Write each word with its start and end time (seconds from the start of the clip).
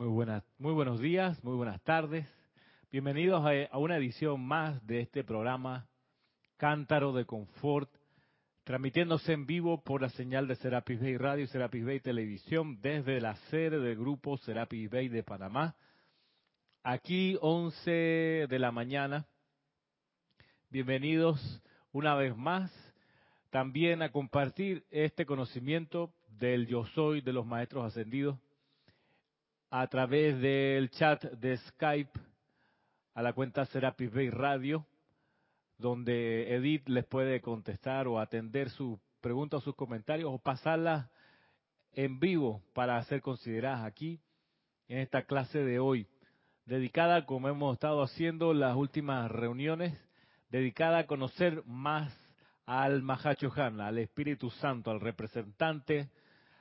Muy 0.00 0.08
buenas, 0.08 0.42
muy 0.56 0.72
buenos 0.72 0.98
días, 0.98 1.44
muy 1.44 1.56
buenas 1.56 1.78
tardes. 1.82 2.26
Bienvenidos 2.90 3.44
a, 3.44 3.50
a 3.70 3.76
una 3.76 3.98
edición 3.98 4.40
más 4.40 4.82
de 4.86 5.02
este 5.02 5.24
programa 5.24 5.88
Cántaro 6.56 7.12
de 7.12 7.26
Confort, 7.26 7.90
transmitiéndose 8.64 9.34
en 9.34 9.44
vivo 9.44 9.84
por 9.84 10.00
la 10.00 10.08
señal 10.08 10.48
de 10.48 10.56
Serapis 10.56 10.98
Bay 11.02 11.18
Radio 11.18 11.44
y 11.44 11.48
Serapis 11.48 11.84
Bay 11.84 12.00
Televisión 12.00 12.80
desde 12.80 13.20
la 13.20 13.36
sede 13.50 13.78
del 13.78 13.98
grupo 13.98 14.38
Serapis 14.38 14.88
Bay 14.88 15.08
de 15.08 15.22
Panamá. 15.22 15.76
Aquí 16.82 17.36
11 17.42 17.90
de 18.48 18.58
la 18.58 18.72
mañana. 18.72 19.26
Bienvenidos 20.70 21.62
una 21.92 22.14
vez 22.14 22.34
más 22.34 22.72
también 23.50 24.00
a 24.00 24.10
compartir 24.10 24.82
este 24.90 25.26
conocimiento 25.26 26.10
del 26.38 26.66
yo 26.68 26.86
soy 26.86 27.20
de 27.20 27.34
los 27.34 27.44
maestros 27.44 27.84
ascendidos 27.84 28.38
a 29.70 29.86
través 29.86 30.40
del 30.40 30.90
chat 30.90 31.22
de 31.22 31.56
Skype 31.56 32.18
a 33.14 33.22
la 33.22 33.32
cuenta 33.32 33.64
Serapis 33.66 34.12
Bay 34.12 34.28
Radio, 34.28 34.84
donde 35.78 36.54
Edith 36.54 36.88
les 36.88 37.04
puede 37.04 37.40
contestar 37.40 38.08
o 38.08 38.18
atender 38.18 38.70
sus 38.70 38.98
preguntas 39.20 39.58
o 39.58 39.64
sus 39.64 39.76
comentarios 39.76 40.30
o 40.32 40.38
pasarlas 40.38 41.08
en 41.92 42.18
vivo 42.18 42.62
para 42.74 43.02
ser 43.04 43.22
consideradas 43.22 43.84
aquí 43.84 44.20
en 44.88 44.98
esta 44.98 45.22
clase 45.22 45.60
de 45.60 45.78
hoy, 45.78 46.08
dedicada, 46.66 47.24
como 47.24 47.48
hemos 47.48 47.74
estado 47.74 48.02
haciendo 48.02 48.52
las 48.52 48.74
últimas 48.74 49.30
reuniones, 49.30 49.96
dedicada 50.50 50.98
a 50.98 51.06
conocer 51.06 51.62
más 51.64 52.12
al 52.66 53.02
Mahachohan, 53.02 53.80
al 53.80 53.98
Espíritu 53.98 54.50
Santo, 54.50 54.90
al 54.90 55.00
representante 55.00 56.10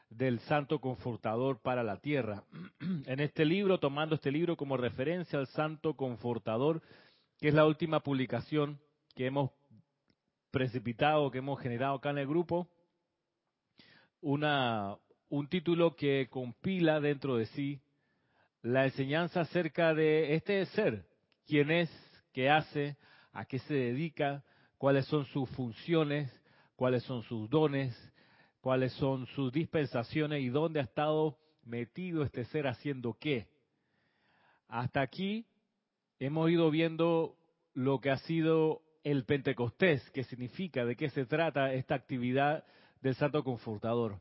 del 0.09 0.39
Santo 0.41 0.79
Confortador 0.79 1.61
para 1.61 1.83
la 1.83 1.97
tierra. 1.97 2.43
En 3.05 3.19
este 3.19 3.45
libro, 3.45 3.79
tomando 3.79 4.15
este 4.15 4.31
libro 4.31 4.57
como 4.57 4.77
referencia 4.77 5.39
al 5.39 5.47
Santo 5.47 5.95
Confortador, 5.95 6.81
que 7.39 7.49
es 7.49 7.53
la 7.53 7.65
última 7.65 8.01
publicación 8.01 8.79
que 9.15 9.27
hemos 9.27 9.51
precipitado, 10.51 11.31
que 11.31 11.37
hemos 11.37 11.59
generado 11.61 11.95
acá 11.95 12.09
en 12.09 12.17
el 12.17 12.27
grupo, 12.27 12.67
una, 14.21 14.97
un 15.29 15.47
título 15.47 15.95
que 15.95 16.27
compila 16.29 16.99
dentro 16.99 17.37
de 17.37 17.45
sí 17.47 17.81
la 18.61 18.85
enseñanza 18.85 19.41
acerca 19.41 19.93
de 19.93 20.35
este 20.35 20.65
ser, 20.67 21.05
quién 21.45 21.71
es, 21.71 21.89
qué 22.33 22.49
hace, 22.49 22.97
a 23.31 23.45
qué 23.45 23.59
se 23.59 23.73
dedica, 23.73 24.43
cuáles 24.77 25.05
son 25.05 25.25
sus 25.25 25.49
funciones, 25.51 26.29
cuáles 26.75 27.03
son 27.03 27.23
sus 27.23 27.49
dones, 27.49 27.95
cuáles 28.61 28.93
son 28.93 29.25
sus 29.27 29.51
dispensaciones 29.51 30.41
y 30.41 30.49
dónde 30.49 30.79
ha 30.79 30.83
estado 30.83 31.37
metido 31.63 32.23
este 32.23 32.45
ser 32.45 32.67
haciendo 32.67 33.17
qué. 33.19 33.47
Hasta 34.67 35.01
aquí 35.01 35.45
hemos 36.19 36.49
ido 36.49 36.69
viendo 36.69 37.35
lo 37.73 37.99
que 37.99 38.11
ha 38.11 38.17
sido 38.17 38.81
el 39.03 39.25
Pentecostés, 39.25 40.07
qué 40.11 40.23
significa, 40.23 40.85
de 40.85 40.95
qué 40.95 41.09
se 41.09 41.25
trata 41.25 41.73
esta 41.73 41.95
actividad 41.95 42.63
del 43.01 43.15
Santo 43.15 43.43
Confortador. 43.43 44.19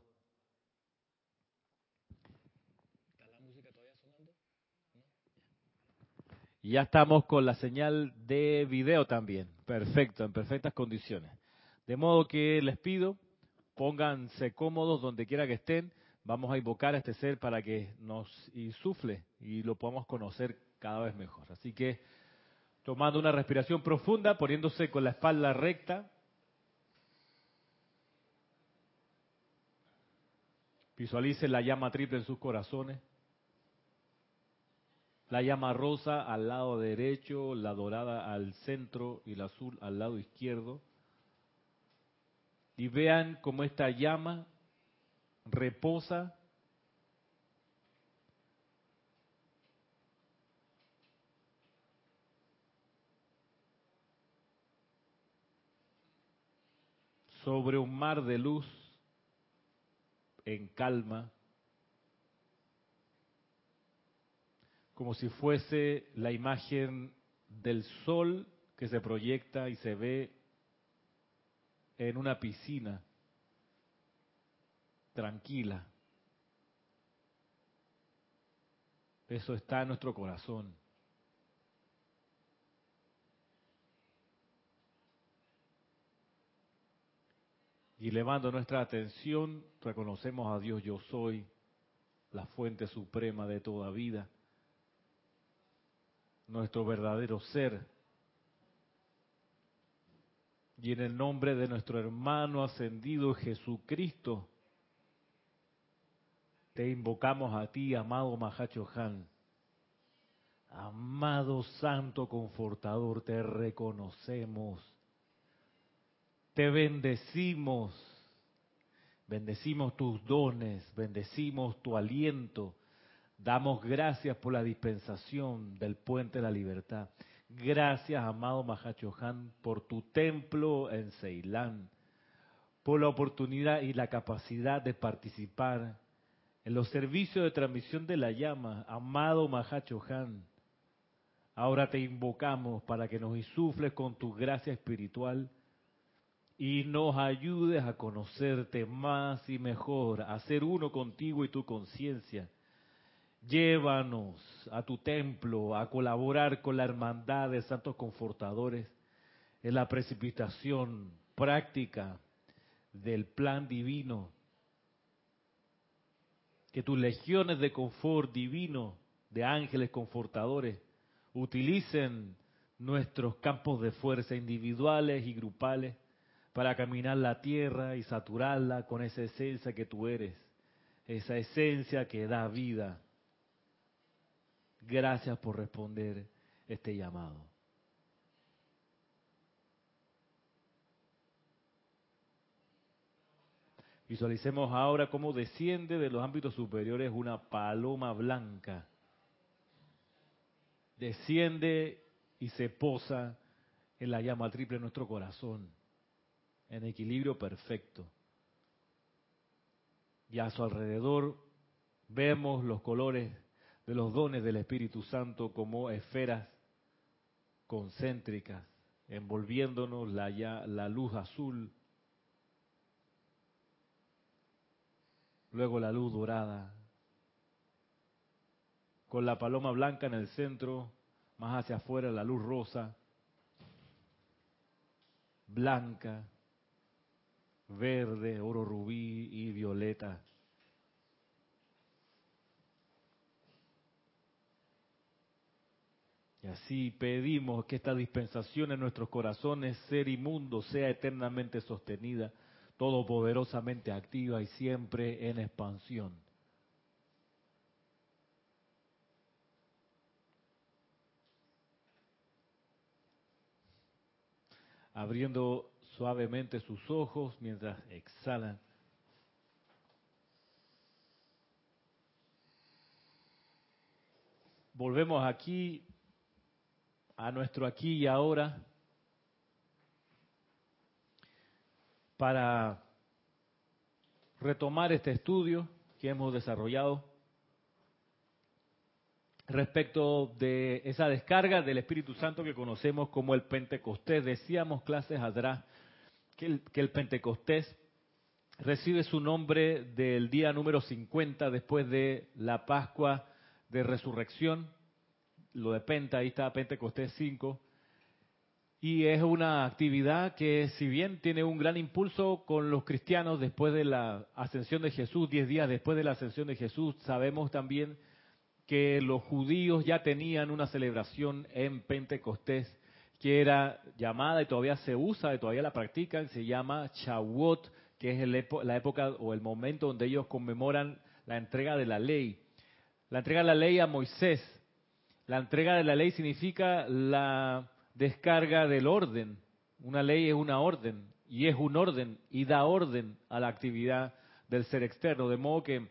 Ya 6.61 6.83
estamos 6.83 7.25
con 7.25 7.45
la 7.45 7.55
señal 7.55 8.13
de 8.27 8.67
video 8.69 9.05
también. 9.05 9.47
Perfecto, 9.65 10.23
en 10.23 10.33
perfectas 10.33 10.73
condiciones. 10.73 11.31
De 11.87 11.95
modo 11.95 12.27
que 12.27 12.61
les 12.61 12.77
pido 12.77 13.17
Pónganse 13.79 14.53
cómodos 14.53 15.01
donde 15.01 15.25
quiera 15.25 15.47
que 15.47 15.53
estén. 15.53 15.93
Vamos 16.25 16.51
a 16.51 16.57
invocar 16.57 16.95
a 16.95 16.97
este 16.97 17.13
ser 17.13 17.39
para 17.39 17.61
que 17.61 17.95
nos 18.01 18.27
insufle 18.53 19.23
y 19.39 19.63
lo 19.63 19.75
podamos 19.75 20.05
conocer 20.05 20.59
cada 20.79 20.99
vez 20.99 21.15
mejor. 21.15 21.49
Así 21.49 21.71
que 21.71 22.01
tomando 22.83 23.19
una 23.19 23.31
respiración 23.31 23.81
profunda, 23.81 24.37
poniéndose 24.37 24.91
con 24.91 25.05
la 25.05 25.11
espalda 25.11 25.53
recta. 25.53 26.11
Visualicen 30.97 31.49
la 31.49 31.61
llama 31.61 31.89
triple 31.89 32.17
en 32.17 32.25
sus 32.25 32.37
corazones. 32.37 32.99
La 35.29 35.41
llama 35.41 35.71
rosa 35.71 36.21
al 36.21 36.49
lado 36.49 36.81
derecho, 36.81 37.55
la 37.55 37.73
dorada 37.73 38.33
al 38.33 38.51
centro 38.65 39.21
y 39.25 39.35
la 39.35 39.45
azul 39.45 39.77
al 39.79 39.99
lado 39.99 40.19
izquierdo 40.19 40.81
y 42.79 42.87
vean 42.87 43.37
cómo 43.41 43.65
esta 43.65 43.89
llama 43.89 44.47
reposa. 45.43 46.33
Sobre 57.43 57.77
un 57.77 57.93
mar 57.93 58.23
de 58.23 58.37
luz 58.37 58.65
en 60.45 60.69
calma, 60.69 61.33
como 64.93 65.13
si 65.15 65.27
fuese 65.27 66.07
la 66.15 66.31
imagen 66.31 67.13
del 67.49 67.83
sol 68.05 68.47
que 68.77 68.87
se 68.87 69.01
proyecta 69.01 69.67
y 69.67 69.75
se 69.75 69.95
ve 69.95 70.38
en 71.99 72.17
una 72.17 72.39
piscina 72.39 73.01
tranquila. 75.13 75.85
Eso 79.27 79.53
está 79.53 79.81
en 79.81 79.89
nuestro 79.89 80.13
corazón. 80.13 80.73
Y 87.99 88.07
elevando 88.07 88.49
nuestra 88.49 88.79
atención, 88.79 89.61
reconocemos 89.81 90.55
a 90.55 90.59
Dios 90.59 90.81
yo 90.81 91.01
soy, 91.11 91.45
la 92.31 92.45
fuente 92.45 92.87
suprema 92.87 93.45
de 93.45 93.59
toda 93.59 93.91
vida, 93.91 94.29
nuestro 96.47 96.85
verdadero 96.85 97.41
ser, 97.41 97.85
y 100.81 100.93
en 100.93 101.01
el 101.01 101.17
nombre 101.17 101.55
de 101.55 101.67
nuestro 101.67 101.99
hermano 101.99 102.63
ascendido 102.63 103.33
Jesucristo, 103.33 104.47
te 106.73 106.89
invocamos 106.89 107.53
a 107.53 107.71
ti, 107.71 107.95
amado 107.95 108.37
Han. 108.95 109.27
Amado 110.69 111.63
Santo 111.63 112.29
Confortador, 112.29 113.21
te 113.23 113.41
reconocemos. 113.43 114.81
Te 116.53 116.69
bendecimos. 116.69 117.93
Bendecimos 119.27 119.95
tus 119.97 120.23
dones, 120.25 120.83
bendecimos 120.95 121.81
tu 121.81 121.97
aliento. 121.97 122.75
Damos 123.37 123.81
gracias 123.83 124.37
por 124.37 124.53
la 124.53 124.63
dispensación 124.63 125.77
del 125.77 125.95
puente 125.95 126.39
de 126.39 126.43
la 126.43 126.51
libertad. 126.51 127.09
Gracias, 127.49 128.23
amado 128.23 128.63
Mahachohan, 128.63 129.51
por 129.63 129.81
tu 129.81 130.03
templo 130.03 130.91
en 130.91 131.11
Ceilán, 131.13 131.89
por 132.83 133.01
la 133.01 133.07
oportunidad 133.07 133.81
y 133.81 133.91
la 133.93 134.07
capacidad 134.07 134.83
de 134.83 134.93
participar 134.93 135.99
en 136.63 136.73
los 136.75 136.87
servicios 136.89 137.43
de 137.43 137.49
transmisión 137.49 138.05
de 138.05 138.17
la 138.17 138.31
llama, 138.31 138.85
amado 138.87 139.47
Mahachohan. 139.47 140.45
Ahora 141.55 141.89
te 141.89 141.99
invocamos 141.99 142.83
para 142.83 143.07
que 143.07 143.19
nos 143.19 143.35
insufles 143.35 143.93
con 143.93 144.15
tu 144.15 144.31
gracia 144.31 144.71
espiritual 144.71 145.49
y 146.55 146.83
nos 146.83 147.17
ayudes 147.17 147.83
a 147.83 147.97
conocerte 147.97 148.85
más 148.85 149.49
y 149.49 149.57
mejor, 149.57 150.21
a 150.21 150.39
ser 150.41 150.63
uno 150.63 150.91
contigo 150.91 151.43
y 151.43 151.49
tu 151.49 151.65
conciencia 151.65 152.47
Llévanos 153.47 154.35
a 154.71 154.83
tu 154.83 154.97
templo 154.97 155.75
a 155.75 155.89
colaborar 155.89 156.61
con 156.61 156.77
la 156.77 156.83
hermandad 156.83 157.49
de 157.49 157.61
santos 157.63 157.95
confortadores 157.95 158.87
en 159.63 159.73
la 159.73 159.87
precipitación 159.87 161.11
práctica 161.35 162.19
del 162.91 163.25
plan 163.25 163.67
divino. 163.67 164.29
Que 166.71 166.83
tus 166.83 166.99
legiones 166.99 167.59
de 167.59 167.71
confort 167.71 168.31
divino, 168.31 168.97
de 169.29 169.43
ángeles 169.43 169.89
confortadores, 169.89 170.77
utilicen 171.33 172.35
nuestros 172.77 173.35
campos 173.37 173.81
de 173.81 173.91
fuerza 173.91 174.35
individuales 174.35 175.25
y 175.25 175.33
grupales 175.33 175.95
para 176.53 176.75
caminar 176.75 177.17
la 177.17 177.41
tierra 177.41 177.95
y 177.95 178.03
saturarla 178.03 178.85
con 178.85 179.01
esa 179.01 179.23
esencia 179.23 179.73
que 179.73 179.85
tú 179.85 180.07
eres, 180.07 180.35
esa 181.07 181.37
esencia 181.37 182.07
que 182.07 182.27
da 182.27 182.47
vida 182.47 182.99
Gracias 184.81 185.37
por 185.39 185.57
responder 185.57 186.27
este 186.67 186.95
llamado. 186.95 187.45
Visualicemos 194.07 194.71
ahora 194.73 195.09
cómo 195.09 195.33
desciende 195.33 195.99
de 195.99 196.09
los 196.09 196.23
ámbitos 196.23 196.55
superiores 196.55 197.11
una 197.13 197.39
paloma 197.49 198.11
blanca 198.13 198.87
desciende 200.99 202.03
y 202.39 202.49
se 202.49 202.69
posa 202.69 203.39
en 203.99 204.11
la 204.11 204.21
llama 204.21 204.51
triple 204.51 204.77
de 204.77 204.81
nuestro 204.81 205.07
corazón, 205.07 205.69
en 206.69 206.83
equilibrio 206.83 207.37
perfecto. 207.39 208.05
Y 210.29 210.39
a 210.39 210.49
su 210.51 210.63
alrededor 210.63 211.37
vemos 212.09 212.63
los 212.63 212.81
colores 212.81 213.31
de 213.89 213.95
los 213.95 214.13
dones 214.13 214.43
del 214.43 214.57
Espíritu 214.57 215.01
Santo 215.01 215.51
como 215.51 215.89
esferas 215.89 216.47
concéntricas, 217.65 218.63
envolviéndonos 219.07 220.13
la, 220.13 220.29
la 220.29 220.87
luz 220.87 221.15
azul, 221.15 221.73
luego 225.49 225.79
la 225.79 225.91
luz 225.91 226.13
dorada, 226.13 226.71
con 229.07 229.25
la 229.25 229.39
paloma 229.39 229.71
blanca 229.71 230.05
en 230.05 230.13
el 230.13 230.27
centro, 230.27 230.91
más 231.39 231.63
hacia 231.63 231.77
afuera 231.77 232.11
la 232.11 232.23
luz 232.23 232.43
rosa, 232.43 232.95
blanca, 235.47 236.29
verde, 237.69 238.39
oro 238.39 238.63
rubí 238.63 239.29
y 239.31 239.51
violeta. 239.51 240.21
Así 246.49 246.91
pedimos 246.91 247.65
que 247.65 247.77
esta 247.77 247.95
dispensación 247.95 248.71
en 248.71 248.79
nuestros 248.79 249.09
corazones, 249.09 249.77
ser 249.89 250.07
inmundo, 250.07 250.61
sea 250.63 250.89
eternamente 250.89 251.61
sostenida, 251.61 252.31
todopoderosamente 252.77 253.91
activa 253.91 254.41
y 254.41 254.47
siempre 254.47 255.29
en 255.29 255.39
expansión. 255.39 256.13
Abriendo 264.93 265.71
suavemente 265.97 266.59
sus 266.61 266.79
ojos 266.89 267.35
mientras 267.39 267.77
exhalan. 267.89 268.59
Volvemos 274.73 275.25
aquí 275.25 275.85
a 277.19 277.33
nuestro 277.33 277.65
aquí 277.65 277.97
y 277.97 278.07
ahora 278.07 278.57
para 282.15 282.81
retomar 284.39 284.93
este 284.93 285.11
estudio 285.11 285.67
que 285.99 286.07
hemos 286.07 286.31
desarrollado 286.33 287.03
respecto 289.49 290.33
de 290.39 290.81
esa 290.85 291.09
descarga 291.09 291.61
del 291.61 291.79
Espíritu 291.79 292.13
Santo 292.13 292.41
que 292.41 292.53
conocemos 292.53 293.09
como 293.09 293.33
el 293.33 293.41
Pentecostés. 293.41 294.23
Decíamos 294.23 294.83
clases 294.83 295.19
atrás 295.19 295.61
que 296.37 296.45
el, 296.45 296.61
que 296.71 296.79
el 296.79 296.89
Pentecostés 296.89 297.75
recibe 298.59 299.03
su 299.03 299.19
nombre 299.19 299.83
del 299.93 300.29
día 300.29 300.53
número 300.53 300.79
50 300.79 301.49
después 301.51 301.89
de 301.89 302.29
la 302.35 302.65
Pascua 302.65 303.25
de 303.67 303.83
Resurrección 303.83 304.69
lo 305.59 305.73
de 305.73 305.81
Penta, 305.81 306.19
ahí 306.19 306.27
está 306.27 306.51
Pentecostés 306.51 307.13
5. 307.17 307.59
Y 308.81 309.05
es 309.05 309.21
una 309.21 309.65
actividad 309.65 310.35
que 310.35 310.69
si 310.77 310.87
bien 310.87 311.19
tiene 311.19 311.43
un 311.43 311.57
gran 311.57 311.75
impulso 311.75 312.45
con 312.45 312.71
los 312.71 312.85
cristianos 312.85 313.39
después 313.39 313.73
de 313.73 313.83
la 313.83 314.25
ascensión 314.35 314.81
de 314.81 314.91
Jesús, 314.91 315.29
diez 315.29 315.47
días 315.47 315.67
después 315.67 315.97
de 315.97 316.05
la 316.05 316.11
ascensión 316.11 316.47
de 316.47 316.55
Jesús, 316.55 316.95
sabemos 317.01 317.51
también 317.51 317.97
que 318.65 319.01
los 319.01 319.21
judíos 319.23 319.83
ya 319.83 320.01
tenían 320.01 320.49
una 320.49 320.67
celebración 320.67 321.47
en 321.53 321.81
Pentecostés 321.81 322.73
que 323.19 323.41
era 323.41 323.81
llamada 323.97 324.41
y 324.41 324.45
todavía 324.45 324.77
se 324.77 324.95
usa 324.95 325.35
y 325.35 325.39
todavía 325.39 325.61
la 325.61 325.73
practican, 325.73 326.29
se 326.29 326.45
llama 326.45 326.89
Shavuot, 326.93 327.69
que 327.97 328.11
es 328.11 328.27
la 328.63 328.77
época 328.77 329.09
o 329.09 329.33
el 329.33 329.41
momento 329.41 329.87
donde 329.87 330.05
ellos 330.05 330.27
conmemoran 330.27 330.99
la 331.25 331.35
entrega 331.35 331.75
de 331.75 331.85
la 331.85 331.99
ley. 331.99 332.39
La 333.09 333.19
entrega 333.19 333.41
de 333.41 333.47
la 333.47 333.55
ley 333.55 333.79
a 333.79 333.87
Moisés, 333.87 334.41
la 335.29 335.37
entrega 335.37 335.75
de 335.75 335.83
la 335.83 335.95
ley 335.95 336.09
significa 336.09 336.87
la 336.87 337.69
descarga 337.93 338.67
del 338.67 338.87
orden. 338.87 339.37
Una 339.83 340.01
ley 340.01 340.27
es 340.27 340.33
una 340.33 340.59
orden 340.59 341.05
y 341.29 341.45
es 341.45 341.55
un 341.55 341.75
orden 341.75 342.17
y 342.31 342.45
da 342.45 342.63
orden 342.63 343.15
a 343.29 343.39
la 343.39 343.47
actividad 343.47 344.15
del 344.47 344.63
ser 344.63 344.81
externo. 344.81 345.29
De 345.29 345.37
modo 345.37 345.61
que 345.61 345.87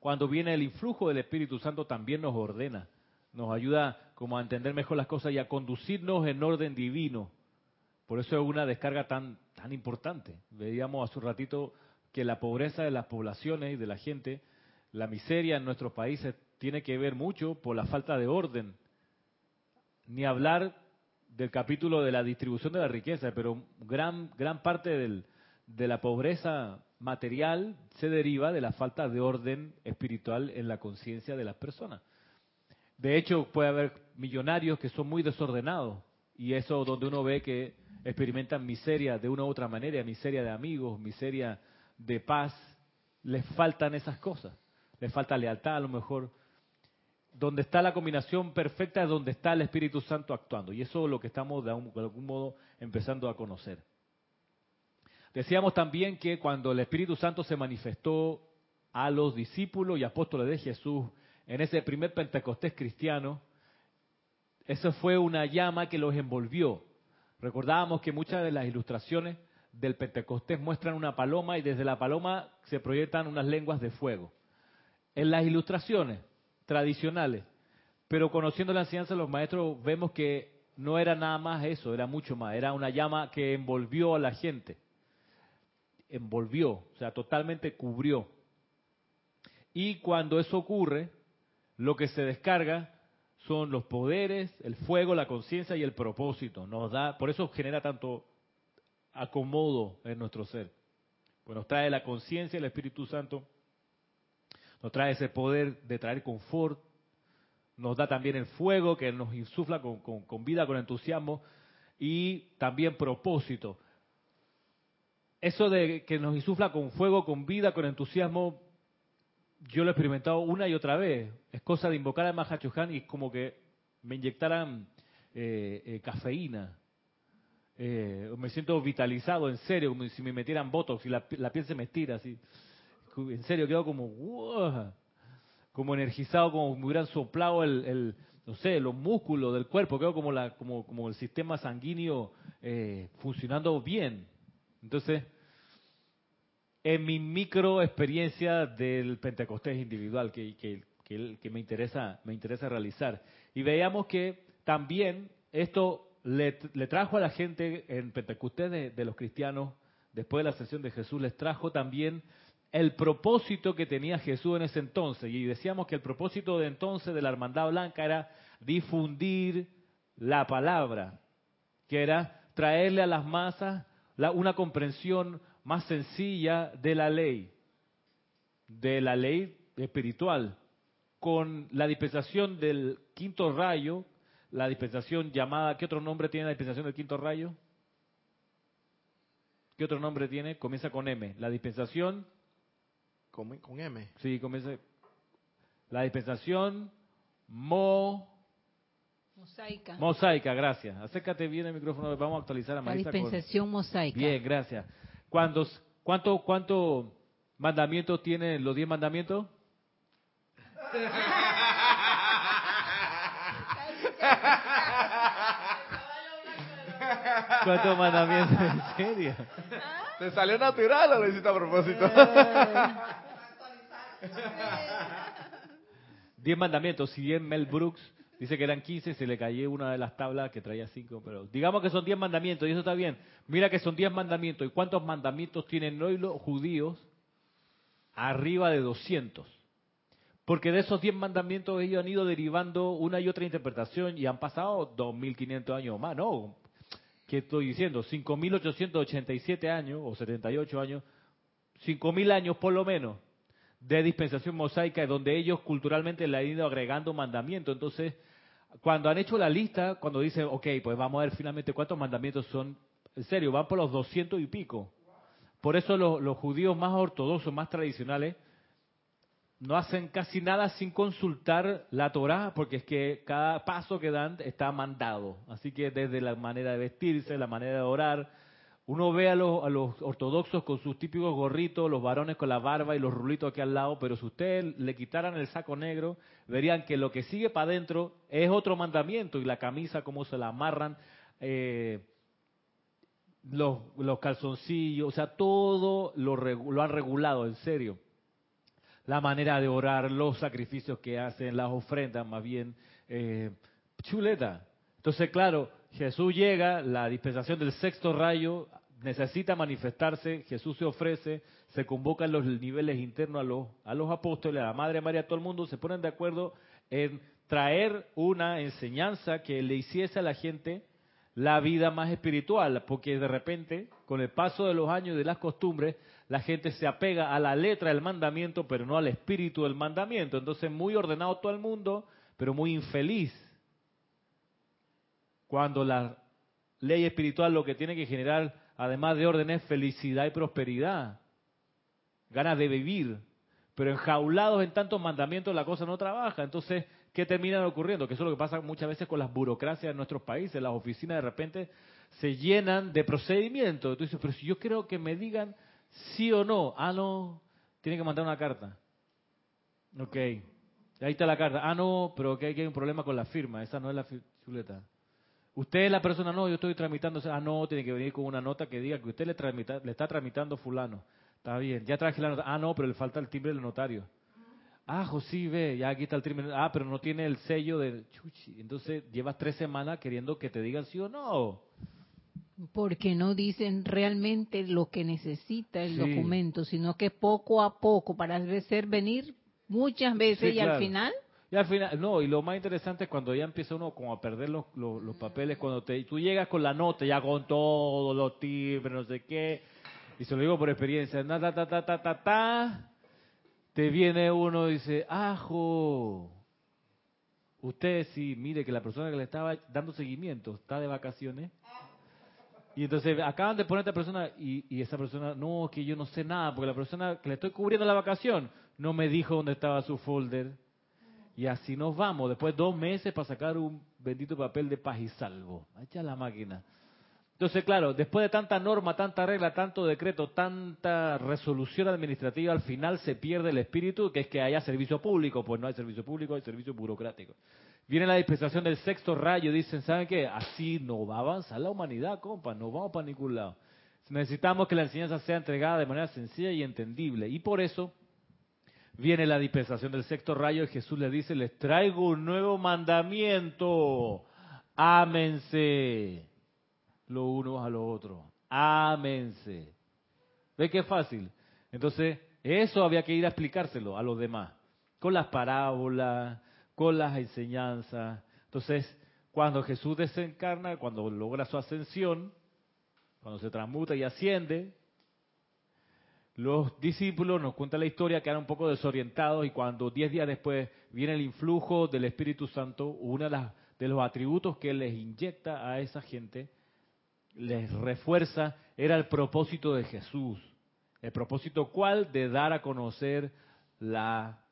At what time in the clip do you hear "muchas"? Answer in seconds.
68.12-68.42, 348.60-348.88, 389.68-390.16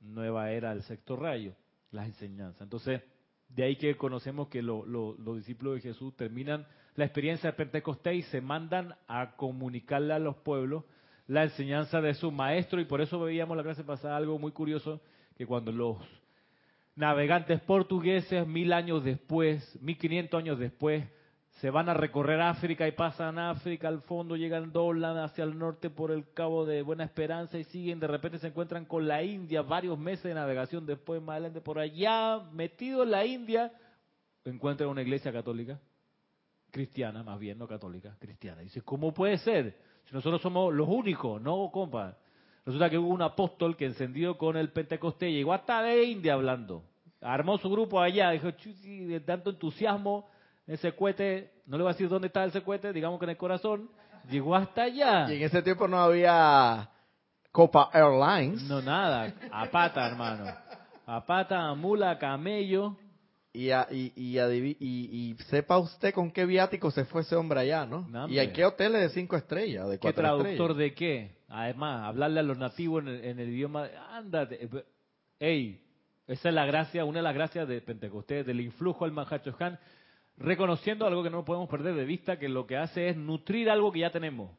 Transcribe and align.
nueva 0.00 0.50
era 0.50 0.70
del 0.70 0.82
sexto 0.82 1.14
rayo, 1.14 1.54
las 1.92 2.06
enseñanzas. 2.06 2.62
Entonces, 2.62 3.00
de 3.48 3.62
ahí 3.62 3.76
que 3.76 3.96
conocemos 3.96 4.48
que 4.48 4.60
los 4.60 5.36
discípulos 5.36 5.76
de 5.76 5.80
Jesús 5.82 6.16
terminan 6.16 6.66
la 7.00 7.06
experiencia 7.06 7.50
de 7.50 7.56
Pentecostés 7.56 8.14
y 8.14 8.22
se 8.24 8.42
mandan 8.42 8.94
a 9.08 9.34
comunicarle 9.36 10.12
a 10.12 10.18
los 10.18 10.36
pueblos 10.36 10.84
la 11.26 11.44
enseñanza 11.44 12.02
de 12.02 12.12
su 12.12 12.30
maestro. 12.30 12.78
Y 12.78 12.84
por 12.84 13.00
eso 13.00 13.18
veíamos 13.18 13.56
la 13.56 13.62
clase 13.62 13.82
pasada 13.82 14.18
algo 14.18 14.38
muy 14.38 14.52
curioso, 14.52 15.00
que 15.34 15.46
cuando 15.46 15.72
los 15.72 15.96
navegantes 16.96 17.58
portugueses 17.62 18.46
mil 18.46 18.74
años 18.74 19.02
después, 19.02 19.78
mil 19.80 19.96
quinientos 19.96 20.38
años 20.38 20.58
después, 20.58 21.08
se 21.52 21.70
van 21.70 21.88
a 21.88 21.94
recorrer 21.94 22.42
África 22.42 22.86
y 22.86 22.92
pasan 22.92 23.38
África 23.38 23.88
al 23.88 24.02
fondo, 24.02 24.36
llegan 24.36 24.70
Dolan 24.70 25.16
hacia 25.16 25.44
el 25.44 25.58
norte 25.58 25.88
por 25.88 26.10
el 26.10 26.30
Cabo 26.34 26.66
de 26.66 26.82
Buena 26.82 27.04
Esperanza 27.04 27.56
y 27.56 27.64
siguen, 27.64 27.98
de 27.98 28.08
repente 28.08 28.38
se 28.38 28.48
encuentran 28.48 28.84
con 28.84 29.08
la 29.08 29.22
India, 29.22 29.62
varios 29.62 29.98
meses 29.98 30.24
de 30.24 30.34
navegación. 30.34 30.84
Después, 30.84 31.22
más 31.22 31.34
adelante 31.34 31.62
por 31.62 31.78
allá, 31.78 32.40
metido 32.52 33.04
en 33.04 33.10
la 33.10 33.24
India, 33.24 33.72
encuentran 34.44 34.90
una 34.90 35.00
iglesia 35.00 35.32
católica 35.32 35.80
cristiana, 36.70 37.22
más 37.22 37.38
bien, 37.38 37.58
no 37.58 37.66
católica, 37.66 38.16
cristiana. 38.18 38.62
Dice, 38.62 38.82
¿cómo 38.82 39.12
puede 39.12 39.38
ser? 39.38 39.76
Si 40.06 40.14
nosotros 40.14 40.40
somos 40.40 40.72
los 40.74 40.88
únicos, 40.88 41.40
no, 41.40 41.70
compa. 41.72 42.16
Resulta 42.64 42.90
que 42.90 42.98
hubo 42.98 43.08
un 43.08 43.22
apóstol 43.22 43.76
que 43.76 43.86
encendió 43.86 44.36
con 44.36 44.56
el 44.56 44.70
Pentecostés, 44.70 45.32
llegó 45.32 45.52
hasta 45.52 45.82
de 45.82 46.04
India 46.04 46.34
hablando. 46.34 46.84
Armó 47.20 47.58
su 47.58 47.70
grupo 47.70 48.00
allá, 48.00 48.30
dijo, 48.30 48.48
de 48.48 49.20
tanto 49.20 49.50
entusiasmo, 49.50 50.28
ese 50.66 50.92
cohete, 50.92 51.52
no 51.66 51.76
le 51.76 51.82
voy 51.82 51.90
a 51.90 51.94
decir 51.94 52.08
dónde 52.08 52.28
está 52.28 52.44
ese 52.44 52.62
cohete, 52.62 52.92
digamos 52.92 53.18
que 53.18 53.24
en 53.24 53.30
el 53.30 53.36
corazón, 53.36 53.90
llegó 54.28 54.54
hasta 54.54 54.84
allá. 54.84 55.32
Y 55.32 55.36
en 55.36 55.42
ese 55.42 55.62
tiempo 55.62 55.88
no 55.88 55.98
había 55.98 56.90
Copa 57.50 57.90
Airlines. 57.92 58.62
No, 58.62 58.80
nada, 58.80 59.34
a 59.50 59.66
pata, 59.66 60.06
hermano. 60.06 60.44
A 61.06 61.24
pata, 61.26 61.68
a 61.68 61.74
mula, 61.74 62.12
a 62.12 62.18
camello. 62.18 62.96
Y, 63.52 63.70
y, 63.90 64.38
y, 64.80 65.34
sepa 65.48 65.78
usted 65.78 66.14
con 66.14 66.30
qué 66.30 66.46
viático 66.46 66.92
se 66.92 67.04
fue 67.04 67.22
ese 67.22 67.34
hombre 67.34 67.60
allá, 67.60 67.84
¿no? 67.84 68.06
y 68.28 68.38
hay 68.38 68.52
qué 68.52 68.64
hoteles 68.64 69.00
de 69.00 69.08
cinco 69.08 69.36
estrellas, 69.36 69.88
de 69.88 69.98
cuatro 69.98 70.22
¿Qué 70.22 70.28
traductor 70.28 70.74
de 70.74 70.94
qué? 70.94 71.40
Además, 71.48 72.04
hablarle 72.04 72.38
a 72.38 72.42
los 72.44 72.56
nativos 72.56 73.02
en 73.04 73.40
el, 73.40 73.48
idioma, 73.48 73.88
ándate. 74.12 74.68
Ey, 75.40 75.82
esa 76.28 76.48
es 76.48 76.54
la 76.54 76.64
gracia, 76.64 77.04
una 77.04 77.18
de 77.18 77.22
las 77.24 77.34
gracias 77.34 77.66
de 77.66 77.80
Pentecostés, 77.80 78.46
del 78.46 78.60
influjo 78.60 79.04
al 79.04 79.10
Mahacho 79.10 79.56
Han, 79.58 79.80
reconociendo 80.36 81.04
algo 81.04 81.24
que 81.24 81.30
no 81.30 81.44
podemos 81.44 81.68
perder 81.68 81.96
de 81.96 82.04
vista, 82.04 82.38
que 82.38 82.48
lo 82.48 82.68
que 82.68 82.76
hace 82.76 83.08
es 83.08 83.16
nutrir 83.16 83.68
algo 83.68 83.90
que 83.90 83.98
ya 83.98 84.12
tenemos. 84.12 84.52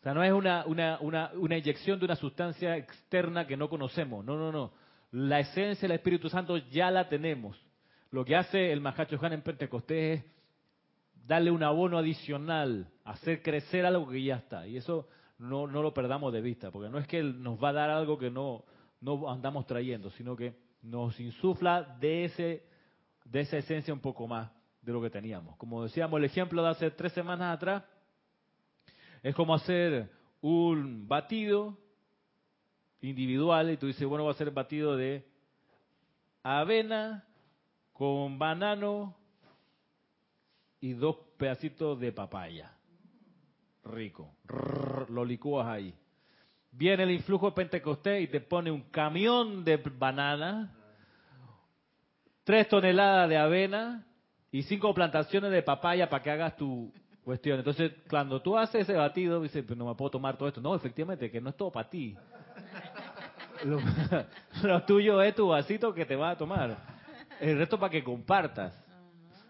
O 0.00 0.02
sea, 0.02 0.14
no 0.14 0.24
es 0.24 0.32
una, 0.32 0.64
una, 0.64 0.98
una, 1.00 1.30
una 1.34 1.58
inyección 1.58 1.98
de 1.98 2.06
una 2.06 2.16
sustancia 2.16 2.74
externa 2.74 3.46
que 3.46 3.58
no 3.58 3.68
conocemos, 3.68 4.24
no, 4.24 4.38
no, 4.38 4.50
no. 4.50 4.72
La 5.12 5.40
esencia 5.40 5.86
del 5.86 5.98
Espíritu 5.98 6.30
Santo 6.30 6.56
ya 6.56 6.90
la 6.90 7.06
tenemos. 7.10 7.65
Lo 8.10 8.24
que 8.24 8.36
hace 8.36 8.72
el 8.72 8.80
Mahacho 8.80 9.18
Han 9.20 9.32
en 9.32 9.42
Pentecostés 9.42 10.20
es 10.20 10.36
darle 11.26 11.50
un 11.50 11.62
abono 11.62 11.98
adicional, 11.98 12.88
hacer 13.04 13.42
crecer 13.42 13.84
algo 13.84 14.08
que 14.08 14.22
ya 14.22 14.36
está. 14.36 14.66
Y 14.66 14.76
eso 14.76 15.08
no, 15.38 15.66
no 15.66 15.82
lo 15.82 15.92
perdamos 15.92 16.32
de 16.32 16.40
vista, 16.40 16.70
porque 16.70 16.88
no 16.88 16.98
es 16.98 17.06
que 17.06 17.22
nos 17.22 17.62
va 17.62 17.70
a 17.70 17.74
dar 17.74 17.90
algo 17.90 18.18
que 18.18 18.30
no, 18.30 18.64
no 19.00 19.30
andamos 19.30 19.66
trayendo, 19.66 20.10
sino 20.10 20.36
que 20.36 20.54
nos 20.82 21.18
insufla 21.18 21.96
de, 22.00 22.24
ese, 22.24 22.64
de 23.24 23.40
esa 23.40 23.58
esencia 23.58 23.92
un 23.92 24.00
poco 24.00 24.26
más 24.26 24.50
de 24.82 24.92
lo 24.92 25.02
que 25.02 25.10
teníamos. 25.10 25.56
Como 25.56 25.82
decíamos, 25.82 26.18
el 26.18 26.24
ejemplo 26.24 26.62
de 26.62 26.68
hace 26.70 26.90
tres 26.92 27.12
semanas 27.12 27.56
atrás 27.56 27.82
es 29.22 29.34
como 29.34 29.54
hacer 29.54 30.08
un 30.40 31.08
batido 31.08 31.76
individual 33.00 33.70
y 33.70 33.76
tú 33.76 33.88
dices, 33.88 34.06
bueno, 34.06 34.24
va 34.24 34.30
a 34.30 34.34
ser 34.34 34.50
batido 34.52 34.96
de 34.96 35.26
avena, 36.42 37.25
con 37.96 38.38
banano 38.38 39.14
y 40.80 40.92
dos 40.92 41.16
pedacitos 41.38 41.98
de 41.98 42.12
papaya. 42.12 42.72
Rico. 43.84 44.34
lo 45.08 45.24
licúas 45.24 45.66
ahí. 45.66 45.94
Viene 46.72 47.04
el 47.04 47.12
influjo 47.12 47.46
de 47.46 47.56
Pentecostés 47.56 48.24
y 48.24 48.26
te 48.26 48.40
pone 48.40 48.70
un 48.70 48.82
camión 48.90 49.64
de 49.64 49.78
banana, 49.78 50.74
tres 52.44 52.68
toneladas 52.68 53.30
de 53.30 53.38
avena 53.38 54.04
y 54.52 54.62
cinco 54.64 54.92
plantaciones 54.92 55.50
de 55.50 55.62
papaya 55.62 56.10
para 56.10 56.22
que 56.22 56.30
hagas 56.30 56.56
tu 56.56 56.92
cuestión. 57.24 57.58
Entonces, 57.58 57.92
cuando 58.10 58.42
tú 58.42 58.58
haces 58.58 58.82
ese 58.82 58.92
batido, 58.92 59.40
dices, 59.40 59.64
pero 59.66 59.76
no 59.76 59.86
me 59.86 59.94
puedo 59.94 60.10
tomar 60.10 60.36
todo 60.36 60.48
esto. 60.48 60.60
No, 60.60 60.74
efectivamente, 60.74 61.30
que 61.30 61.40
no 61.40 61.48
es 61.48 61.56
todo 61.56 61.72
para 61.72 61.88
ti. 61.88 62.14
Lo, 63.64 63.80
lo 64.64 64.82
tuyo 64.84 65.22
es 65.22 65.34
tu 65.34 65.48
vasito 65.48 65.94
que 65.94 66.04
te 66.04 66.14
vas 66.14 66.34
a 66.34 66.38
tomar 66.38 66.95
el 67.40 67.58
resto 67.58 67.78
para 67.78 67.90
que 67.90 68.04
compartas. 68.04 68.74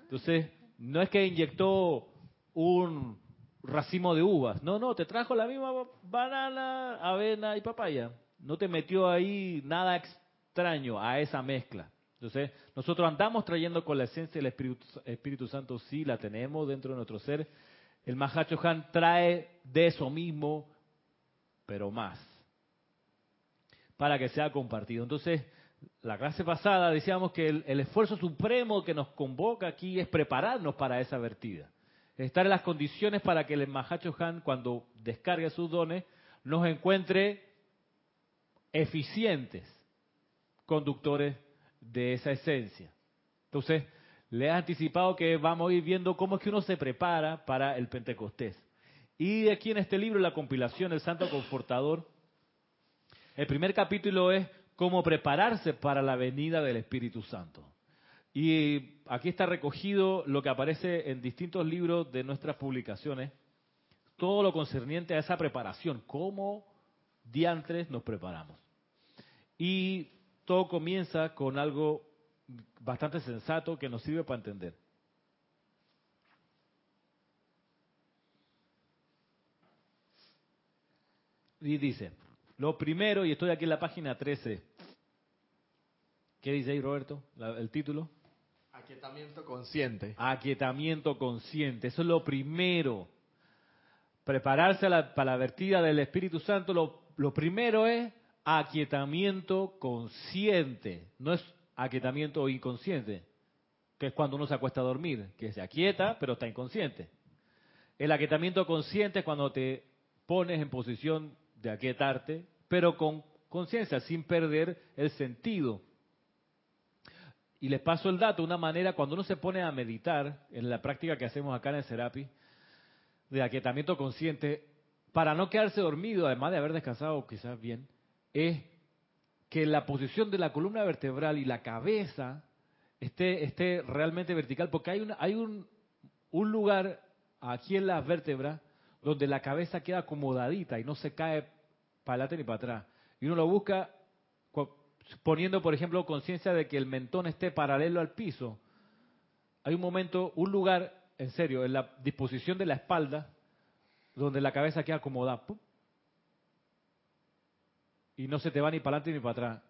Entonces, 0.02 0.50
no 0.78 1.02
es 1.02 1.08
que 1.08 1.26
inyectó 1.26 2.08
un 2.54 3.18
racimo 3.62 4.14
de 4.14 4.22
uvas. 4.22 4.62
No, 4.62 4.78
no, 4.78 4.94
te 4.94 5.04
trajo 5.04 5.34
la 5.34 5.46
misma 5.46 5.72
banana, 6.02 6.96
avena 6.96 7.56
y 7.56 7.60
papaya. 7.60 8.10
No 8.38 8.56
te 8.56 8.68
metió 8.68 9.08
ahí 9.08 9.62
nada 9.64 9.96
extraño 9.96 11.00
a 11.00 11.20
esa 11.20 11.42
mezcla. 11.42 11.90
Entonces, 12.14 12.50
nosotros 12.74 13.06
andamos 13.06 13.44
trayendo 13.44 13.84
con 13.84 13.98
la 13.98 14.04
esencia 14.04 14.38
del 14.40 14.46
Espíritu, 14.46 14.86
Espíritu 15.04 15.46
Santo, 15.48 15.78
sí, 15.78 16.04
la 16.04 16.16
tenemos 16.16 16.66
dentro 16.66 16.92
de 16.92 16.96
nuestro 16.96 17.18
ser. 17.18 17.46
El 18.04 18.16
Mahacho 18.16 18.58
Han 18.62 18.90
trae 18.90 19.60
de 19.64 19.86
eso 19.88 20.08
mismo, 20.08 20.70
pero 21.66 21.90
más, 21.90 22.18
para 23.96 24.18
que 24.18 24.28
sea 24.28 24.50
compartido. 24.50 25.02
Entonces, 25.02 25.44
la 26.02 26.18
clase 26.18 26.44
pasada 26.44 26.90
decíamos 26.90 27.32
que 27.32 27.48
el, 27.48 27.80
esfuerzo 27.80 28.16
supremo 28.16 28.84
que 28.84 28.94
nos 28.94 29.08
convoca 29.08 29.66
aquí 29.66 29.98
es 29.98 30.06
prepararnos 30.06 30.76
para 30.76 31.00
esa 31.00 31.18
vertida. 31.18 31.68
Estar 32.16 32.46
en 32.46 32.50
las 32.50 32.62
condiciones 32.62 33.22
para 33.22 33.46
que 33.46 33.54
el 33.54 33.66
Mahacho 33.66 34.14
Han, 34.18 34.40
cuando 34.40 34.86
descargue 34.94 35.50
sus 35.50 35.70
dones, 35.70 36.04
nos 36.44 36.66
encuentre 36.66 37.42
eficientes 38.72 39.64
conductores 40.64 41.36
de 41.80 42.12
esa 42.14 42.30
esencia. 42.30 42.90
Entonces, 43.46 43.84
le 44.30 44.46
he 44.46 44.50
anticipado 44.50 45.16
que 45.16 45.36
vamos 45.36 45.70
a 45.70 45.74
ir 45.74 45.82
viendo 45.82 46.16
cómo 46.16 46.36
es 46.36 46.42
que 46.42 46.48
uno 46.48 46.62
se 46.62 46.76
prepara 46.76 47.44
para 47.44 47.76
el 47.76 47.88
Pentecostés. 47.88 48.56
Y 49.18 49.48
aquí 49.48 49.70
en 49.70 49.78
este 49.78 49.98
libro, 49.98 50.20
la 50.20 50.34
compilación 50.34 50.90
del 50.90 51.00
Santo 51.00 51.28
Confortador, 51.30 52.08
el 53.34 53.46
primer 53.46 53.74
capítulo 53.74 54.30
es 54.30 54.46
cómo 54.76 55.02
prepararse 55.02 55.72
para 55.72 56.02
la 56.02 56.16
venida 56.16 56.62
del 56.62 56.76
Espíritu 56.76 57.22
Santo. 57.22 57.64
Y 58.32 59.00
aquí 59.06 59.30
está 59.30 59.46
recogido 59.46 60.22
lo 60.26 60.42
que 60.42 60.50
aparece 60.50 61.10
en 61.10 61.22
distintos 61.22 61.66
libros 61.66 62.12
de 62.12 62.22
nuestras 62.22 62.56
publicaciones, 62.56 63.32
todo 64.16 64.42
lo 64.42 64.52
concerniente 64.52 65.14
a 65.14 65.18
esa 65.18 65.38
preparación, 65.38 66.02
cómo 66.06 66.66
diantres 67.24 67.90
nos 67.90 68.02
preparamos. 68.02 68.58
Y 69.58 70.10
todo 70.44 70.68
comienza 70.68 71.34
con 71.34 71.58
algo 71.58 72.02
bastante 72.80 73.20
sensato 73.20 73.78
que 73.78 73.88
nos 73.88 74.02
sirve 74.02 74.22
para 74.22 74.38
entender. 74.38 74.76
Y 81.62 81.78
dice, 81.78 82.12
lo 82.58 82.78
primero, 82.78 83.24
y 83.24 83.32
estoy 83.32 83.50
aquí 83.50 83.64
en 83.64 83.70
la 83.70 83.80
página 83.80 84.16
13. 84.16 84.62
¿Qué 86.40 86.52
dice 86.52 86.72
ahí, 86.72 86.80
Roberto? 86.80 87.22
el 87.38 87.70
título. 87.70 88.08
Aquietamiento 88.72 89.44
consciente. 89.44 90.14
Aquietamiento 90.16 91.18
consciente. 91.18 91.88
Eso 91.88 92.02
es 92.02 92.08
lo 92.08 92.22
primero. 92.22 93.08
Prepararse 94.24 94.88
para 95.14 95.32
la 95.32 95.36
vertida 95.36 95.82
del 95.82 95.98
Espíritu 95.98 96.40
Santo. 96.40 96.72
Lo, 96.72 97.02
lo 97.16 97.32
primero 97.32 97.86
es 97.86 98.12
aquietamiento 98.44 99.76
consciente, 99.80 101.08
no 101.18 101.32
es 101.32 101.44
aquietamiento 101.74 102.48
inconsciente, 102.48 103.24
que 103.98 104.06
es 104.06 104.12
cuando 104.12 104.36
uno 104.36 104.46
se 104.46 104.54
acuesta 104.54 104.80
a 104.80 104.84
dormir, 104.84 105.30
que 105.36 105.52
se 105.52 105.60
aquieta 105.60 106.16
pero 106.20 106.34
está 106.34 106.46
inconsciente. 106.46 107.10
El 107.98 108.12
aquietamiento 108.12 108.64
consciente 108.64 109.18
es 109.18 109.24
cuando 109.24 109.50
te 109.50 109.82
pones 110.26 110.60
en 110.60 110.70
posición 110.70 111.36
de 111.66 111.72
aquietarte, 111.72 112.46
pero 112.68 112.96
con 112.96 113.22
conciencia, 113.48 114.00
sin 114.00 114.22
perder 114.22 114.80
el 114.96 115.10
sentido. 115.10 115.80
Y 117.60 117.68
les 117.68 117.80
paso 117.80 118.08
el 118.08 118.18
dato, 118.18 118.44
una 118.44 118.56
manera, 118.56 118.92
cuando 118.92 119.14
uno 119.14 119.24
se 119.24 119.36
pone 119.36 119.62
a 119.62 119.72
meditar, 119.72 120.46
en 120.50 120.70
la 120.70 120.80
práctica 120.80 121.16
que 121.16 121.24
hacemos 121.24 121.56
acá 121.56 121.70
en 121.70 121.76
el 121.76 121.84
Serapi, 121.84 122.28
de 123.30 123.42
aquietamiento 123.42 123.96
consciente, 123.96 124.64
para 125.12 125.34
no 125.34 125.50
quedarse 125.50 125.80
dormido, 125.80 126.26
además 126.26 126.52
de 126.52 126.58
haber 126.58 126.72
descansado 126.72 127.26
quizás 127.26 127.60
bien, 127.60 127.88
es 128.32 128.62
que 129.48 129.66
la 129.66 129.86
posición 129.86 130.30
de 130.30 130.38
la 130.38 130.52
columna 130.52 130.84
vertebral 130.84 131.38
y 131.38 131.44
la 131.44 131.62
cabeza 131.62 132.44
esté, 133.00 133.44
esté 133.44 133.82
realmente 133.82 134.34
vertical, 134.34 134.68
porque 134.70 134.90
hay, 134.90 135.08
hay 135.18 135.34
un, 135.34 135.66
un 136.30 136.52
lugar 136.52 137.00
aquí 137.40 137.76
en 137.76 137.86
las 137.86 138.06
vértebras 138.06 138.60
donde 139.02 139.26
la 139.26 139.40
cabeza 139.40 139.82
queda 139.82 140.00
acomodadita 140.00 140.78
y 140.78 140.84
no 140.84 140.94
se 140.94 141.14
cae 141.14 141.46
para 142.06 142.22
adelante 142.22 142.36
ni 142.36 142.44
para 142.44 142.56
atrás. 142.56 142.86
Y 143.20 143.26
uno 143.26 143.34
lo 143.34 143.48
busca 143.48 143.90
poniendo, 145.24 145.60
por 145.60 145.74
ejemplo, 145.74 146.06
conciencia 146.06 146.54
de 146.54 146.68
que 146.68 146.76
el 146.76 146.86
mentón 146.86 147.26
esté 147.26 147.50
paralelo 147.50 148.00
al 148.00 148.12
piso. 148.12 148.60
Hay 149.64 149.74
un 149.74 149.80
momento, 149.80 150.32
un 150.36 150.52
lugar, 150.52 150.94
en 151.18 151.30
serio, 151.32 151.64
en 151.64 151.72
la 151.72 151.90
disposición 152.04 152.58
de 152.58 152.66
la 152.66 152.74
espalda, 152.74 153.34
donde 154.14 154.40
la 154.40 154.52
cabeza 154.52 154.84
queda 154.84 154.96
acomodada. 154.96 155.42
Y 158.16 158.28
no 158.28 158.38
se 158.38 158.52
te 158.52 158.60
va 158.60 158.70
ni 158.70 158.78
para 158.78 158.98
adelante 158.98 159.12
ni 159.12 159.20
para 159.20 159.32
atrás. 159.32 159.62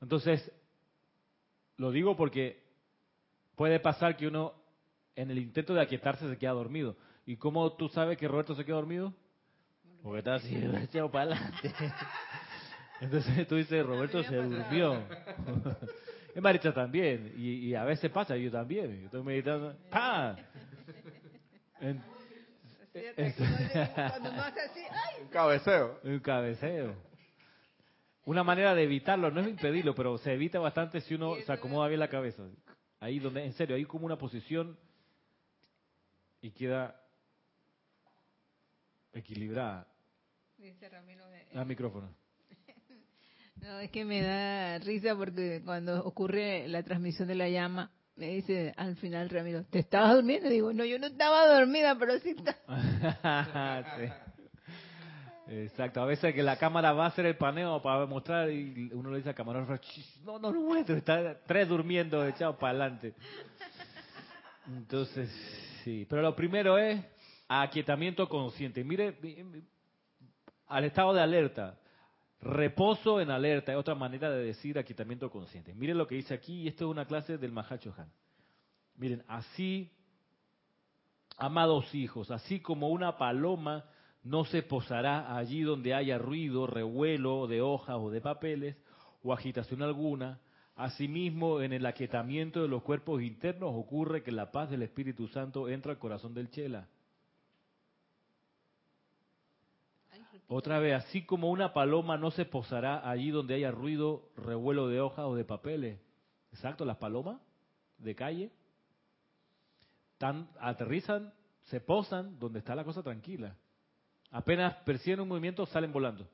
Entonces, 0.00 0.50
lo 1.76 1.90
digo 1.90 2.16
porque 2.16 2.62
puede 3.54 3.80
pasar 3.80 4.16
que 4.16 4.26
uno 4.26 4.54
en 5.14 5.30
el 5.30 5.38
intento 5.38 5.74
de 5.74 5.82
aquietarse 5.82 6.26
se 6.26 6.38
queda 6.38 6.52
dormido. 6.52 6.96
¿Y 7.26 7.36
cómo 7.36 7.74
tú 7.74 7.90
sabes 7.90 8.16
que 8.16 8.28
Roberto 8.28 8.54
se 8.54 8.64
queda 8.64 8.76
dormido? 8.76 9.12
Porque 10.02 10.18
está 10.18 10.34
así, 10.36 10.54
echado 10.82 11.10
para 11.10 11.32
adelante. 11.32 11.74
Entonces 13.00 13.46
tú 13.48 13.56
dices, 13.56 13.84
Roberto 13.84 14.22
se 14.24 14.36
durmió. 14.36 15.02
Es 16.32 16.40
Maricha 16.40 16.72
también, 16.72 17.34
y, 17.36 17.74
a 17.74 17.82
veces 17.82 18.08
pasa, 18.08 18.36
yo 18.36 18.52
también. 18.52 19.00
Yo 19.00 19.06
estoy 19.06 19.22
meditando, 19.24 19.76
¡pam! 19.90 20.36
Un 21.82 22.02
cabeceo. 25.28 25.98
Un 26.04 26.20
cabeceo. 26.20 26.94
Una 28.26 28.44
manera 28.44 28.76
de 28.76 28.84
evitarlo, 28.84 29.32
no 29.32 29.40
es 29.40 29.48
impedirlo, 29.48 29.92
pero 29.96 30.18
se 30.18 30.32
evita 30.32 30.60
bastante 30.60 31.00
si 31.00 31.14
uno 31.14 31.34
se 31.44 31.52
acomoda 31.52 31.88
bien 31.88 31.98
la 31.98 32.06
cabeza. 32.06 32.44
Ahí 33.00 33.18
donde, 33.18 33.44
en 33.44 33.52
serio, 33.54 33.74
hay 33.74 33.84
como 33.84 34.06
una 34.06 34.16
posición 34.16 34.78
y 36.40 36.52
queda 36.52 36.99
equilibrada. 39.12 39.86
Dice 40.58 40.88
Ramiro. 40.88 41.24
Ah, 41.54 41.64
micrófono. 41.64 42.14
No, 43.56 43.78
es 43.78 43.90
que 43.90 44.06
me 44.06 44.22
da 44.22 44.78
risa 44.78 45.14
porque 45.14 45.60
cuando 45.62 46.02
ocurre 46.06 46.66
la 46.66 46.82
transmisión 46.82 47.28
de 47.28 47.34
la 47.34 47.46
llama, 47.50 47.90
me 48.16 48.28
dice 48.28 48.72
al 48.74 48.96
final 48.96 49.28
Ramiro, 49.28 49.64
¿te 49.64 49.80
estabas 49.80 50.14
durmiendo? 50.14 50.48
Y 50.48 50.52
digo, 50.52 50.72
no, 50.72 50.82
yo 50.82 50.98
no 50.98 51.08
estaba 51.08 51.46
dormida, 51.46 51.94
pero 51.98 52.18
sí 52.20 52.30
estaba. 52.30 53.84
Exacto, 55.46 56.00
a 56.00 56.06
veces 56.06 56.34
que 56.34 56.42
la 56.42 56.56
cámara 56.56 56.94
va 56.94 57.04
a 57.04 57.08
hacer 57.08 57.26
el 57.26 57.36
paneo 57.36 57.82
para 57.82 58.06
mostrar 58.06 58.50
y 58.50 58.90
uno 58.94 59.10
le 59.10 59.18
dice 59.18 59.28
a 59.28 59.34
cámara, 59.34 59.66
no, 60.24 60.38
no 60.38 60.52
lo 60.52 60.60
muestro, 60.62 60.96
está 60.96 61.38
tres 61.46 61.68
durmiendo 61.68 62.26
echados 62.26 62.56
para 62.56 62.70
adelante. 62.70 63.12
Entonces, 64.68 65.28
Sí, 65.84 66.06
pero 66.08 66.22
lo 66.22 66.36
primero 66.36 66.78
es 66.78 67.02
aquietamiento 67.58 68.28
consciente. 68.28 68.84
Mire, 68.84 69.16
al 70.68 70.84
estado 70.84 71.12
de 71.12 71.20
alerta, 71.20 71.78
reposo 72.40 73.20
en 73.20 73.30
alerta, 73.30 73.72
es 73.72 73.78
otra 73.78 73.94
manera 73.94 74.30
de 74.30 74.44
decir 74.44 74.78
aquietamiento 74.78 75.30
consciente. 75.30 75.74
Miren 75.74 75.98
lo 75.98 76.06
que 76.06 76.14
dice 76.14 76.34
aquí, 76.34 76.62
y 76.62 76.68
esto 76.68 76.84
es 76.84 76.90
una 76.90 77.06
clase 77.06 77.38
del 77.38 77.52
Mahacho 77.52 77.92
Han. 77.98 78.10
Miren, 78.96 79.24
así, 79.26 79.90
amados 81.36 81.94
hijos, 81.94 82.30
así 82.30 82.60
como 82.60 82.88
una 82.88 83.18
paloma 83.18 83.84
no 84.22 84.44
se 84.44 84.62
posará 84.62 85.36
allí 85.36 85.62
donde 85.62 85.94
haya 85.94 86.18
ruido, 86.18 86.66
revuelo 86.66 87.46
de 87.46 87.62
hojas 87.62 87.96
o 87.98 88.10
de 88.10 88.20
papeles, 88.20 88.76
o 89.22 89.32
agitación 89.32 89.82
alguna, 89.82 90.40
Asimismo, 90.76 91.60
en 91.60 91.74
el 91.74 91.84
aquietamiento 91.84 92.62
de 92.62 92.68
los 92.68 92.82
cuerpos 92.82 93.20
internos 93.20 93.70
ocurre 93.74 94.22
que 94.22 94.32
la 94.32 94.50
paz 94.50 94.70
del 94.70 94.82
Espíritu 94.82 95.28
Santo 95.28 95.68
entra 95.68 95.92
al 95.92 95.98
corazón 95.98 96.32
del 96.32 96.48
Chela. 96.48 96.88
Otra 100.52 100.80
vez, 100.80 100.94
así 100.94 101.24
como 101.24 101.48
una 101.48 101.72
paloma 101.72 102.18
no 102.18 102.32
se 102.32 102.44
posará 102.44 103.08
allí 103.08 103.30
donde 103.30 103.54
haya 103.54 103.70
ruido, 103.70 104.32
revuelo 104.36 104.88
de 104.88 105.00
hojas 105.00 105.26
o 105.26 105.36
de 105.36 105.44
papeles. 105.44 106.00
Exacto, 106.50 106.84
las 106.84 106.96
palomas 106.96 107.40
de 107.98 108.16
calle 108.16 108.50
tan, 110.18 110.50
aterrizan, 110.58 111.32
se 111.66 111.80
posan 111.80 112.40
donde 112.40 112.58
está 112.58 112.74
la 112.74 112.82
cosa 112.82 113.00
tranquila. 113.00 113.56
Apenas 114.32 114.74
perciben 114.84 115.20
un 115.20 115.28
movimiento, 115.28 115.66
salen 115.66 115.92
volando. 115.92 116.28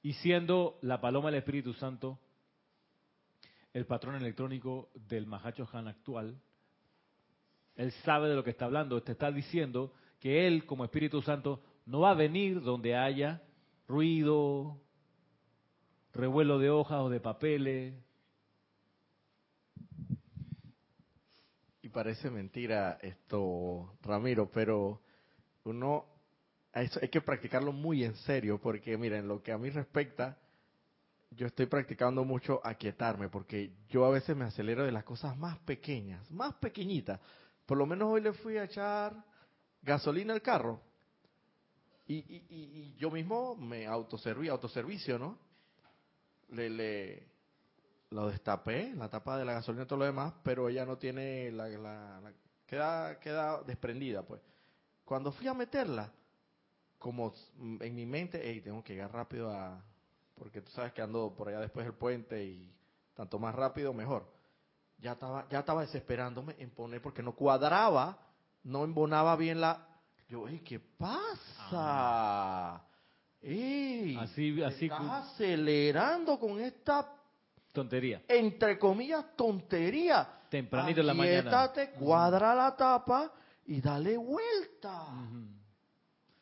Y 0.00 0.14
siendo 0.14 0.78
la 0.80 1.02
paloma 1.02 1.30
del 1.30 1.40
Espíritu 1.40 1.74
Santo 1.74 2.18
el 3.74 3.84
patrón 3.84 4.14
electrónico 4.14 4.88
del 4.94 5.26
Mahacho 5.26 5.68
Han 5.70 5.86
actual, 5.86 6.40
él 7.76 7.92
sabe 8.06 8.30
de 8.30 8.36
lo 8.36 8.42
que 8.42 8.50
está 8.50 8.64
hablando, 8.64 9.02
te 9.02 9.12
está 9.12 9.30
diciendo 9.30 9.92
que 10.18 10.46
él 10.46 10.64
como 10.64 10.86
Espíritu 10.86 11.20
Santo 11.20 11.62
no 11.86 12.00
va 12.00 12.10
a 12.10 12.14
venir 12.14 12.60
donde 12.62 12.96
haya 12.96 13.42
ruido, 13.88 14.80
revuelo 16.12 16.58
de 16.58 16.70
hojas 16.70 17.00
o 17.00 17.08
de 17.08 17.20
papeles. 17.20 17.94
Y 21.82 21.88
parece 21.88 22.30
mentira 22.30 22.98
esto, 23.02 23.96
Ramiro, 24.02 24.50
pero 24.50 25.00
uno 25.64 26.06
hay 26.72 26.88
que 26.88 27.20
practicarlo 27.20 27.72
muy 27.72 28.04
en 28.04 28.14
serio, 28.16 28.58
porque 28.58 28.96
miren, 28.96 29.28
lo 29.28 29.42
que 29.42 29.52
a 29.52 29.58
mí 29.58 29.68
respecta, 29.68 30.38
yo 31.30 31.46
estoy 31.46 31.66
practicando 31.66 32.24
mucho 32.24 32.60
aquietarme 32.64 33.28
porque 33.28 33.72
yo 33.88 34.04
a 34.04 34.10
veces 34.10 34.36
me 34.36 34.44
acelero 34.44 34.84
de 34.84 34.92
las 34.92 35.04
cosas 35.04 35.36
más 35.36 35.58
pequeñas, 35.60 36.30
más 36.30 36.54
pequeñitas. 36.54 37.20
Por 37.66 37.78
lo 37.78 37.86
menos 37.86 38.08
hoy 38.10 38.20
le 38.20 38.32
fui 38.34 38.58
a 38.58 38.64
echar 38.64 39.14
gasolina 39.82 40.34
al 40.34 40.42
carro 40.42 40.80
y, 42.06 42.14
y, 42.14 42.46
y, 42.50 42.96
yo 42.98 43.10
mismo 43.10 43.54
me 43.56 43.86
autoserví, 43.86 44.48
autoservicio, 44.48 45.18
¿no? 45.18 45.38
Le, 46.50 46.68
le 46.68 47.32
lo 48.12 48.28
destapé, 48.28 48.92
la 48.94 49.08
tapa 49.08 49.38
de 49.38 49.44
la 49.44 49.54
gasolina 49.54 49.84
y 49.84 49.86
todo 49.86 50.00
lo 50.00 50.04
demás, 50.04 50.34
pero 50.42 50.68
ella 50.68 50.84
no 50.84 50.98
tiene 50.98 51.50
la, 51.50 52.20
queda, 52.66 53.18
queda 53.18 53.62
desprendida, 53.62 54.22
pues. 54.22 54.40
Cuando 55.04 55.32
fui 55.32 55.48
a 55.48 55.54
meterla, 55.54 56.12
como 56.98 57.32
en 57.58 57.94
mi 57.94 58.06
mente, 58.06 58.40
hey, 58.42 58.60
tengo 58.60 58.82
que 58.84 58.94
llegar 58.94 59.12
rápido 59.12 59.50
a, 59.50 59.82
porque 60.34 60.60
tú 60.60 60.70
sabes 60.70 60.92
que 60.92 61.02
ando 61.02 61.34
por 61.34 61.48
allá 61.48 61.60
después 61.60 61.84
del 61.84 61.94
puente 61.94 62.44
y 62.44 62.72
tanto 63.14 63.38
más 63.38 63.54
rápido 63.54 63.92
mejor. 63.92 64.30
Ya 64.98 65.12
estaba, 65.12 65.48
ya 65.48 65.60
estaba 65.60 65.80
desesperándome 65.80 66.54
en 66.58 66.70
poner 66.70 67.02
porque 67.02 67.22
no 67.22 67.34
cuadraba, 67.34 68.18
no 68.62 68.84
embonaba 68.84 69.34
bien 69.36 69.60
la. 69.60 69.88
Yo, 70.28 70.44
¿qué 70.64 70.78
pasa? 70.78 71.61
Ey, 73.40 74.16
así, 74.16 74.62
así 74.62 74.84
estás 74.86 75.32
acelerando 75.32 76.38
con 76.38 76.60
esta 76.60 77.12
tontería. 77.72 78.22
Entre 78.28 78.78
comillas, 78.78 79.36
tontería. 79.36 80.28
Tempranito 80.48 81.00
en 81.00 81.06
la 81.06 81.14
mañana. 81.14 81.72
cuadra 81.98 82.54
la 82.54 82.76
tapa 82.76 83.32
y 83.66 83.80
dale 83.80 84.16
vuelta. 84.16 85.06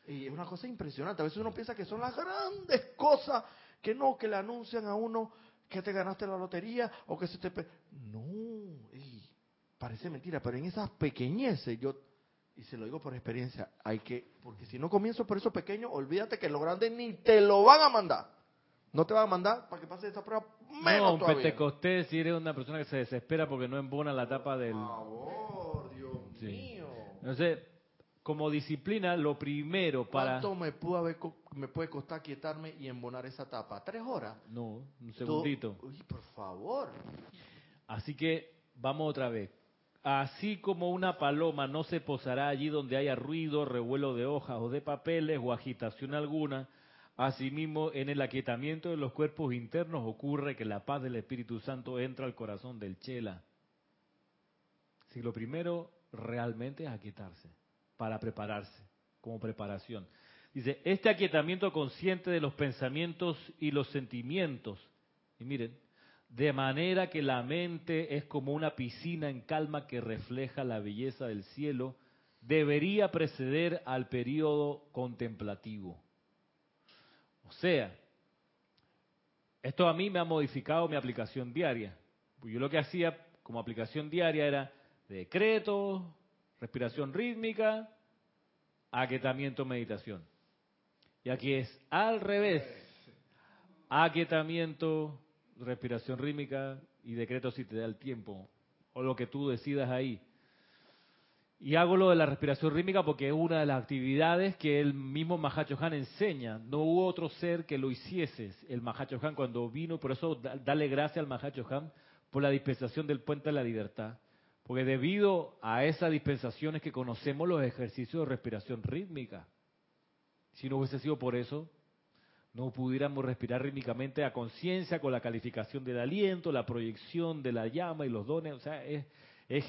Y 0.07 0.27
es 0.27 0.31
una 0.31 0.45
cosa 0.45 0.67
impresionante. 0.67 1.21
A 1.21 1.25
veces 1.25 1.37
uno 1.37 1.53
piensa 1.53 1.73
que 1.73 1.85
son 1.85 2.01
las 2.01 2.15
grandes 2.15 2.93
cosas 2.97 3.43
que 3.81 3.95
no, 3.95 4.17
que 4.17 4.27
le 4.27 4.35
anuncian 4.35 4.85
a 4.85 4.95
uno 4.95 5.31
que 5.67 5.81
te 5.81 5.93
ganaste 5.93 6.27
la 6.27 6.37
lotería 6.37 6.91
o 7.07 7.17
que 7.17 7.27
se 7.27 7.37
te... 7.37 7.51
No, 8.11 8.21
parece 9.77 10.09
mentira, 10.09 10.41
pero 10.41 10.57
en 10.57 10.65
esas 10.65 10.89
pequeñeces 10.91 11.79
yo, 11.79 11.95
y 12.55 12.63
se 12.63 12.77
lo 12.77 12.85
digo 12.85 12.99
por 12.99 13.13
experiencia, 13.13 13.69
hay 13.83 13.99
que, 13.99 14.33
porque 14.43 14.65
si 14.65 14.77
no 14.77 14.89
comienzo 14.89 15.25
por 15.25 15.37
eso 15.37 15.51
pequeño, 15.51 15.89
olvídate 15.89 16.37
que 16.37 16.49
lo 16.49 16.59
grande 16.59 16.89
ni 16.89 17.13
te 17.13 17.41
lo 17.41 17.63
van 17.63 17.81
a 17.81 17.89
mandar. 17.89 18.41
No 18.93 19.05
te 19.05 19.13
van 19.13 19.23
a 19.23 19.27
mandar 19.27 19.69
para 19.69 19.81
que 19.81 19.87
pases 19.87 20.11
esa 20.11 20.23
prueba 20.23 20.45
menos 20.83 21.19
No, 21.19 21.25
un 21.25 21.51
costé 21.51 22.03
si 22.05 22.19
eres 22.19 22.33
una 22.33 22.53
persona 22.53 22.77
que 22.79 22.85
se 22.85 22.97
desespera 22.97 23.47
porque 23.47 23.67
no 23.67 23.77
embona 23.77 24.11
la 24.11 24.27
tapa 24.27 24.57
del... 24.57 24.73
Por 24.73 24.87
favor, 24.87 25.95
Dios 25.95 26.41
mío. 26.41 26.87
Sé, 27.35 27.65
como 28.21 28.49
disciplina, 28.49 29.15
lo 29.15 29.39
primero 29.39 30.09
para... 30.09 30.41
¿Cuánto 30.41 30.55
me, 30.55 30.73
pudo 30.73 30.97
haber 30.97 31.17
me 31.55 31.69
puede 31.69 31.89
costar 31.89 32.21
quietarme 32.21 32.75
y 32.79 32.87
embonar 32.87 33.25
esa 33.25 33.49
tapa? 33.49 33.81
¿Tres 33.83 34.01
horas? 34.05 34.35
No, 34.49 34.83
un 34.99 35.13
segundito. 35.13 35.77
Uy, 35.81 35.97
por 36.03 36.21
favor. 36.35 36.89
Así 37.87 38.15
que 38.15 38.53
vamos 38.75 39.09
otra 39.09 39.29
vez. 39.29 39.49
Así 40.03 40.57
como 40.57 40.89
una 40.89 41.19
paloma 41.19 41.67
no 41.67 41.83
se 41.83 42.01
posará 42.01 42.47
allí 42.47 42.69
donde 42.69 42.97
haya 42.97 43.15
ruido, 43.15 43.65
revuelo 43.65 44.15
de 44.15 44.25
hojas 44.25 44.57
o 44.59 44.69
de 44.69 44.81
papeles 44.81 45.39
o 45.41 45.53
agitación 45.53 46.15
alguna, 46.15 46.67
asimismo 47.17 47.91
en 47.93 48.09
el 48.09 48.21
aquietamiento 48.21 48.89
de 48.89 48.97
los 48.97 49.13
cuerpos 49.13 49.53
internos 49.53 50.03
ocurre 50.05 50.55
que 50.55 50.65
la 50.65 50.85
paz 50.85 51.03
del 51.03 51.17
Espíritu 51.17 51.59
Santo 51.59 51.99
entra 51.99 52.25
al 52.25 52.33
corazón 52.33 52.79
del 52.79 52.97
chela. 52.97 53.43
Si 55.09 55.21
lo 55.21 55.31
primero 55.31 55.91
realmente 56.11 56.85
es 56.85 56.89
aquietarse, 56.89 57.49
para 57.95 58.19
prepararse, 58.19 58.83
como 59.19 59.39
preparación. 59.39 60.07
Dice, 60.51 60.81
este 60.83 61.09
aquietamiento 61.09 61.71
consciente 61.71 62.31
de 62.31 62.41
los 62.41 62.53
pensamientos 62.55 63.37
y 63.59 63.69
los 63.69 63.87
sentimientos, 63.89 64.79
y 65.39 65.45
miren, 65.45 65.77
de 66.31 66.53
manera 66.53 67.09
que 67.09 67.21
la 67.21 67.43
mente 67.43 68.15
es 68.15 68.23
como 68.25 68.53
una 68.53 68.73
piscina 68.75 69.29
en 69.29 69.41
calma 69.41 69.85
que 69.85 69.99
refleja 69.99 70.63
la 70.63 70.79
belleza 70.79 71.27
del 71.27 71.43
cielo, 71.43 71.95
debería 72.39 73.11
preceder 73.11 73.81
al 73.85 74.07
periodo 74.07 74.85
contemplativo. 74.93 76.01
O 77.47 77.51
sea, 77.51 77.93
esto 79.61 79.87
a 79.87 79.93
mí 79.93 80.09
me 80.09 80.19
ha 80.19 80.23
modificado 80.23 80.87
mi 80.87 80.95
aplicación 80.95 81.51
diaria. 81.53 81.97
Yo 82.43 82.59
lo 82.59 82.69
que 82.69 82.77
hacía 82.77 83.17
como 83.43 83.59
aplicación 83.59 84.09
diaria 84.09 84.47
era 84.47 84.71
decreto, 85.09 86.15
respiración 86.61 87.13
rítmica, 87.13 87.89
aquietamiento, 88.89 89.65
meditación. 89.65 90.23
Y 91.25 91.29
aquí 91.29 91.53
es 91.53 91.85
al 91.89 92.21
revés. 92.21 92.63
Aquietamiento, 93.89 95.19
respiración 95.65 96.17
rítmica 96.17 96.79
y 97.03 97.13
decreto 97.13 97.51
si 97.51 97.65
te 97.65 97.75
da 97.77 97.85
el 97.85 97.95
tiempo 97.95 98.49
o 98.93 99.01
lo 99.01 99.15
que 99.15 99.27
tú 99.27 99.49
decidas 99.49 99.89
ahí. 99.89 100.19
Y 101.59 101.75
hago 101.75 101.95
lo 101.95 102.09
de 102.09 102.15
la 102.15 102.25
respiración 102.25 102.73
rítmica 102.73 103.03
porque 103.05 103.27
es 103.27 103.33
una 103.33 103.59
de 103.59 103.67
las 103.67 103.83
actividades 103.83 104.55
que 104.57 104.79
el 104.79 104.95
mismo 104.95 105.37
Mahacho 105.37 105.77
Han 105.79 105.93
enseña. 105.93 106.57
No 106.57 106.79
hubo 106.79 107.05
otro 107.05 107.29
ser 107.29 107.65
que 107.67 107.77
lo 107.77 107.91
hiciese. 107.91 108.51
El 108.67 108.81
Mahacho 108.81 109.19
Han 109.21 109.35
cuando 109.35 109.69
vino, 109.69 109.99
por 109.99 110.11
eso 110.11 110.33
da- 110.35 110.55
dale 110.57 110.87
gracias 110.87 111.17
al 111.19 111.27
Mahacho 111.27 111.65
Han 111.69 111.91
por 112.31 112.41
la 112.41 112.49
dispensación 112.49 113.05
del 113.05 113.21
puente 113.21 113.49
de 113.49 113.53
la 113.53 113.63
libertad. 113.63 114.17
Porque 114.63 114.83
debido 114.83 115.59
a 115.61 115.85
esas 115.85 116.11
dispensaciones 116.11 116.81
que 116.81 116.91
conocemos 116.91 117.47
los 117.47 117.61
ejercicios 117.63 118.23
de 118.23 118.29
respiración 118.29 118.81
rítmica. 118.81 119.47
Si 120.53 120.67
no 120.67 120.77
hubiese 120.77 120.97
sido 120.97 121.19
por 121.19 121.35
eso, 121.35 121.69
no 122.53 122.71
pudiéramos 122.71 123.23
respirar 123.23 123.63
rítmicamente 123.63 124.25
a 124.25 124.33
conciencia 124.33 124.99
con 124.99 125.11
la 125.11 125.21
calificación 125.21 125.85
del 125.85 125.99
aliento, 125.99 126.51
la 126.51 126.65
proyección 126.65 127.41
de 127.41 127.53
la 127.53 127.67
llama 127.67 128.05
y 128.05 128.09
los 128.09 128.27
dones. 128.27 128.53
O 128.53 128.59
sea, 128.59 128.83
es, 128.83 129.05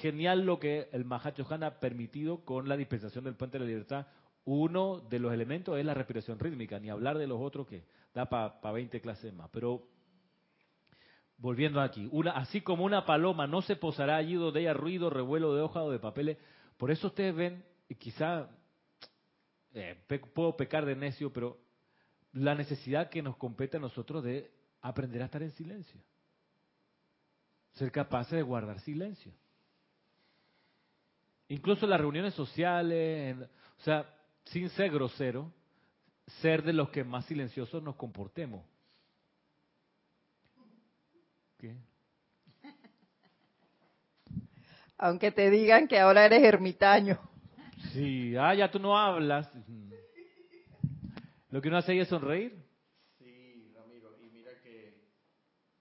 genial 0.00 0.44
lo 0.44 0.58
que 0.58 0.88
el 0.92 1.04
Mahacho 1.04 1.46
Han 1.50 1.62
ha 1.62 1.78
permitido 1.78 2.44
con 2.44 2.68
la 2.68 2.76
dispensación 2.76 3.24
del 3.24 3.34
puente 3.34 3.58
de 3.58 3.64
la 3.64 3.70
libertad. 3.70 4.06
Uno 4.44 4.98
de 4.98 5.20
los 5.20 5.32
elementos 5.32 5.78
es 5.78 5.84
la 5.84 5.94
respiración 5.94 6.38
rítmica, 6.40 6.80
ni 6.80 6.90
hablar 6.90 7.18
de 7.18 7.28
los 7.28 7.40
otros 7.40 7.68
que 7.68 7.84
da 8.12 8.26
para 8.26 8.72
20 8.72 9.00
clases 9.00 9.32
más. 9.32 9.48
Pero 9.52 9.86
volviendo 11.38 11.80
aquí, 11.80 12.08
una, 12.10 12.32
así 12.32 12.62
como 12.62 12.84
una 12.84 13.06
paloma 13.06 13.46
no 13.46 13.62
se 13.62 13.76
posará 13.76 14.16
allí 14.16 14.34
donde 14.34 14.60
haya 14.60 14.74
ruido, 14.74 15.08
revuelo 15.08 15.54
de 15.54 15.62
hojas 15.62 15.84
o 15.84 15.90
de 15.92 16.00
papeles. 16.00 16.36
Por 16.76 16.90
eso 16.90 17.08
ustedes 17.08 17.34
ven, 17.34 17.64
y 17.88 17.94
quizá 17.94 18.48
eh, 19.72 19.96
puedo 20.34 20.56
pecar 20.56 20.84
de 20.84 20.96
necio, 20.96 21.32
pero 21.32 21.58
la 22.32 22.54
necesidad 22.54 23.10
que 23.10 23.22
nos 23.22 23.36
compete 23.36 23.76
a 23.76 23.80
nosotros 23.80 24.24
de 24.24 24.50
aprender 24.80 25.22
a 25.22 25.26
estar 25.26 25.42
en 25.42 25.50
silencio. 25.52 26.00
Ser 27.74 27.90
capaces 27.90 28.32
de 28.32 28.42
guardar 28.42 28.80
silencio. 28.80 29.32
Incluso 31.48 31.84
en 31.84 31.90
las 31.90 32.00
reuniones 32.00 32.34
sociales, 32.34 33.36
en- 33.36 33.42
o 33.42 33.82
sea, 33.84 34.08
sin 34.44 34.68
ser 34.70 34.90
grosero, 34.90 35.52
ser 36.40 36.62
de 36.62 36.72
los 36.72 36.88
que 36.90 37.04
más 37.04 37.24
silenciosos 37.26 37.82
nos 37.82 37.96
comportemos. 37.96 38.64
¿Qué? 41.58 41.76
Aunque 44.98 45.32
te 45.32 45.50
digan 45.50 45.88
que 45.88 45.98
ahora 45.98 46.24
eres 46.24 46.42
ermitaño. 46.44 47.18
Sí, 47.92 48.36
ah, 48.36 48.54
ya 48.54 48.70
tú 48.70 48.78
no 48.78 48.96
hablas. 48.96 49.50
Lo 51.52 51.60
que 51.60 51.68
uno 51.68 51.76
hace 51.76 51.92
ahí 51.92 52.00
es 52.00 52.08
sonreír. 52.08 52.56
Sí, 53.18 53.70
Ramiro, 53.76 54.16
y 54.18 54.30
mira 54.30 54.58
que, 54.62 55.04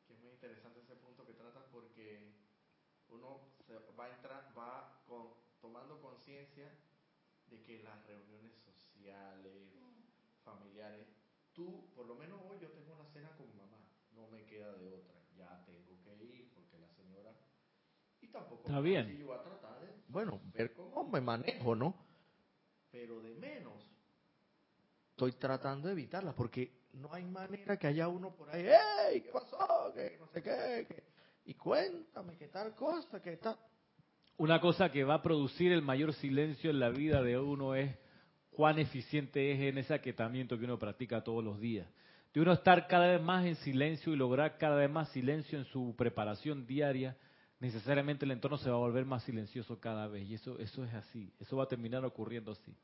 que 0.05 0.13
es 0.13 0.19
muy 0.19 0.31
interesante 0.31 0.81
ese 0.81 0.95
punto 0.97 1.25
que 1.25 1.31
tratas 1.33 1.63
porque 1.71 2.33
uno 3.09 3.39
se 3.65 3.73
va 3.97 4.05
a 4.05 4.15
entrar, 4.15 4.53
va 4.57 5.01
con- 5.07 5.31
tomando 5.61 6.01
conciencia 6.01 6.69
de 7.47 7.63
que 7.63 7.81
las 7.83 8.05
reuniones 8.05 8.51
sociales, 8.65 9.71
familiares, 10.43 11.07
tú, 11.53 11.89
por 11.95 12.05
lo 12.05 12.15
menos 12.15 12.39
hoy 12.49 12.57
yo 12.61 12.67
tengo 12.71 12.93
una 12.93 13.05
cena 13.13 13.31
con 13.37 13.47
mi 13.47 13.55
mamá, 13.55 13.79
no 14.11 14.27
me 14.27 14.43
queda 14.45 14.73
de 14.75 14.89
otra, 14.89 15.15
ya 15.37 15.63
tengo 15.65 16.03
que 16.03 16.23
ir 16.25 16.51
porque 16.53 16.79
la 16.79 16.89
señora 16.89 17.33
y 18.21 18.27
tampoco 18.27 18.67
Está 18.67 18.81
bien. 18.81 19.07
si 19.13 19.19
yo 19.19 19.27
voy 19.27 19.37
a 19.37 19.43
tratar 19.43 19.79
de, 19.79 19.87
bueno, 20.09 20.41
ver 20.53 20.73
cómo 20.75 21.09
me 21.09 21.21
manejo, 21.21 21.75
¿no? 21.75 21.95
Pero 22.91 23.21
de 23.21 23.35
menos 23.35 23.70
estoy 25.25 25.39
tratando 25.39 25.87
de 25.87 25.93
evitarla 25.93 26.33
porque 26.33 26.71
no 26.93 27.13
hay 27.13 27.23
manera 27.25 27.77
que 27.77 27.85
haya 27.85 28.07
uno 28.07 28.31
por 28.35 28.49
ahí, 28.49 28.65
¡Ey! 29.11 29.21
¿Qué 29.21 29.29
pasó? 29.31 29.91
Que 29.93 30.17
no 30.19 30.27
sé 30.27 30.41
qué. 30.41 30.85
que- 30.87 31.03
Y 31.45 31.53
cuéntame 31.53 32.35
qué 32.37 32.47
tal 32.47 32.73
cosa, 32.73 33.21
qué 33.21 33.37
tal. 33.37 33.55
Una 34.37 34.59
cosa 34.59 34.91
que 34.91 35.03
va 35.03 35.15
a 35.15 35.21
producir 35.21 35.71
el 35.71 35.83
mayor 35.83 36.13
silencio 36.15 36.71
en 36.71 36.79
la 36.79 36.89
vida 36.89 37.21
de 37.21 37.37
uno 37.37 37.75
es 37.75 37.95
cuán 38.49 38.79
eficiente 38.79 39.51
es 39.51 39.59
en 39.59 39.77
ese 39.77 39.93
aquietamiento 39.93 40.57
que 40.57 40.65
uno 40.65 40.79
practica 40.79 41.23
todos 41.23 41.43
los 41.43 41.59
días. 41.59 41.87
De 42.33 42.41
uno 42.41 42.53
estar 42.53 42.87
cada 42.87 43.07
vez 43.07 43.21
más 43.21 43.45
en 43.45 43.55
silencio 43.57 44.13
y 44.13 44.15
lograr 44.15 44.57
cada 44.57 44.75
vez 44.75 44.89
más 44.89 45.09
silencio 45.11 45.59
en 45.59 45.65
su 45.65 45.93
preparación 45.95 46.65
diaria, 46.65 47.15
necesariamente 47.59 48.25
el 48.25 48.31
entorno 48.31 48.57
se 48.57 48.69
va 48.71 48.77
a 48.77 48.79
volver 48.79 49.05
más 49.05 49.21
silencioso 49.23 49.79
cada 49.79 50.07
vez. 50.07 50.27
Y 50.27 50.33
eso, 50.33 50.57
eso 50.57 50.83
es 50.83 50.93
así, 50.95 51.31
eso 51.39 51.57
va 51.57 51.65
a 51.65 51.67
terminar 51.67 52.03
ocurriendo 52.05 52.53
así. 52.53 52.75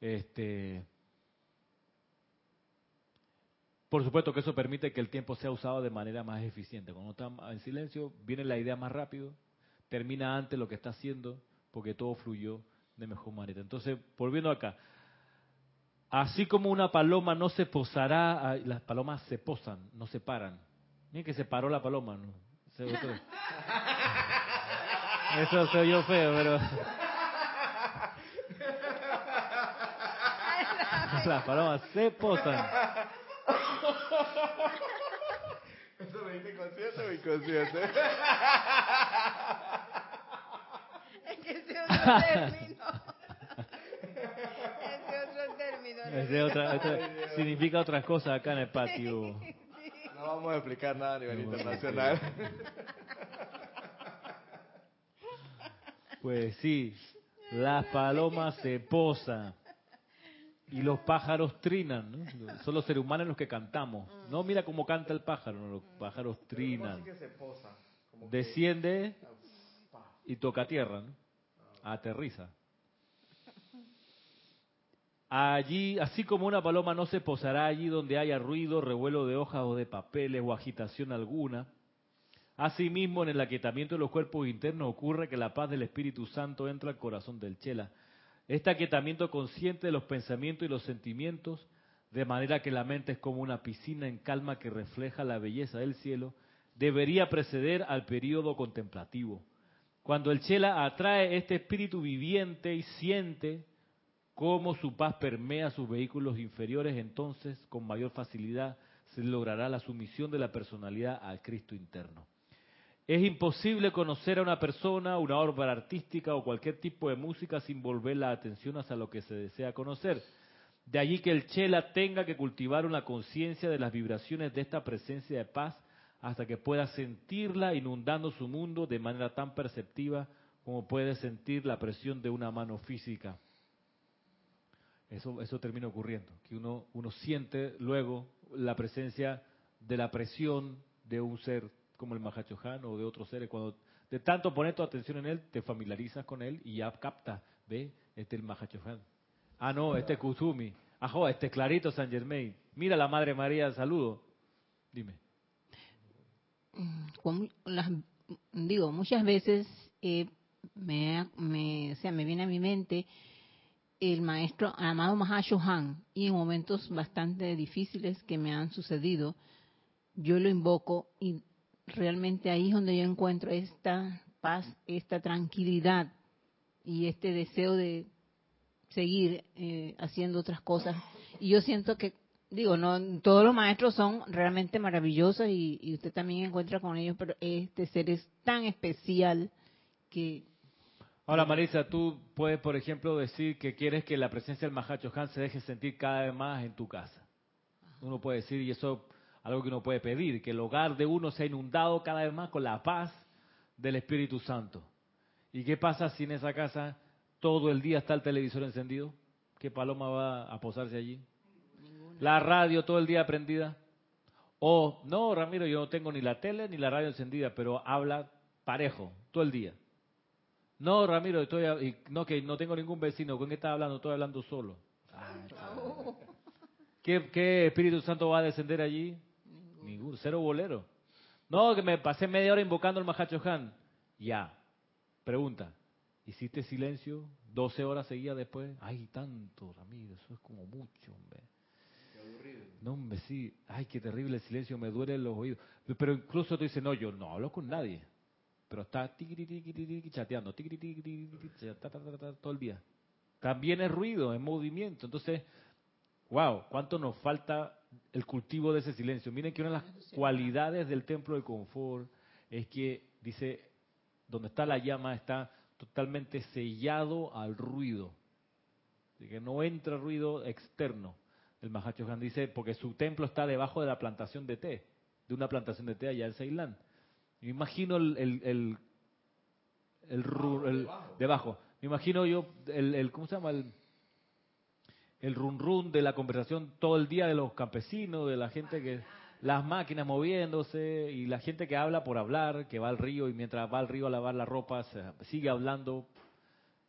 Este, 0.00 0.84
por 3.88 4.02
supuesto 4.04 4.32
que 4.32 4.40
eso 4.40 4.54
permite 4.54 4.92
que 4.92 5.00
el 5.00 5.08
tiempo 5.08 5.36
sea 5.36 5.50
usado 5.50 5.80
de 5.80 5.90
manera 5.90 6.24
más 6.24 6.42
eficiente. 6.42 6.92
Cuando 6.92 7.12
está 7.12 7.30
en 7.50 7.60
silencio, 7.60 8.12
viene 8.24 8.44
la 8.44 8.58
idea 8.58 8.76
más 8.76 8.90
rápido, 8.92 9.32
termina 9.88 10.36
antes 10.36 10.58
lo 10.58 10.66
que 10.68 10.74
está 10.74 10.90
haciendo, 10.90 11.40
porque 11.70 11.94
todo 11.94 12.16
fluyó 12.16 12.60
de 12.96 13.06
mejor 13.06 13.32
manera. 13.32 13.60
Entonces, 13.60 13.98
volviendo 14.18 14.50
acá, 14.50 14.76
así 16.10 16.46
como 16.46 16.70
una 16.70 16.90
paloma 16.90 17.34
no 17.34 17.48
se 17.48 17.66
posará, 17.66 18.56
las 18.64 18.80
palomas 18.82 19.22
se 19.22 19.38
posan, 19.38 19.78
no 19.92 20.06
se 20.08 20.18
paran. 20.20 20.58
Miren 21.12 21.24
que 21.24 21.34
se 21.34 21.44
paró 21.44 21.68
la 21.68 21.82
paloma, 21.82 22.16
¿no? 22.16 22.32
Eso 25.38 25.66
soy 25.68 25.90
yo 25.90 26.02
feo, 26.02 26.32
pero... 26.34 26.58
Las 31.24 31.42
palomas 31.44 31.80
se 31.92 32.10
posan. 32.12 32.66
¿Eso 36.36 36.44
me 36.44 36.50
dice 36.50 36.56
consciente 36.56 37.00
o 37.02 37.12
inconsciente? 37.12 37.80
Es 41.26 41.38
que 41.40 41.50
ese 41.52 41.80
otro 41.80 41.96
término. 42.20 42.84
Ese 44.82 45.22
otro 45.22 45.54
término. 45.56 46.02
Es 46.04 46.28
de 46.30 46.42
otra, 46.42 46.74
otra- 46.74 46.98
significa 47.36 47.80
otras 47.80 48.04
cosas 48.04 48.38
acá 48.40 48.52
en 48.52 48.58
el 48.58 48.68
patio. 48.70 49.40
No 50.14 50.22
vamos 50.22 50.52
a 50.52 50.56
explicar 50.56 50.96
nada 50.96 51.16
a 51.16 51.18
nivel 51.18 51.38
No, 51.38 51.44
internacional. 51.44 52.20
Pues 56.22 56.56
sí, 56.56 56.94
las 57.52 57.86
palomas 57.86 58.54
se 58.56 58.80
posan 58.80 59.54
y 60.70 60.82
los 60.82 61.00
pájaros 61.00 61.60
trinan. 61.60 62.12
¿no? 62.12 62.58
Son 62.64 62.74
los 62.74 62.84
seres 62.84 63.02
humanos 63.02 63.26
los 63.26 63.36
que 63.36 63.48
cantamos. 63.48 64.08
No, 64.30 64.42
mira 64.42 64.64
cómo 64.64 64.84
canta 64.84 65.12
el 65.12 65.20
pájaro, 65.20 65.58
no, 65.58 65.68
los 65.68 65.82
pájaros 65.98 66.38
trinan. 66.46 67.04
Desciende 68.30 69.14
y 70.24 70.36
toca 70.36 70.66
tierra, 70.66 71.02
¿no? 71.02 71.14
aterriza. 71.82 72.50
Allí, 75.28 75.98
así 75.98 76.22
como 76.22 76.46
una 76.46 76.62
paloma 76.62 76.94
no 76.94 77.06
se 77.06 77.20
posará 77.20 77.66
allí 77.66 77.88
donde 77.88 78.18
haya 78.18 78.38
ruido, 78.38 78.80
revuelo 78.80 79.26
de 79.26 79.36
hojas 79.36 79.62
o 79.62 79.74
de 79.74 79.84
papeles 79.84 80.42
o 80.44 80.52
agitación 80.52 81.10
alguna, 81.10 81.66
asimismo 82.56 83.24
en 83.24 83.30
el 83.30 83.40
aquietamiento 83.40 83.96
de 83.96 83.98
los 83.98 84.10
cuerpos 84.10 84.46
internos 84.46 84.88
ocurre 84.88 85.28
que 85.28 85.36
la 85.36 85.52
paz 85.52 85.68
del 85.68 85.82
Espíritu 85.82 86.26
Santo 86.26 86.68
entra 86.68 86.90
al 86.90 86.98
corazón 86.98 87.40
del 87.40 87.58
chela. 87.58 87.90
Este 88.48 88.70
aquietamiento 88.70 89.30
consciente 89.30 89.88
de 89.88 89.92
los 89.92 90.04
pensamientos 90.04 90.66
y 90.66 90.70
los 90.70 90.82
sentimientos, 90.82 91.66
de 92.10 92.24
manera 92.24 92.62
que 92.62 92.70
la 92.70 92.84
mente 92.84 93.12
es 93.12 93.18
como 93.18 93.42
una 93.42 93.62
piscina 93.62 94.06
en 94.06 94.18
calma 94.18 94.58
que 94.58 94.70
refleja 94.70 95.24
la 95.24 95.38
belleza 95.38 95.78
del 95.78 95.94
cielo, 95.96 96.32
debería 96.76 97.28
preceder 97.28 97.84
al 97.88 98.06
periodo 98.06 98.56
contemplativo. 98.56 99.42
Cuando 100.02 100.30
el 100.30 100.40
Chela 100.40 100.84
atrae 100.84 101.36
este 101.36 101.56
espíritu 101.56 102.02
viviente 102.02 102.74
y 102.74 102.82
siente 102.82 103.64
cómo 104.34 104.76
su 104.76 104.94
paz 104.94 105.16
permea 105.16 105.70
sus 105.70 105.88
vehículos 105.88 106.38
inferiores, 106.38 106.96
entonces 106.96 107.58
con 107.68 107.84
mayor 107.84 108.12
facilidad 108.12 108.78
se 109.06 109.24
logrará 109.24 109.68
la 109.68 109.80
sumisión 109.80 110.30
de 110.30 110.38
la 110.38 110.52
personalidad 110.52 111.18
al 111.20 111.42
Cristo 111.42 111.74
interno. 111.74 112.26
Es 113.06 113.22
imposible 113.22 113.92
conocer 113.92 114.40
a 114.40 114.42
una 114.42 114.58
persona, 114.58 115.18
una 115.18 115.38
obra 115.38 115.70
artística 115.70 116.34
o 116.34 116.42
cualquier 116.42 116.80
tipo 116.80 117.08
de 117.08 117.14
música 117.14 117.60
sin 117.60 117.80
volver 117.80 118.16
la 118.16 118.32
atención 118.32 118.76
hacia 118.78 118.96
lo 118.96 119.08
que 119.08 119.22
se 119.22 119.34
desea 119.34 119.72
conocer. 119.72 120.20
De 120.86 120.98
allí 120.98 121.20
que 121.20 121.30
el 121.30 121.46
Chela 121.46 121.92
tenga 121.92 122.24
que 122.26 122.36
cultivar 122.36 122.84
una 122.84 123.04
conciencia 123.04 123.70
de 123.70 123.78
las 123.78 123.92
vibraciones 123.92 124.52
de 124.54 124.60
esta 124.60 124.82
presencia 124.82 125.38
de 125.38 125.44
paz 125.44 125.76
hasta 126.20 126.46
que 126.46 126.56
pueda 126.56 126.88
sentirla 126.88 127.74
inundando 127.74 128.32
su 128.32 128.48
mundo 128.48 128.86
de 128.86 128.98
manera 128.98 129.32
tan 129.34 129.54
perceptiva 129.54 130.28
como 130.64 130.88
puede 130.88 131.14
sentir 131.14 131.64
la 131.64 131.78
presión 131.78 132.20
de 132.22 132.30
una 132.30 132.50
mano 132.50 132.78
física. 132.78 133.38
Eso, 135.08 135.40
eso 135.40 135.60
termina 135.60 135.86
ocurriendo, 135.86 136.32
que 136.42 136.56
uno, 136.56 136.86
uno 136.92 137.12
siente 137.12 137.76
luego 137.78 138.28
la 138.52 138.74
presencia 138.74 139.44
de 139.78 139.96
la 139.96 140.10
presión 140.10 140.82
de 141.04 141.20
un 141.20 141.38
ser 141.38 141.70
como 141.96 142.14
el 142.14 142.20
Mahachohan 142.20 142.84
o 142.84 142.96
de 142.96 143.04
otros 143.04 143.28
seres. 143.28 143.48
Cuando 143.48 143.76
de 144.10 144.20
tanto 144.20 144.52
poner 144.52 144.74
tu 144.74 144.82
atención 144.82 145.18
en 145.18 145.26
él, 145.26 145.40
te 145.50 145.62
familiarizas 145.62 146.24
con 146.24 146.42
él 146.42 146.60
y 146.64 146.76
ya 146.76 146.92
capta, 146.92 147.42
ve, 147.66 147.92
este 148.14 148.36
es 148.36 148.40
el 148.40 148.46
Mahachohan. 148.46 149.00
Ah, 149.58 149.72
no, 149.72 149.96
este 149.96 150.14
es 150.14 150.18
Kusumi. 150.18 150.72
Ajá, 151.00 151.30
este 151.30 151.46
es 151.46 151.52
Clarito 151.52 151.90
San 151.90 152.10
Germain. 152.10 152.54
Mira 152.74 152.96
la 152.96 153.08
Madre 153.08 153.34
María, 153.34 153.72
saludo. 153.72 154.22
Dime. 154.92 155.14
Mm, 156.74 157.44
las, 157.64 157.90
digo, 158.52 158.92
muchas 158.92 159.24
veces 159.24 159.66
eh, 160.02 160.26
me, 160.74 161.28
me, 161.36 161.92
o 161.92 161.96
sea, 161.96 162.12
me 162.12 162.24
viene 162.24 162.44
a 162.44 162.46
mi 162.46 162.60
mente 162.60 163.06
el 164.00 164.20
maestro 164.20 164.74
amado 164.76 165.16
Mahashohan 165.16 166.04
y 166.12 166.26
en 166.26 166.34
momentos 166.34 166.88
bastante 166.90 167.56
difíciles 167.56 168.22
que 168.24 168.36
me 168.36 168.54
han 168.54 168.70
sucedido, 168.70 169.34
yo 170.14 170.38
lo 170.38 170.48
invoco 170.48 171.08
y 171.18 171.42
realmente 171.86 172.50
ahí 172.50 172.68
es 172.68 172.74
donde 172.74 172.96
yo 172.96 173.04
encuentro 173.04 173.50
esta 173.50 174.22
paz, 174.40 174.66
esta 174.86 175.20
tranquilidad 175.20 176.12
y 176.84 177.06
este 177.06 177.32
deseo 177.32 177.74
de 177.74 178.06
seguir 178.90 179.44
eh, 179.56 179.94
haciendo 179.98 180.38
otras 180.38 180.60
cosas. 180.60 180.96
Y 181.40 181.50
yo 181.50 181.60
siento 181.60 181.96
que, 181.96 182.14
digo, 182.50 182.76
no 182.76 183.20
todos 183.20 183.44
los 183.44 183.54
maestros 183.54 183.94
son 183.94 184.22
realmente 184.28 184.78
maravillosos 184.78 185.48
y, 185.48 185.78
y 185.82 185.94
usted 185.94 186.12
también 186.12 186.46
encuentra 186.46 186.80
con 186.80 186.96
ellos, 186.96 187.16
pero 187.18 187.34
este 187.40 187.86
ser 187.86 188.10
es 188.10 188.26
tan 188.44 188.64
especial 188.64 189.50
que... 190.08 190.44
Ahora, 191.26 191.44
Marisa, 191.44 191.88
tú 191.88 192.20
puedes, 192.34 192.60
por 192.60 192.76
ejemplo, 192.76 193.16
decir 193.16 193.58
que 193.58 193.74
quieres 193.74 194.04
que 194.04 194.16
la 194.16 194.30
presencia 194.30 194.68
del 194.68 194.74
Mahacho 194.74 195.10
Han 195.14 195.28
se 195.28 195.40
deje 195.40 195.60
sentir 195.60 195.98
cada 195.98 196.22
vez 196.22 196.34
más 196.34 196.64
en 196.64 196.72
tu 196.74 196.86
casa. 196.86 197.26
Uno 198.00 198.20
puede 198.20 198.42
decir, 198.42 198.60
y 198.60 198.70
eso 198.70 199.08
algo 199.46 199.62
que 199.62 199.68
uno 199.68 199.80
puede 199.80 200.00
pedir, 200.00 200.42
que 200.42 200.50
el 200.50 200.58
hogar 200.58 200.96
de 200.96 201.06
uno 201.06 201.30
sea 201.30 201.46
inundado 201.46 202.02
cada 202.02 202.24
vez 202.24 202.32
más 202.32 202.50
con 202.50 202.64
la 202.64 202.82
paz 202.82 203.14
del 203.76 203.94
Espíritu 203.94 204.40
Santo. 204.40 204.82
¿Y 205.52 205.62
qué 205.62 205.76
pasa 205.76 206.08
si 206.10 206.24
en 206.24 206.32
esa 206.32 206.52
casa 206.52 206.98
todo 207.38 207.70
el 207.70 207.80
día 207.80 207.98
está 207.98 208.14
el 208.14 208.22
televisor 208.22 208.64
encendido? 208.64 209.14
¿Qué 209.60 209.70
paloma 209.70 210.08
va 210.08 210.42
a 210.52 210.58
posarse 210.58 210.96
allí? 210.96 211.20
La 212.18 212.40
radio 212.40 212.84
todo 212.84 212.98
el 212.98 213.06
día 213.06 213.24
prendida. 213.24 213.76
O, 214.58 215.00
no, 215.04 215.32
Ramiro, 215.32 215.64
yo 215.64 215.78
no 215.78 215.88
tengo 215.88 216.10
ni 216.10 216.20
la 216.20 216.40
tele 216.40 216.68
ni 216.68 216.76
la 216.76 216.90
radio 216.90 217.06
encendida, 217.06 217.54
pero 217.54 217.86
habla 217.86 218.28
parejo 218.64 219.12
todo 219.30 219.44
el 219.44 219.52
día. 219.52 219.74
No, 220.80 221.06
Ramiro, 221.06 221.40
estoy, 221.40 221.94
no, 222.10 222.26
que 222.26 222.42
no 222.42 222.56
tengo 222.56 222.74
ningún 222.74 222.98
vecino. 222.98 223.38
¿Con 223.38 223.48
qué 223.48 223.54
estás 223.54 223.70
hablando? 223.70 223.96
Estoy 223.96 224.12
hablando 224.12 224.42
solo. 224.42 224.76
¿Qué, 227.04 227.30
¿Qué 227.30 227.68
Espíritu 227.68 228.00
Santo 228.00 228.30
va 228.30 228.38
a 228.38 228.42
descender 228.42 228.80
allí? 228.80 229.16
Ningún, 229.86 230.16
cero 230.18 230.40
bolero. 230.40 230.84
No, 231.48 231.74
que 231.74 231.82
me 231.82 231.98
pasé 231.98 232.26
media 232.26 232.52
hora 232.52 232.60
invocando 232.60 233.00
al 233.00 233.06
Mahacho 233.06 233.40
Han. 233.44 233.72
Ya. 234.18 234.52
Pregunta. 235.24 235.72
¿Hiciste 236.26 236.62
silencio 236.64 237.28
12 237.54 237.84
horas 237.84 238.06
seguidas 238.06 238.36
después? 238.36 238.76
Ay, 238.80 239.08
tanto, 239.12 239.72
Ramiro, 239.72 240.14
eso 240.14 240.34
es 240.34 240.40
como 240.40 240.66
mucho, 240.66 241.14
hombre. 241.14 241.40
Qué 242.12 242.20
aburrido. 242.20 242.64
No, 242.82 242.92
hombre, 242.94 243.18
sí. 243.20 243.54
Ay, 243.68 243.86
qué 243.86 244.00
terrible 244.00 244.36
el 244.36 244.42
silencio, 244.42 244.76
me 244.76 244.90
duele 244.90 245.16
los 245.18 245.38
oídos. 245.38 245.58
Pero 245.96 246.12
incluso 246.12 246.58
tú 246.58 246.64
dices, 246.64 246.82
no, 246.82 246.94
yo 246.94 247.12
no 247.12 247.32
hablo 247.32 247.52
con 247.52 247.68
nadie. 247.68 248.02
Pero 248.68 248.82
está 248.82 249.14
chateando, 250.10 250.52
todo 250.52 252.52
el 252.52 252.58
día. 252.58 252.82
También 253.38 253.80
es 253.80 253.90
ruido, 253.90 254.34
es 254.34 254.40
movimiento. 254.40 255.06
Entonces, 255.06 255.42
wow, 256.30 256.64
¿cuánto 256.68 256.98
nos 256.98 257.16
falta 257.18 257.78
el 258.12 258.24
cultivo 258.26 258.72
de 258.72 258.80
ese 258.80 258.92
silencio. 258.92 259.32
Miren 259.32 259.52
que 259.52 259.62
una 259.62 259.70
de 259.70 259.76
las 259.78 260.12
cualidades 260.12 260.88
del 260.88 261.04
templo 261.04 261.36
de 261.36 261.42
confort 261.42 262.08
es 262.50 262.66
que, 262.68 263.10
dice, 263.20 263.60
donde 264.28 264.48
está 264.48 264.66
la 264.66 264.78
llama 264.78 265.14
está 265.14 265.50
totalmente 265.76 266.40
sellado 266.42 267.36
al 267.36 267.56
ruido. 267.56 268.14
Así 269.14 269.28
que 269.28 269.40
no 269.40 269.62
entra 269.62 269.96
ruido 269.96 270.44
externo. 270.44 271.14
El 271.62 271.70
Mahacho 271.70 272.10
Han 272.10 272.20
dice, 272.20 272.48
porque 272.48 272.74
su 272.74 272.94
templo 272.94 273.26
está 273.26 273.46
debajo 273.46 273.80
de 273.80 273.86
la 273.86 273.98
plantación 273.98 274.46
de 274.46 274.56
té, 274.56 274.86
de 275.28 275.34
una 275.34 275.48
plantación 275.48 275.86
de 275.86 275.94
té 275.94 276.08
allá 276.08 276.26
en 276.26 276.34
Ceilán. 276.34 276.76
Me 277.40 277.48
imagino 277.50 277.96
el, 277.96 278.16
el, 278.16 278.40
el, 278.44 278.78
el, 280.08 280.88
debajo. 281.18 281.58
Me 281.80 281.86
imagino 281.86 282.24
yo 282.26 282.46
el, 282.66 282.94
el 282.94 283.10
¿cómo 283.10 283.26
se 283.26 283.36
llama? 283.36 283.50
El, 283.50 283.72
el 285.20 285.34
run 285.34 285.58
run 285.58 285.92
de 285.92 286.02
la 286.02 286.14
conversación 286.14 286.72
todo 286.78 286.96
el 286.96 287.08
día 287.08 287.26
de 287.26 287.34
los 287.34 287.52
campesinos, 287.54 288.28
de 288.28 288.36
la 288.36 288.48
gente 288.48 288.82
que 288.82 289.00
las 289.42 289.64
máquinas 289.64 290.06
moviéndose 290.06 291.10
y 291.12 291.26
la 291.26 291.38
gente 291.38 291.68
que 291.68 291.76
habla 291.76 292.04
por 292.04 292.18
hablar, 292.18 292.68
que 292.68 292.78
va 292.78 292.88
al 292.88 292.98
río 292.98 293.28
y 293.28 293.34
mientras 293.34 293.72
va 293.72 293.78
al 293.78 293.88
río 293.88 294.06
a 294.06 294.10
lavar 294.10 294.34
la 294.34 294.44
ropa 294.44 294.84
sigue 295.22 295.48
hablando. 295.48 296.06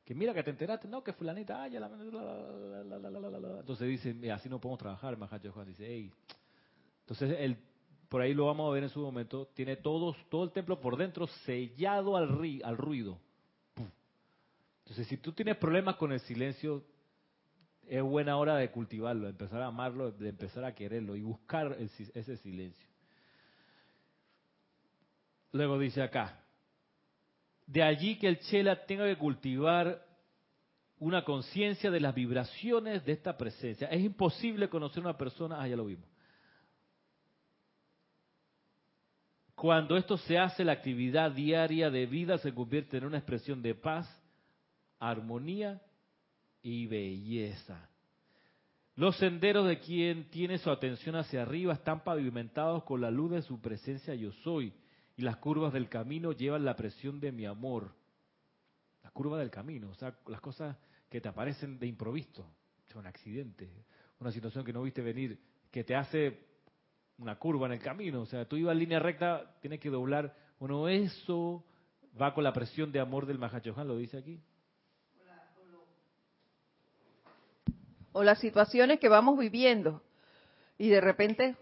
Que 0.05 0.15
mira 0.15 0.33
que 0.33 0.41
te 0.41 0.51
enteraste, 0.51 0.87
no, 0.87 1.03
que 1.03 1.11
fulanita, 1.11 1.61
ay, 1.61 1.71
la, 1.71 1.87
entonces 3.59 3.87
dice, 3.89 4.31
así 4.31 4.47
no 4.47 4.59
podemos 4.59 4.79
trabajar, 4.79 5.17
Mahacho 5.17 5.51
Juan 5.51 5.67
dice, 5.67 5.85
hey. 5.85 6.11
Entonces 7.01 7.35
el, 7.39 7.57
por 8.07 8.21
ahí 8.21 8.33
lo 8.33 8.45
vamos 8.45 8.69
a 8.69 8.73
ver 8.73 8.83
en 8.83 8.89
su 8.89 9.01
momento, 9.01 9.47
tiene 9.53 9.75
todos, 9.75 10.15
todo 10.29 10.45
el 10.45 10.51
templo 10.51 10.79
por 10.79 10.95
dentro 10.95 11.27
sellado 11.27 12.15
al, 12.15 12.39
ri, 12.39 12.61
al 12.63 12.77
ruido. 12.77 13.19
Entonces 14.79 15.07
si 15.07 15.17
tú 15.17 15.33
tienes 15.33 15.57
problemas 15.57 15.97
con 15.97 16.13
el 16.13 16.21
silencio, 16.21 16.85
es 17.87 18.03
buena 18.03 18.37
hora 18.37 18.57
de 18.57 18.69
cultivarlo, 18.69 19.23
de 19.23 19.31
empezar 19.31 19.61
a 19.61 19.67
amarlo, 19.67 20.11
de 20.11 20.29
empezar 20.29 20.65
a 20.65 20.75
quererlo 20.75 21.15
y 21.15 21.21
buscar 21.21 21.77
ese 21.79 22.37
silencio. 22.37 22.87
Luego 25.53 25.79
dice 25.79 26.01
acá, 26.01 26.43
de 27.65 27.83
allí 27.83 28.17
que 28.17 28.27
el 28.27 28.39
Chela 28.39 28.85
tenga 28.85 29.05
que 29.05 29.17
cultivar 29.17 30.05
una 30.99 31.23
conciencia 31.23 31.91
de 31.91 31.99
las 31.99 32.13
vibraciones 32.13 33.05
de 33.05 33.13
esta 33.13 33.37
presencia. 33.37 33.87
Es 33.87 34.01
imposible 34.01 34.69
conocer 34.69 35.01
una 35.01 35.17
persona, 35.17 35.61
ah, 35.61 35.67
ya 35.67 35.75
lo 35.75 35.85
vimos. 35.85 36.07
Cuando 39.55 39.97
esto 39.97 40.17
se 40.17 40.37
hace, 40.37 40.63
la 40.63 40.73
actividad 40.73 41.31
diaria 41.31 41.89
de 41.89 42.05
vida 42.05 42.37
se 42.37 42.53
convierte 42.53 42.97
en 42.97 43.05
una 43.05 43.17
expresión 43.17 43.61
de 43.61 43.73
paz, 43.73 44.07
armonía 44.99 45.81
y 46.61 46.87
belleza. 46.87 47.89
Los 48.95 49.17
senderos 49.17 49.67
de 49.67 49.79
quien 49.79 50.29
tiene 50.29 50.57
su 50.57 50.71
atención 50.71 51.15
hacia 51.15 51.43
arriba 51.43 51.73
están 51.73 52.03
pavimentados 52.03 52.83
con 52.83 53.01
la 53.01 53.11
luz 53.11 53.31
de 53.31 53.41
su 53.43 53.61
presencia 53.61 54.15
yo 54.15 54.31
soy, 54.43 54.73
y 55.15 55.21
las 55.21 55.37
curvas 55.37 55.73
del 55.73 55.89
camino 55.89 56.31
llevan 56.31 56.65
la 56.65 56.75
presión 56.75 57.19
de 57.19 57.31
mi 57.31 57.45
amor. 57.45 57.95
La 59.03 59.11
curva 59.11 59.39
del 59.39 59.49
camino, 59.49 59.89
o 59.89 59.95
sea, 59.95 60.17
las 60.27 60.41
cosas 60.41 60.77
que 61.09 61.21
te 61.21 61.29
aparecen 61.29 61.79
de 61.79 61.87
improviso, 61.87 62.51
un 62.97 63.07
accidente, 63.07 63.69
una 64.19 64.31
situación 64.31 64.65
que 64.65 64.73
no 64.73 64.81
viste 64.81 65.01
venir, 65.01 65.39
que 65.71 65.83
te 65.83 65.95
hace 65.95 66.45
una 67.17 67.37
curva 67.37 67.67
en 67.67 67.73
el 67.73 67.79
camino, 67.79 68.21
o 68.21 68.25
sea, 68.25 68.45
tú 68.45 68.57
ibas 68.57 68.73
en 68.73 68.79
línea 68.79 68.99
recta, 68.99 69.55
tienes 69.61 69.79
que 69.79 69.89
doblar, 69.89 70.35
bueno, 70.59 70.87
eso 70.87 71.63
va 72.19 72.33
con 72.33 72.43
la 72.43 72.53
presión 72.53 72.91
de 72.91 72.99
amor 72.99 73.25
del 73.25 73.39
Mahachohan, 73.39 73.87
lo 73.87 73.97
dice 73.97 74.17
aquí. 74.17 74.39
O 78.17 78.23
las 78.23 78.39
situaciones 78.39 78.99
que 78.99 79.09
vamos 79.09 79.37
viviendo 79.37 80.01
y 80.79 80.89
de 80.89 80.99
repente 81.01 81.55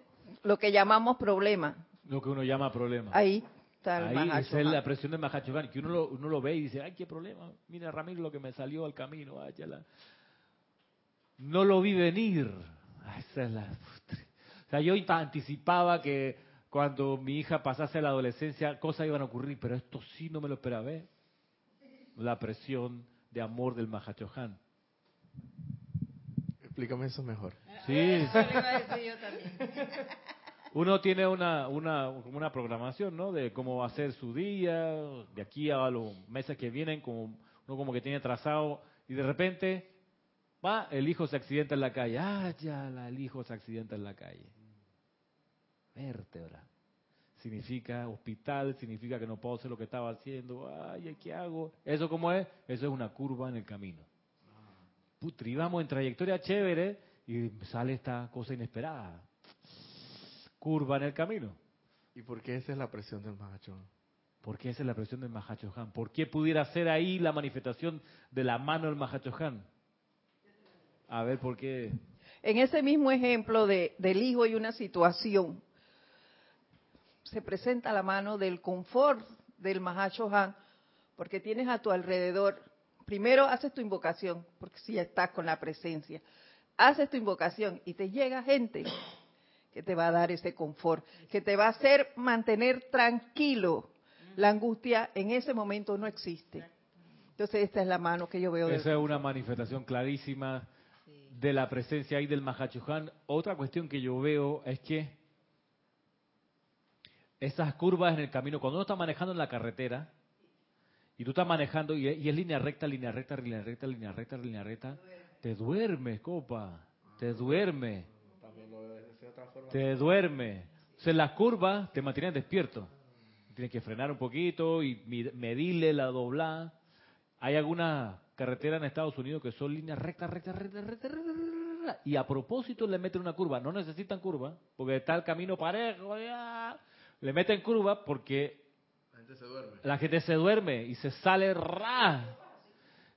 lo 0.44 0.58
que 0.58 0.72
llamamos 0.72 1.18
problema. 1.18 1.76
Lo 2.06 2.22
que 2.22 2.30
uno 2.30 2.44
llama 2.44 2.72
problema. 2.72 3.12
Ahí 3.14 3.44
está 3.76 4.10
el 4.10 4.18
Ahí 4.18 4.30
esa 4.40 4.60
es 4.62 4.66
la 4.66 4.82
presión 4.84 5.12
del 5.12 5.20
Mahachohan, 5.20 5.70
que 5.70 5.80
uno 5.80 5.90
lo, 5.90 6.08
uno 6.08 6.30
lo 6.30 6.40
ve 6.42 6.56
y 6.56 6.62
dice, 6.62 6.82
ay, 6.82 6.94
qué 6.94 7.06
problema, 7.06 7.52
mira 7.68 7.92
Ramiro 7.92 8.22
lo 8.22 8.32
que 8.32 8.40
me 8.40 8.54
salió 8.54 8.86
al 8.86 8.94
camino, 8.94 9.42
ay, 9.42 9.54
ya 9.58 9.68
la- 9.68 9.84
No 11.40 11.66
lo 11.66 11.82
vi 11.82 11.94
venir. 11.94 12.50
Ah, 13.04 13.20
Esa 13.20 13.44
es 13.44 13.52
la... 13.52 13.64
O 14.68 14.70
sea, 14.70 14.80
yo 14.80 14.94
anticipaba 15.10 16.02
que 16.02 16.38
cuando 16.70 17.18
mi 17.18 17.38
hija 17.40 17.62
pasase 17.64 18.02
la 18.02 18.10
adolescencia 18.10 18.80
cosas 18.80 19.08
iban 19.08 19.22
a 19.22 19.26
ocurrir, 19.26 19.60
pero 19.60 19.76
esto 19.76 20.02
sí 20.16 20.30
no 20.30 20.40
me 20.40 20.48
lo 20.48 20.54
esperaba. 20.56 20.90
¿eh? 20.90 21.06
La 22.16 22.40
presión 22.40 23.06
de 23.32 23.42
amor 23.42 23.76
del 23.76 23.88
Mahachohan. 23.88 24.58
Explícame 26.76 27.06
eso 27.06 27.24
mejor. 27.24 27.54
Sí, 27.86 27.98
Eso 27.98 28.38
le 28.42 28.50
iba 28.52 28.70
a 28.70 28.80
decir 28.80 29.04
yo 29.06 29.18
también. 29.18 29.88
uno 30.74 31.00
tiene 31.00 31.26
una, 31.26 31.70
una, 31.70 32.12
como 32.22 32.38
una 32.38 32.52
programación, 32.52 33.16
¿no? 33.16 33.32
De 33.32 33.54
cómo 33.54 33.78
va 33.78 33.86
a 33.86 33.90
ser 33.92 34.12
su 34.12 34.34
día, 34.34 34.76
de 35.34 35.42
aquí 35.42 35.72
a 35.72 35.90
los 35.90 36.28
meses 36.28 36.58
que 36.58 36.70
vienen, 36.70 37.00
como 37.00 37.24
uno 37.24 37.78
como 37.78 37.94
que 37.94 38.02
tiene 38.02 38.20
trazado, 38.20 38.82
y 39.08 39.14
de 39.14 39.24
repente, 39.24 39.90
va, 40.64 40.90
el 40.92 41.08
hijo 41.08 41.28
se 41.28 41.38
accidenta 41.38 41.76
en 41.76 41.80
la 41.82 41.94
calle. 41.94 42.20
Ah, 42.20 42.54
ya, 42.60 42.90
la- 42.90 43.08
el 43.08 43.20
hijo 43.20 43.42
se 43.46 43.54
accidenta 43.54 43.96
en 43.96 44.04
la 44.04 44.14
calle. 44.14 44.46
Vértebra. 45.96 46.62
Significa 47.38 48.08
hospital, 48.10 48.76
significa 48.80 49.18
que 49.18 49.28
no 49.28 49.38
puedo 49.38 49.56
hacer 49.56 49.72
lo 49.72 49.78
que 49.78 49.84
estaba 49.86 50.10
haciendo. 50.10 50.68
Ay, 50.92 51.16
¿qué 51.22 51.34
hago? 51.34 51.72
¿Eso 51.86 52.10
cómo 52.10 52.32
es? 52.34 52.46
Eso 52.68 52.86
es 52.88 52.92
una 52.92 53.10
curva 53.10 53.48
en 53.48 53.56
el 53.58 53.64
camino. 53.66 54.04
Putri, 55.26 55.56
vamos 55.56 55.82
en 55.82 55.88
trayectoria 55.88 56.40
chévere 56.40 57.00
y 57.26 57.50
sale 57.72 57.94
esta 57.94 58.30
cosa 58.32 58.54
inesperada 58.54 59.24
curva 60.60 60.98
en 60.98 61.04
el 61.04 61.16
camino. 61.16 61.56
¿Y 62.14 62.22
por 62.22 62.44
qué 62.44 62.58
esa 62.58 62.74
es 62.74 62.78
la 62.78 62.92
presión 62.92 63.24
del 63.24 63.34
Mahachón? 63.34 63.84
¿Por 64.42 64.60
qué 64.60 64.70
esa 64.70 64.84
es 64.84 64.86
la 64.86 64.94
presión 64.94 65.22
del 65.22 65.32
Mahachohan? 65.32 65.92
¿Por 65.94 66.12
qué 66.12 66.28
pudiera 66.28 66.64
ser 66.66 66.90
ahí 66.90 67.18
la 67.18 67.32
manifestación 67.32 68.04
de 68.30 68.44
la 68.44 68.60
mano 68.60 68.86
del 68.86 68.98
Mahachohan? 68.98 69.66
A 71.08 71.24
ver, 71.24 71.40
¿por 71.40 71.58
qué? 71.58 71.92
En 72.44 72.60
ese 72.60 72.84
mismo 72.84 73.10
ejemplo 73.10 73.66
de, 73.66 73.96
del 73.98 74.22
hijo 74.22 74.46
y 74.46 74.54
una 74.54 74.74
situación, 74.74 75.60
se 77.24 77.42
presenta 77.42 77.92
la 77.92 78.04
mano 78.04 78.38
del 78.38 78.62
confort 78.62 79.28
del 79.58 79.82
Mahashohan, 79.82 80.56
porque 81.16 81.40
tienes 81.40 81.68
a 81.68 81.80
tu 81.80 81.90
alrededor, 81.90 82.62
primero 83.06 83.46
haces 83.46 83.74
tu 83.74 83.82
invocación, 83.82 84.46
porque 84.60 84.80
si 84.80 84.94
ya 84.94 85.04
estás 85.04 85.32
con 85.32 85.46
la 85.46 85.60
presencia, 85.60 86.22
haces 86.78 87.10
tu 87.10 87.18
invocación 87.18 87.82
y 87.86 87.94
te 87.94 88.10
llega 88.10 88.44
gente 88.44 88.84
que 89.72 89.84
te 89.84 89.96
va 89.96 90.08
a 90.08 90.12
dar 90.12 90.32
ese 90.32 90.56
confort, 90.56 91.06
que 91.30 91.42
te 91.42 91.56
va 91.56 91.66
a 91.66 91.70
hacer 91.70 92.10
mantener 92.16 92.88
tranquilo. 92.92 93.90
La 94.38 94.50
angustia 94.50 95.12
en 95.14 95.32
ese 95.32 95.54
momento 95.54 95.98
no 95.98 96.08
existe. 96.08 96.66
Entonces 97.32 97.64
esta 97.64 97.82
es 97.82 97.88
la 97.88 97.98
mano 97.98 98.28
que 98.28 98.40
yo 98.40 98.52
veo. 98.52 98.70
Esa 98.70 98.92
es 98.92 98.98
una 98.98 99.20
manifestación 99.20 99.84
clarísima 99.84 100.68
de 101.40 101.54
la 101.54 101.70
presencia 101.70 102.18
ahí 102.18 102.28
del 102.28 102.42
Mahachohan. 102.42 103.12
Otra 103.26 103.56
cuestión 103.56 103.90
que 103.90 104.00
yo 104.02 104.20
veo 104.20 104.62
es 104.66 104.80
que 104.80 105.10
esas 107.40 107.74
curvas 107.76 108.14
en 108.14 108.22
el 108.22 108.32
camino, 108.32 108.60
cuando 108.60 108.78
uno 108.78 108.84
está 108.84 108.96
manejando 108.96 109.34
en 109.34 109.38
la 109.38 109.50
carretera, 109.50 110.14
y 111.18 111.24
tú 111.24 111.32
estás 111.32 111.48
manejando 111.48 111.96
y 111.96 112.08
es, 112.08 112.36
línea 112.36 112.60
recta, 112.60 112.88
línea 112.88 113.12
recta, 113.12 113.36
línea 113.38 113.62
recta, 113.62 113.88
línea 113.88 114.12
recta, 114.12 114.38
línea 114.38 114.64
recta, 114.64 114.98
te 115.42 115.56
duermes, 115.56 116.20
copa, 116.22 116.86
te 117.20 117.34
duermes. 117.34 118.06
Te 119.72 119.96
duerme. 119.96 120.64
O 121.06 121.12
las 121.12 121.32
curvas 121.32 121.92
te 121.94 122.02
mantienen 122.02 122.34
despierto. 122.34 122.88
Tienes 123.54 123.72
que 123.72 123.82
frenar 123.82 124.12
un 124.12 124.18
poquito 124.18 124.84
y 124.84 125.02
medirle 125.06 125.94
la 125.94 126.06
doblada. 126.06 126.74
Hay 127.40 127.56
algunas 127.56 128.20
carreteras 128.36 128.82
en 128.82 128.88
Estados 128.88 129.18
Unidos 129.18 129.42
que 129.42 129.52
son 129.54 129.74
líneas 129.74 129.98
rectas, 129.98 130.30
rectas, 130.30 130.56
rectas, 130.56 130.86
rectas, 130.86 131.12
rectas, 131.12 131.98
y 132.04 132.16
a 132.16 132.28
propósito 132.28 132.86
le 132.88 132.98
meten 132.98 133.22
una 133.22 133.34
curva. 133.34 133.60
No 133.60 133.72
necesitan 133.72 134.20
curva, 134.20 134.58
porque 134.76 134.98
está 134.98 135.16
el 135.16 135.24
camino 135.24 135.56
parejo. 135.56 136.16
Le 136.18 137.34
meten 137.34 137.62
curva 137.62 138.04
porque 138.04 138.65
gente 139.26 139.36
se 139.36 139.46
duerme. 139.46 139.72
la 139.84 139.98
gente 139.98 140.22
se 140.22 140.34
duerme 140.34 140.84
y 140.84 140.96
se 140.96 141.12
sale 141.12 141.54
ra. 141.54 142.38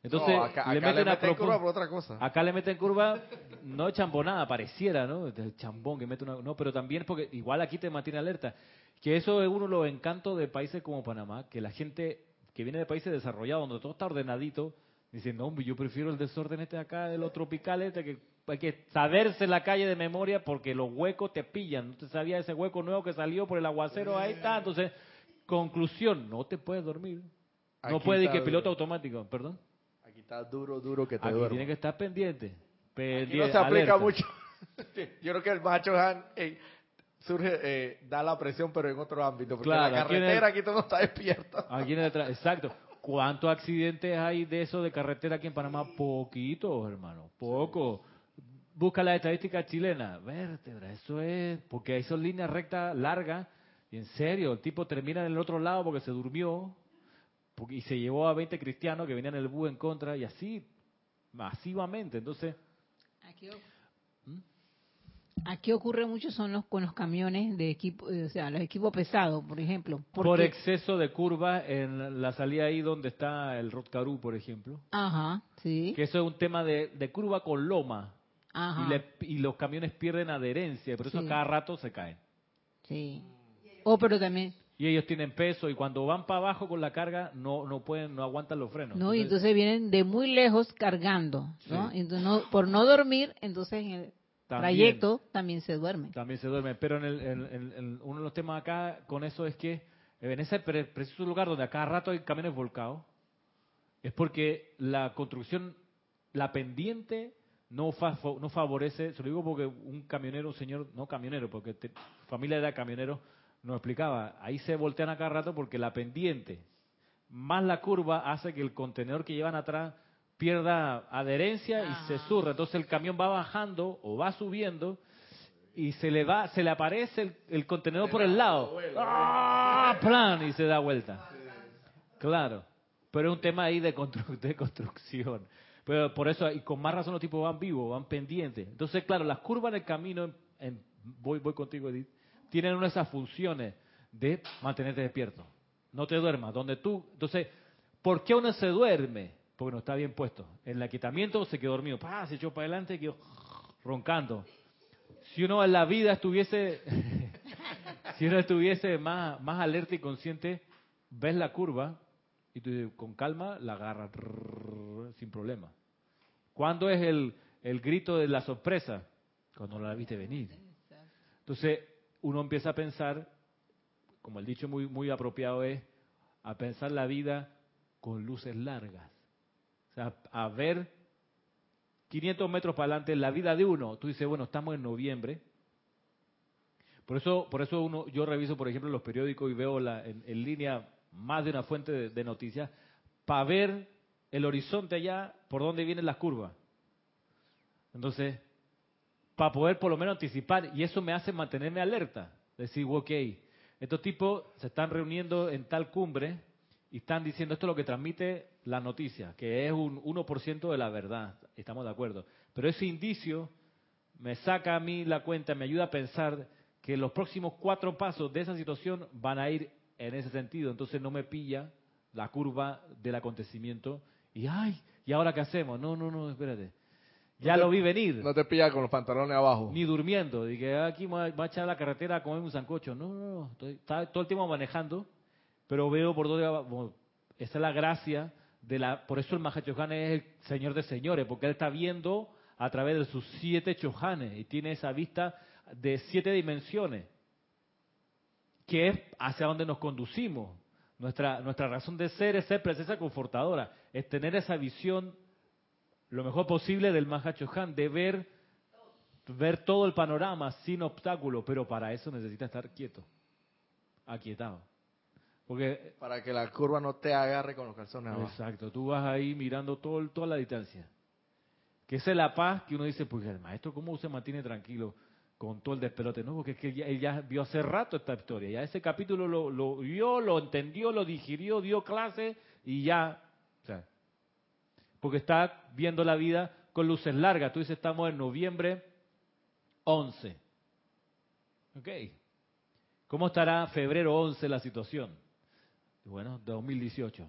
Entonces 0.03 0.35
No, 0.35 0.45
acá, 0.45 0.73
le 0.73 0.79
acá 0.79 0.89
meten 0.89 1.09
a 1.09 1.11
meten 1.13 1.35
curva 1.35 1.59
por 1.59 1.69
otra 1.69 1.89
cosa. 1.89 2.17
Acá 2.21 2.43
le 2.43 2.53
meten 2.53 2.77
curva, 2.77 3.21
no 3.65 3.91
chambonada, 3.91 4.47
pareciera, 4.47 5.07
¿no? 5.07 5.27
El 5.27 5.57
chambón 5.57 5.99
que 5.99 6.07
mete 6.07 6.25
una... 6.25 6.37
No, 6.37 6.57
pero 6.57 6.73
también 6.73 7.05
porque 7.05 7.29
igual 7.33 7.61
aquí 7.61 7.79
te 7.79 7.91
mantiene 7.91 8.19
alerta. 8.19 8.55
Que 9.03 9.17
eso 9.17 9.43
es 9.43 9.49
uno 9.49 9.65
de 9.67 9.71
los 9.71 9.89
encantos 9.89 10.39
de 10.39 10.49
países 10.49 10.83
como 10.83 11.03
Panamá, 11.03 11.49
que 11.49 11.61
la 11.61 11.71
gente 11.71 12.25
que 12.55 12.65
viene 12.65 12.79
de 12.79 12.87
países 12.87 13.13
desarrollados, 13.13 13.69
donde 13.69 13.83
todo 13.83 13.93
está 13.93 14.07
ordenadito, 14.07 14.75
dice, 15.13 15.33
no, 15.33 15.47
hombre, 15.47 15.65
yo 15.65 15.77
prefiero 15.77 16.11
el 16.11 16.19
desorden 16.19 16.61
este 16.61 16.77
de 16.77 16.83
acá, 16.83 17.09
de 17.09 17.19
lo 17.19 17.31
tropical 17.31 17.83
este, 17.83 18.05
que 18.05 18.19
hay 18.47 18.59
que 18.59 18.85
saberse 18.93 19.47
la 19.47 19.63
calle 19.63 19.87
de 19.87 19.97
memoria 19.97 20.45
porque 20.45 20.75
los 20.75 20.91
huecos 20.93 21.33
te 21.33 21.45
pillan. 21.45 21.91
No 21.91 21.97
te 21.97 22.09
sabía 22.09 22.39
ese 22.39 22.55
hueco 22.55 22.83
nuevo 22.83 23.03
que 23.03 23.13
salió 23.13 23.47
por 23.47 23.59
el 23.59 23.67
aguacero, 23.67 24.17
ahí 24.17 24.33
está. 24.33 24.59
Entonces, 24.59 24.93
conclusión, 25.49 26.29
no 26.29 26.45
te 26.45 26.59
puedes 26.59 26.85
dormir. 26.85 27.23
No 27.83 27.97
Aquí 27.97 28.05
puede 28.05 28.25
ir 28.25 28.31
que 28.31 28.43
piloto 28.43 28.69
automático, 28.69 29.25
perdón. 29.31 29.59
Aquí 30.05 30.21
está 30.21 30.45
duro, 30.45 30.79
duro 30.79 31.09
que 31.09 31.19
te 31.19 31.27
Aquí 31.27 31.39
tiene 31.49 31.67
que 31.67 31.73
estar 31.73 31.97
pendiente. 31.97 32.47
Aquí 32.49 32.93
pendiente 32.95 33.39
no 33.39 33.53
se 33.53 33.59
aplica 33.59 33.95
alerta. 33.95 33.99
mucho. 33.99 34.25
Yo 35.23 35.33
creo 35.33 35.43
que 35.43 35.51
el 35.51 35.63
macho 35.63 35.97
Han 35.99 36.23
eh, 36.37 36.59
surge, 37.21 37.59
eh, 37.63 38.01
da 38.09 38.23
la 38.23 38.39
presión, 38.39 38.73
pero 38.73 38.91
en 38.91 38.99
otro 38.99 39.25
ámbito. 39.25 39.57
Porque 39.57 39.71
Claro, 39.71 39.87
en 39.89 39.93
la 39.95 40.03
aquí 40.03 40.15
en 40.17 40.23
el- 40.23 40.29
carretera 40.29 40.47
aquí 40.49 40.63
todo 40.63 40.75
no 40.75 40.81
está 40.81 40.99
despierto. 40.99 41.67
Aquí 41.71 41.93
en 41.95 41.99
el 42.01 42.07
exacto. 42.29 42.71
¿Cuántos 43.01 43.49
accidentes 43.49 44.19
hay 44.19 44.45
de 44.45 44.63
eso 44.63 44.83
de 44.83 44.93
carretera 44.93 45.37
aquí 45.37 45.47
en 45.47 45.55
Panamá? 45.55 45.85
Poquitos, 45.97 46.91
hermano. 46.91 47.31
Poco. 47.39 48.03
Busca 48.75 49.03
la 49.03 49.15
estadística 49.15 49.65
chilena. 49.65 50.19
Vértebra, 50.19 50.93
eso 50.93 51.23
es. 51.23 51.59
Porque 51.71 51.95
hay 51.95 52.03
son 52.03 52.23
líneas 52.23 52.51
rectas 52.51 52.95
largas. 52.95 53.47
Y 53.91 53.97
en 53.97 54.05
serio, 54.05 54.53
el 54.53 54.61
tipo 54.61 54.87
termina 54.87 55.25
en 55.25 55.33
el 55.33 55.39
otro 55.39 55.59
lado 55.59 55.85
porque 55.85 56.01
se 56.01 56.11
durmió. 56.11 56.75
porque- 57.55 57.75
y 57.75 57.81
se 57.81 57.99
llevó 57.99 58.29
a 58.29 58.35
20 58.35 58.57
cristianos 58.57 59.07
que 59.09 59.15
venían 59.15 59.35
en 59.35 59.41
el 59.41 59.49
bus 59.49 59.69
en 59.69 59.75
contra. 59.77 60.17
Y 60.17 60.23
así, 60.23 60.65
masivamente. 61.33 62.19
Entonces, 62.19 62.55
Aquí, 63.29 63.49
aquí 65.45 65.73
ocurre 65.73 66.07
mucho 66.07 66.31
son 66.31 66.53
los 66.53 66.65
con 66.67 66.83
los 66.83 66.93
camiones 66.93 67.57
de 67.59 67.71
equipo, 67.71 68.11
eh, 68.11 68.25
o 68.25 68.29
sea, 68.29 68.51
los 68.51 68.61
equipos 68.61 68.93
pesados, 68.93 69.45
por 69.45 69.59
ejemplo. 69.59 70.03
por 70.13 70.41
exceso 70.41 70.97
de 70.99 71.11
curva 71.11 71.65
en 71.67 72.21
la 72.21 72.33
salida 72.33 72.67
ahí 72.67 72.81
donde 72.81 73.09
está 73.09 73.59
el 73.59 73.71
Rotcarú, 73.71 74.21
por 74.21 74.35
ejemplo. 74.37 74.81
Ajá, 74.91 75.43
sí. 75.63 75.93
Que 75.97 76.03
eso 76.05 76.19
es 76.19 76.25
un 76.33 76.39
tema 76.39 76.63
de, 76.65 76.89
de 76.89 77.11
curva 77.11 77.43
con 77.43 77.67
loma. 77.69 78.15
Ajá. 78.53 78.85
Y, 78.87 78.89
le- 78.89 79.35
y 79.35 79.39
los 79.39 79.57
camiones 79.57 79.93
pierden 79.93 80.31
adherencia, 80.31 80.97
por 80.97 81.07
eso 81.07 81.21
Sí. 81.23 81.27
cada 81.29 81.45
rato 81.45 81.77
se 81.77 81.91
caen. 81.93 82.17
Sí. 82.85 83.23
Oh, 83.91 83.99
pero 83.99 84.19
también, 84.19 84.53
Y 84.77 84.87
ellos 84.87 85.07
tienen 85.07 85.33
peso 85.33 85.69
y 85.69 85.75
cuando 85.75 86.05
van 86.07 86.27
para 86.27 86.39
abajo 86.39 86.69
con 86.69 86.81
la 86.81 86.93
carga 86.93 87.33
no 87.35 87.67
no 87.67 87.81
pueden 87.81 88.15
no 88.15 88.23
aguantan 88.23 88.59
los 88.61 88.71
frenos. 88.71 88.97
¿no? 88.99 89.15
Y 89.15 89.23
entonces 89.23 89.55
vienen 89.55 89.91
de 89.91 90.05
muy 90.05 90.33
lejos 90.35 90.73
cargando, 90.75 91.47
¿no? 91.69 91.91
Entonces, 91.93 92.23
no- 92.23 92.43
por 92.51 92.69
no 92.69 92.85
dormir, 92.85 93.35
entonces 93.41 93.83
en 93.85 93.91
el 93.93 94.13
También. 94.47 94.61
trayecto 94.77 95.21
también 95.33 95.61
se 95.63 95.75
duerme. 95.77 96.11
también 96.13 96.39
se 96.39 96.47
duermen. 96.49 96.77
Pero 96.81 96.97
en, 96.99 97.05
el, 97.05 97.21
en- 97.21 97.47
en- 97.53 97.73
en 97.77 98.01
uno 98.03 98.19
de 98.19 98.25
los 98.25 98.35
temas 98.35 98.61
acá 98.61 99.01
con 99.07 99.25
eso 99.25 99.47
es 99.47 99.57
que 99.57 99.83
en 100.21 100.39
ese 100.41 100.59
pre- 100.61 100.85
preciso 100.85 101.25
lugar 101.25 101.49
donde 101.49 101.65
a 101.65 101.71
cada 101.71 101.87
rato 101.87 102.11
hay 102.11 102.21
camiones 102.21 102.55
volcados, 102.55 103.01
es 104.03 104.13
porque 104.13 104.75
la 104.79 105.13
construcción, 105.15 105.75
la 106.33 106.53
pendiente 106.53 107.35
no, 107.71 107.91
fa- 107.93 108.19
no 108.41 108.49
favorece, 108.49 109.13
se 109.13 109.23
lo 109.23 109.29
digo 109.29 109.45
porque 109.45 109.67
un 109.67 110.03
camionero, 110.03 110.49
un 110.49 110.55
señor, 110.55 110.87
no 110.95 111.07
camionero, 111.07 111.51
porque 111.51 111.75
te- 111.75 111.91
familia 112.29 112.59
era 112.59 112.73
camionero, 112.73 113.21
nos 113.63 113.77
explicaba, 113.77 114.37
ahí 114.41 114.59
se 114.61 114.77
voltean 114.77 115.09
a 115.11 115.17
cada 115.17 115.31
rato 115.31 115.55
porque 115.55 115.79
la 115.79 115.93
pendiente 115.93 116.61
más 117.31 117.63
la 117.63 117.81
curva 117.81 118.31
hace 118.31 118.55
que 118.55 118.61
el 118.63 118.73
contenedor 118.73 119.25
que 119.25 119.35
llevan 119.35 119.55
atrás 119.55 119.95
pierda 120.39 120.99
adherencia 121.11 121.85
y 121.85 121.95
se 122.07 122.19
surra. 122.21 122.53
Entonces 122.53 122.77
el 122.77 122.87
camión 122.87 123.19
va 123.21 123.29
bajando 123.29 123.99
o 124.03 124.17
va 124.17 124.33
subiendo 124.33 124.99
y 125.75 125.93
se 125.93 126.11
le 126.11 126.25
va, 126.25 126.49
se 126.49 126.63
le 126.63 126.71
aparece 126.71 127.23
el, 127.23 127.37
el 127.49 127.67
contenedor 127.67 128.09
por 128.09 128.23
el 128.23 128.39
lado. 128.39 128.79
¡Ah! 128.97 129.97
¡Plan! 130.01 130.47
Y 130.47 130.53
se 130.53 130.65
da 130.65 130.79
vuelta. 130.79 131.29
Claro. 132.19 132.65
Pero 133.11 133.31
es 133.31 133.35
un 133.37 133.41
tema 133.41 133.65
ahí 133.65 133.81
de, 133.81 133.95
constru- 133.95 134.39
de 134.39 134.55
construcción. 134.57 135.47
Pero 135.85 136.13
por 136.15 136.29
eso, 136.29 136.51
y 136.51 136.61
con 136.61 136.81
más 136.81 136.95
razón 136.95 137.13
los 137.13 137.21
tipos 137.21 137.43
van 137.43 137.59
vivos, 137.59 137.91
van 137.91 138.05
pendientes. 138.07 138.67
Entonces, 138.69 139.05
claro, 139.05 139.25
las 139.25 139.39
curvas 139.39 139.71
en 139.71 139.77
el 139.77 139.85
camino, 139.85 140.25
en- 140.25 140.35
en- 140.61 140.83
voy, 141.21 141.39
voy 141.41 141.53
contigo, 141.55 141.89
Edith, 141.89 142.09
tienen 142.51 142.75
una 142.75 142.83
de 142.83 142.89
esas 142.89 143.09
funciones 143.09 143.75
de 144.13 144.43
mantenerte 144.63 145.01
despierto. 145.01 145.47
No 145.93 146.07
te 146.07 146.17
duermas. 146.17 146.53
Donde 146.55 146.77
tú, 146.77 147.05
entonces, 147.13 147.49
¿por 148.03 148.25
qué 148.25 148.35
uno 148.35 148.53
se 148.53 148.67
duerme? 148.67 149.33
Porque 149.57 149.73
no 149.73 149.79
está 149.79 149.95
bien 149.95 150.13
puesto. 150.13 150.47
En 150.65 150.77
el 150.77 150.83
aquitamiento 150.83 151.45
se 151.45 151.59
quedó 151.59 151.73
dormido. 151.73 151.99
¡Pah! 151.99 152.27
Se 152.27 152.37
echó 152.37 152.53
para 152.53 152.67
adelante 152.67 152.95
y 152.95 152.99
quedó 152.99 153.17
roncando. 153.85 154.45
Si 155.35 155.45
uno 155.45 155.65
en 155.65 155.73
la 155.73 155.85
vida 155.85 156.13
estuviese, 156.13 156.81
si 158.17 158.27
uno 158.27 158.39
estuviese 158.39 158.99
más, 158.99 159.41
más 159.41 159.61
alerta 159.61 159.95
y 159.95 159.99
consciente, 159.99 160.63
ves 161.11 161.35
la 161.35 161.53
curva 161.53 161.99
y 162.55 162.61
tú 162.61 162.93
con 162.97 163.15
calma 163.15 163.59
la 163.61 163.75
agarras 163.75 164.11
sin 165.17 165.31
problema. 165.31 165.73
¿Cuándo 166.53 166.89
es 166.91 167.01
el, 167.03 167.35
el 167.63 167.81
grito 167.81 168.17
de 168.17 168.29
la 168.29 168.41
sorpresa? 168.41 169.07
Cuando 169.57 169.79
la 169.79 169.95
viste 169.95 170.17
venir. 170.17 170.51
Entonces, 171.41 171.81
uno 172.23 172.41
empieza 172.41 172.71
a 172.71 172.75
pensar, 172.75 173.29
como 174.23 174.41
el 174.41 174.47
dicho 174.47 174.69
muy, 174.69 174.87
muy 174.87 175.11
apropiado 175.11 175.63
es, 175.63 175.83
a 176.43 176.57
pensar 176.57 176.93
la 176.93 177.07
vida 177.07 177.53
con 178.01 178.25
luces 178.25 178.55
largas. 178.57 179.11
O 179.91 179.95
sea, 179.95 180.15
a 180.31 180.49
ver 180.49 180.91
500 182.09 182.51
metros 182.51 182.75
para 182.75 182.95
adelante 182.95 183.17
la 183.17 183.31
vida 183.31 183.55
de 183.55 183.65
uno. 183.65 183.97
Tú 183.97 184.09
dices, 184.09 184.27
bueno, 184.27 184.45
estamos 184.45 184.75
en 184.75 184.83
noviembre. 184.83 185.41
Por 187.07 187.17
eso, 187.17 187.49
por 187.51 187.63
eso 187.63 187.81
uno, 187.81 188.07
yo 188.09 188.27
reviso, 188.27 188.57
por 188.57 188.69
ejemplo, 188.69 188.91
los 188.91 189.03
periódicos 189.03 189.51
y 189.51 189.55
veo 189.55 189.81
la, 189.81 190.05
en, 190.05 190.45
línea 190.45 190.89
más 191.13 191.45
de 191.45 191.51
una 191.51 191.63
fuente 191.63 191.91
de, 191.93 192.11
de 192.11 192.25
noticias 192.25 192.71
para 193.25 193.45
ver 193.45 193.89
el 194.31 194.45
horizonte 194.45 194.97
allá, 194.97 195.35
por 195.49 195.63
dónde 195.63 195.85
vienen 195.85 196.07
las 196.07 196.17
curvas. 196.17 196.53
Entonces, 197.95 198.39
para 199.39 199.53
poder 199.53 199.79
por 199.79 199.89
lo 199.89 199.97
menos 199.97 200.17
anticipar, 200.17 200.73
y 200.75 200.83
eso 200.83 201.01
me 201.01 201.13
hace 201.13 201.31
mantenerme 201.33 201.81
alerta. 201.81 202.33
Decir, 202.57 202.85
ok, 202.91 203.11
estos 203.79 204.03
tipos 204.03 204.43
se 204.57 204.67
están 204.67 204.91
reuniendo 204.91 205.49
en 205.49 205.63
tal 205.65 205.93
cumbre 205.93 206.41
y 206.91 206.97
están 206.97 207.23
diciendo 207.23 207.55
esto 207.55 207.67
es 207.67 207.69
lo 207.69 207.77
que 207.77 207.85
transmite 207.85 208.49
la 208.65 208.81
noticia, 208.81 209.35
que 209.37 209.67
es 209.67 209.73
un 209.73 210.03
1% 210.03 210.71
de 210.73 210.77
la 210.77 210.89
verdad, 210.89 211.39
estamos 211.55 211.85
de 211.85 211.91
acuerdo. 211.91 212.27
Pero 212.53 212.69
ese 212.69 212.85
indicio 212.85 213.49
me 214.19 214.35
saca 214.35 214.75
a 214.75 214.81
mí 214.81 215.05
la 215.05 215.23
cuenta, 215.23 215.55
me 215.55 215.67
ayuda 215.67 215.85
a 215.85 215.91
pensar 215.91 216.49
que 216.81 216.97
los 216.97 217.13
próximos 217.13 217.53
cuatro 217.61 217.97
pasos 217.97 218.33
de 218.33 218.41
esa 218.41 218.57
situación 218.57 219.07
van 219.13 219.39
a 219.39 219.49
ir 219.51 219.71
en 219.99 220.15
ese 220.15 220.31
sentido. 220.31 220.73
Entonces 220.73 221.01
no 221.01 221.13
me 221.13 221.23
pilla 221.23 221.71
la 222.13 222.29
curva 222.31 222.81
del 223.01 223.15
acontecimiento 223.15 224.03
y, 224.35 224.49
ay, 224.49 224.83
¿y 225.07 225.13
ahora 225.13 225.33
qué 225.33 225.43
hacemos? 225.43 225.79
No, 225.79 225.95
no, 225.95 226.11
no, 226.11 226.29
espérate. 226.29 226.73
Ya 227.41 227.57
lo 227.57 227.71
vi 227.71 227.81
venir. 227.81 228.17
No 228.17 228.35
te 228.35 228.45
pilla 228.45 228.71
con 228.71 228.83
los 228.83 228.91
pantalones 228.91 229.37
abajo. 229.37 229.71
Ni 229.73 229.85
durmiendo. 229.85 230.45
Dije, 230.45 230.77
ah, 230.77 230.87
aquí 230.87 231.07
va 231.07 231.27
a 231.27 231.47
echar 231.47 231.67
la 231.67 231.77
carretera 231.77 232.17
a 232.17 232.23
comer 232.23 232.43
un 232.43 232.51
sancocho. 232.51 232.95
No, 232.95 233.09
no, 233.09 233.35
no. 233.35 233.51
Estoy, 233.53 234.07
todo 234.13 234.23
el 234.23 234.27
tiempo 234.27 234.47
manejando, 234.49 235.07
pero 235.69 235.89
veo 235.89 236.15
por 236.15 236.27
dónde 236.27 236.47
va. 236.47 236.65
esa 237.39 237.59
es 237.59 237.63
la 237.63 237.71
gracia 237.71 238.33
de 238.61 238.79
la. 238.81 239.07
Por 239.07 239.21
eso 239.21 239.37
el 239.37 239.41
Mahachohan 239.41 239.93
es 239.93 240.11
el 240.11 240.25
señor 240.47 240.75
de 240.75 240.83
señores, 240.83 241.27
porque 241.27 241.47
él 241.47 241.53
está 241.53 241.69
viendo 241.69 242.29
a 242.57 242.71
través 242.71 242.99
de 242.99 243.05
sus 243.05 243.25
siete 243.41 243.77
chohanes 243.77 244.37
y 244.37 244.45
tiene 244.45 244.73
esa 244.73 244.91
vista 244.91 245.35
de 245.73 245.99
siete 246.11 246.33
dimensiones, 246.33 247.07
que 248.67 248.89
es 248.89 249.01
hacia 249.19 249.47
donde 249.47 249.65
nos 249.65 249.79
conducimos. 249.79 250.57
Nuestra, 250.99 251.39
nuestra 251.39 251.69
razón 251.69 251.97
de 251.97 252.09
ser 252.09 252.35
es 252.35 252.47
ser 252.47 252.61
presencia 252.61 252.99
confortadora, 252.99 253.73
es 253.93 254.09
tener 254.09 254.35
esa 254.35 254.57
visión 254.57 255.15
lo 256.11 256.25
mejor 256.25 256.47
posible 256.47 256.93
del 256.93 257.07
Mahachohan, 257.07 257.75
de 257.75 257.89
ver, 257.89 258.29
ver 259.27 259.65
todo 259.65 259.87
el 259.87 259.93
panorama 259.93 260.53
sin 260.53 260.83
obstáculo, 260.83 261.45
pero 261.45 261.67
para 261.67 261.93
eso 261.93 262.11
necesita 262.11 262.47
estar 262.47 262.71
quieto, 262.71 263.05
aquietado. 264.07 264.63
Porque, 265.47 265.95
para 265.99 266.23
que 266.23 266.33
la 266.33 266.51
curva 266.51 266.81
no 266.81 266.97
te 266.97 267.15
agarre 267.15 267.55
con 267.55 267.67
los 267.67 267.77
calzones 267.77 268.13
abajo. 268.13 268.29
Exacto, 268.29 268.71
tú 268.71 268.89
vas 268.89 269.05
ahí 269.05 269.35
mirando 269.35 269.79
todo, 269.79 270.07
toda 270.11 270.27
la 270.27 270.37
distancia. 270.37 270.87
Que 271.87 271.97
esa 271.97 272.11
es 272.11 272.17
la 272.17 272.35
paz 272.35 272.65
que 272.65 272.75
uno 272.75 272.85
dice, 272.85 273.07
pues 273.07 273.25
el 273.27 273.39
maestro, 273.39 273.73
¿cómo 273.73 273.97
se 273.97 274.11
mantiene 274.11 274.43
tranquilo 274.43 274.95
con 275.39 275.63
todo 275.63 275.75
el 275.75 275.81
despelote? 275.81 276.23
No, 276.23 276.35
porque 276.35 276.51
es 276.51 276.59
que 276.59 276.69
él 276.69 277.01
ya 277.01 277.23
vio 277.23 277.43
hace 277.43 277.63
rato 277.63 277.97
esta 277.97 278.13
historia, 278.13 278.51
ya 278.51 278.63
ese 278.63 278.83
capítulo 278.83 279.27
lo, 279.27 279.49
lo 279.49 279.79
vio, 279.79 280.21
lo 280.21 280.39
entendió, 280.39 280.93
lo 280.93 281.07
digirió, 281.07 281.63
dio 281.63 281.83
clase 281.83 282.37
y 282.63 282.83
ya 282.85 283.23
porque 285.01 285.19
está 285.19 285.69
viendo 285.75 286.05
la 286.05 286.17
vida 286.17 286.55
con 286.73 286.87
luces 286.87 287.15
largas. 287.15 287.53
Tú 287.53 287.61
dices, 287.61 287.77
estamos 287.77 288.09
en 288.09 288.19
noviembre 288.19 288.85
11. 289.85 290.37
¿Ok? 291.77 291.89
¿Cómo 293.07 293.29
estará 293.29 293.67
febrero 293.69 294.15
11 294.15 294.49
la 294.49 294.61
situación? 294.61 295.15
Bueno, 296.05 296.41
2018. 296.45 297.27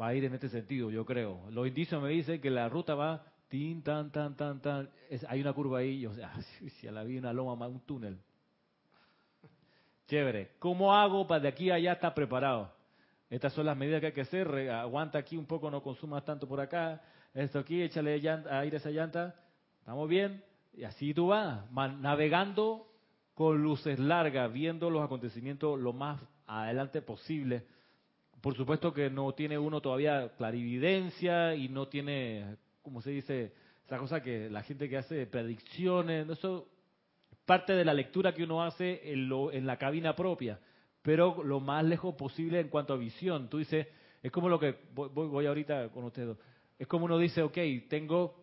Va 0.00 0.08
a 0.08 0.14
ir 0.14 0.24
en 0.24 0.34
este 0.34 0.48
sentido, 0.48 0.90
yo 0.90 1.04
creo. 1.04 1.48
Los 1.50 1.66
indicios 1.66 2.02
me 2.02 2.10
dicen 2.10 2.40
que 2.40 2.50
la 2.50 2.68
ruta 2.68 2.94
va 2.94 3.24
tin, 3.48 3.82
tan, 3.82 4.10
tan, 4.10 4.36
tan, 4.36 4.60
tan. 4.60 4.90
hay 5.28 5.40
una 5.40 5.52
curva 5.52 5.78
ahí, 5.78 6.04
o 6.06 6.14
sea, 6.14 6.32
si 6.80 6.88
a 6.88 6.92
la 6.92 7.04
vi 7.04 7.18
una 7.18 7.32
loma, 7.32 7.68
un 7.68 7.80
túnel. 7.80 8.18
Chévere. 10.08 10.52
¿Cómo 10.58 10.94
hago 10.94 11.26
para 11.26 11.40
de 11.40 11.48
aquí 11.48 11.70
a 11.70 11.76
allá 11.76 11.92
estar 11.92 12.12
preparado? 12.14 12.73
Estas 13.30 13.52
son 13.52 13.66
las 13.66 13.76
medidas 13.76 14.00
que 14.00 14.06
hay 14.06 14.12
que 14.12 14.20
hacer. 14.20 14.48
Aguanta 14.70 15.18
aquí 15.18 15.36
un 15.36 15.46
poco, 15.46 15.70
no 15.70 15.82
consumas 15.82 16.24
tanto 16.24 16.46
por 16.46 16.60
acá. 16.60 17.02
Esto 17.32 17.58
aquí, 17.58 17.82
échale 17.82 18.12
aire 18.12 18.40
a 18.48 18.64
esa 18.64 18.90
llanta. 18.90 19.34
¿Estamos 19.80 20.08
bien? 20.08 20.42
Y 20.74 20.84
así 20.84 21.14
tú 21.14 21.28
vas, 21.28 21.70
navegando 21.72 22.88
con 23.34 23.62
luces 23.62 23.98
largas, 23.98 24.52
viendo 24.52 24.90
los 24.90 25.02
acontecimientos 25.02 25.78
lo 25.78 25.92
más 25.92 26.20
adelante 26.46 27.02
posible. 27.02 27.64
Por 28.40 28.56
supuesto 28.56 28.92
que 28.92 29.10
no 29.10 29.32
tiene 29.32 29.58
uno 29.58 29.80
todavía 29.80 30.32
clarividencia 30.36 31.54
y 31.54 31.68
no 31.68 31.88
tiene, 31.88 32.56
como 32.82 33.00
se 33.00 33.10
dice, 33.10 33.52
esa 33.86 33.98
cosa 33.98 34.22
que 34.22 34.50
la 34.50 34.62
gente 34.62 34.88
que 34.88 34.98
hace 34.98 35.26
predicciones, 35.26 36.28
eso 36.28 36.68
parte 37.46 37.72
de 37.72 37.84
la 37.84 37.94
lectura 37.94 38.34
que 38.34 38.44
uno 38.44 38.62
hace 38.62 39.12
en, 39.12 39.30
en 39.52 39.66
la 39.66 39.76
cabina 39.76 40.14
propia 40.14 40.58
pero 41.04 41.44
lo 41.44 41.60
más 41.60 41.84
lejos 41.84 42.14
posible 42.14 42.60
en 42.60 42.68
cuanto 42.68 42.94
a 42.94 42.96
visión. 42.96 43.50
Tú 43.50 43.58
dices, 43.58 43.86
es 44.22 44.32
como 44.32 44.48
lo 44.48 44.58
que, 44.58 44.74
voy, 44.94 45.10
voy 45.10 45.46
ahorita 45.46 45.90
con 45.90 46.04
ustedes, 46.04 46.34
es 46.78 46.86
como 46.86 47.04
uno 47.04 47.18
dice, 47.18 47.42
ok, 47.42 47.58
tengo, 47.90 48.34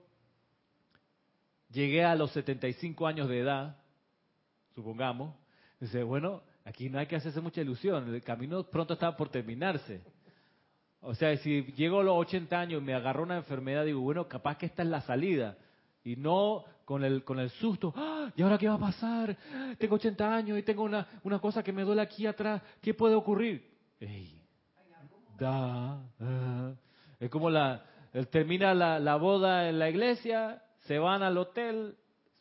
llegué 1.72 2.04
a 2.04 2.14
los 2.14 2.30
75 2.34 3.08
años 3.08 3.28
de 3.28 3.40
edad, 3.40 3.78
supongamos, 4.76 5.36
dice, 5.80 6.04
bueno, 6.04 6.44
aquí 6.64 6.88
no 6.88 7.00
hay 7.00 7.08
que 7.08 7.16
hacerse 7.16 7.42
mucha 7.42 7.62
ilusión, 7.62 8.14
el 8.14 8.22
camino 8.22 8.64
pronto 8.64 8.94
está 8.94 9.18
por 9.18 9.30
terminarse. 9.30 10.04
O 11.02 11.16
sea, 11.16 11.36
si 11.38 11.64
llego 11.74 12.02
a 12.02 12.04
los 12.04 12.16
80 12.20 12.60
años 12.60 12.80
y 12.80 12.86
me 12.86 12.94
agarró 12.94 13.24
una 13.24 13.38
enfermedad, 13.38 13.86
digo, 13.86 14.02
bueno, 14.02 14.28
capaz 14.28 14.60
que 14.60 14.68
esta 14.68 14.84
es 14.84 14.90
la 14.90 15.02
salida. 15.02 15.58
Y 16.04 16.16
no 16.16 16.64
con 16.86 17.04
el, 17.04 17.24
con 17.24 17.40
el 17.40 17.50
susto, 17.52 17.94
¡Ah! 17.96 18.32
¿y 18.36 18.42
ahora 18.42 18.58
qué 18.58 18.68
va 18.68 18.76
a 18.76 18.80
pasar? 18.80 19.38
Tengo 19.78 19.96
80 19.96 20.36
años 20.36 20.58
y 20.58 20.64
tengo 20.64 20.84
una, 20.84 21.08
una 21.24 21.40
cosa 21.40 21.64
que 21.64 21.72
me 21.72 21.84
duele 21.84 22.02
aquí 22.02 22.26
atrás, 22.26 22.62
¿qué 22.82 22.94
puede 22.94 23.16
ocurrir? 23.16 23.70
da, 25.38 26.02
ah. 26.20 26.74
Es 27.20 27.30
como 27.30 27.50
la, 27.50 27.84
termina 28.32 28.74
la, 28.74 29.00
la 29.00 29.16
boda 29.16 29.70
en 29.70 29.80
la 29.80 29.90
iglesia, 29.90 30.62
se 30.88 30.98
van 30.98 31.24
al 31.24 31.38
hotel, 31.38 31.96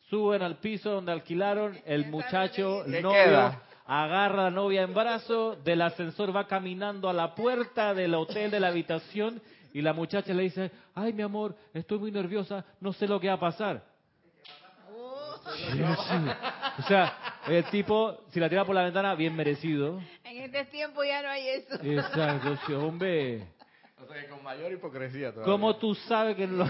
suben 0.09 0.41
al 0.41 0.57
piso 0.57 0.91
donde 0.91 1.11
alquilaron, 1.11 1.77
el 1.85 2.07
muchacho, 2.07 2.83
novio, 2.87 3.61
agarra 3.85 4.47
a 4.47 4.49
la 4.49 4.51
novia 4.51 4.81
en 4.81 4.93
brazo, 4.93 5.55
del 5.63 5.81
ascensor 5.81 6.35
va 6.35 6.47
caminando 6.47 7.09
a 7.09 7.13
la 7.13 7.35
puerta 7.35 7.93
del 7.93 8.15
hotel 8.15 8.51
de 8.51 8.59
la 8.59 8.69
habitación 8.69 9.41
y 9.73 9.81
la 9.81 9.93
muchacha 9.93 10.33
le 10.33 10.43
dice, 10.43 10.71
ay 10.95 11.13
mi 11.13 11.23
amor, 11.23 11.55
estoy 11.73 11.99
muy 11.99 12.11
nerviosa, 12.11 12.65
no 12.79 12.93
sé 12.93 13.07
lo 13.07 13.19
que 13.19 13.27
va 13.27 13.35
a 13.35 13.39
pasar. 13.39 13.83
O 16.79 16.83
sea, 16.87 17.13
el 17.47 17.63
tipo, 17.65 18.17
si 18.29 18.39
la 18.39 18.49
tira 18.49 18.65
por 18.65 18.75
la 18.75 18.83
ventana, 18.83 19.15
bien 19.15 19.35
merecido. 19.35 19.99
En 20.23 20.43
este 20.43 20.65
tiempo 20.65 21.03
ya 21.03 21.21
no 21.21 21.29
hay 21.29 21.47
eso. 21.47 21.75
Exacto, 21.81 22.57
sí, 22.65 22.73
hombre. 22.73 23.47
O 24.01 24.05
sea, 24.05 24.29
con 24.29 24.43
mayor 24.43 24.71
hipocresía 24.71 25.31
todavía. 25.31 25.51
¿Cómo 25.51 25.75
tú 25.75 25.95
sabes 25.95 26.35
que, 26.35 26.47
lo, 26.47 26.65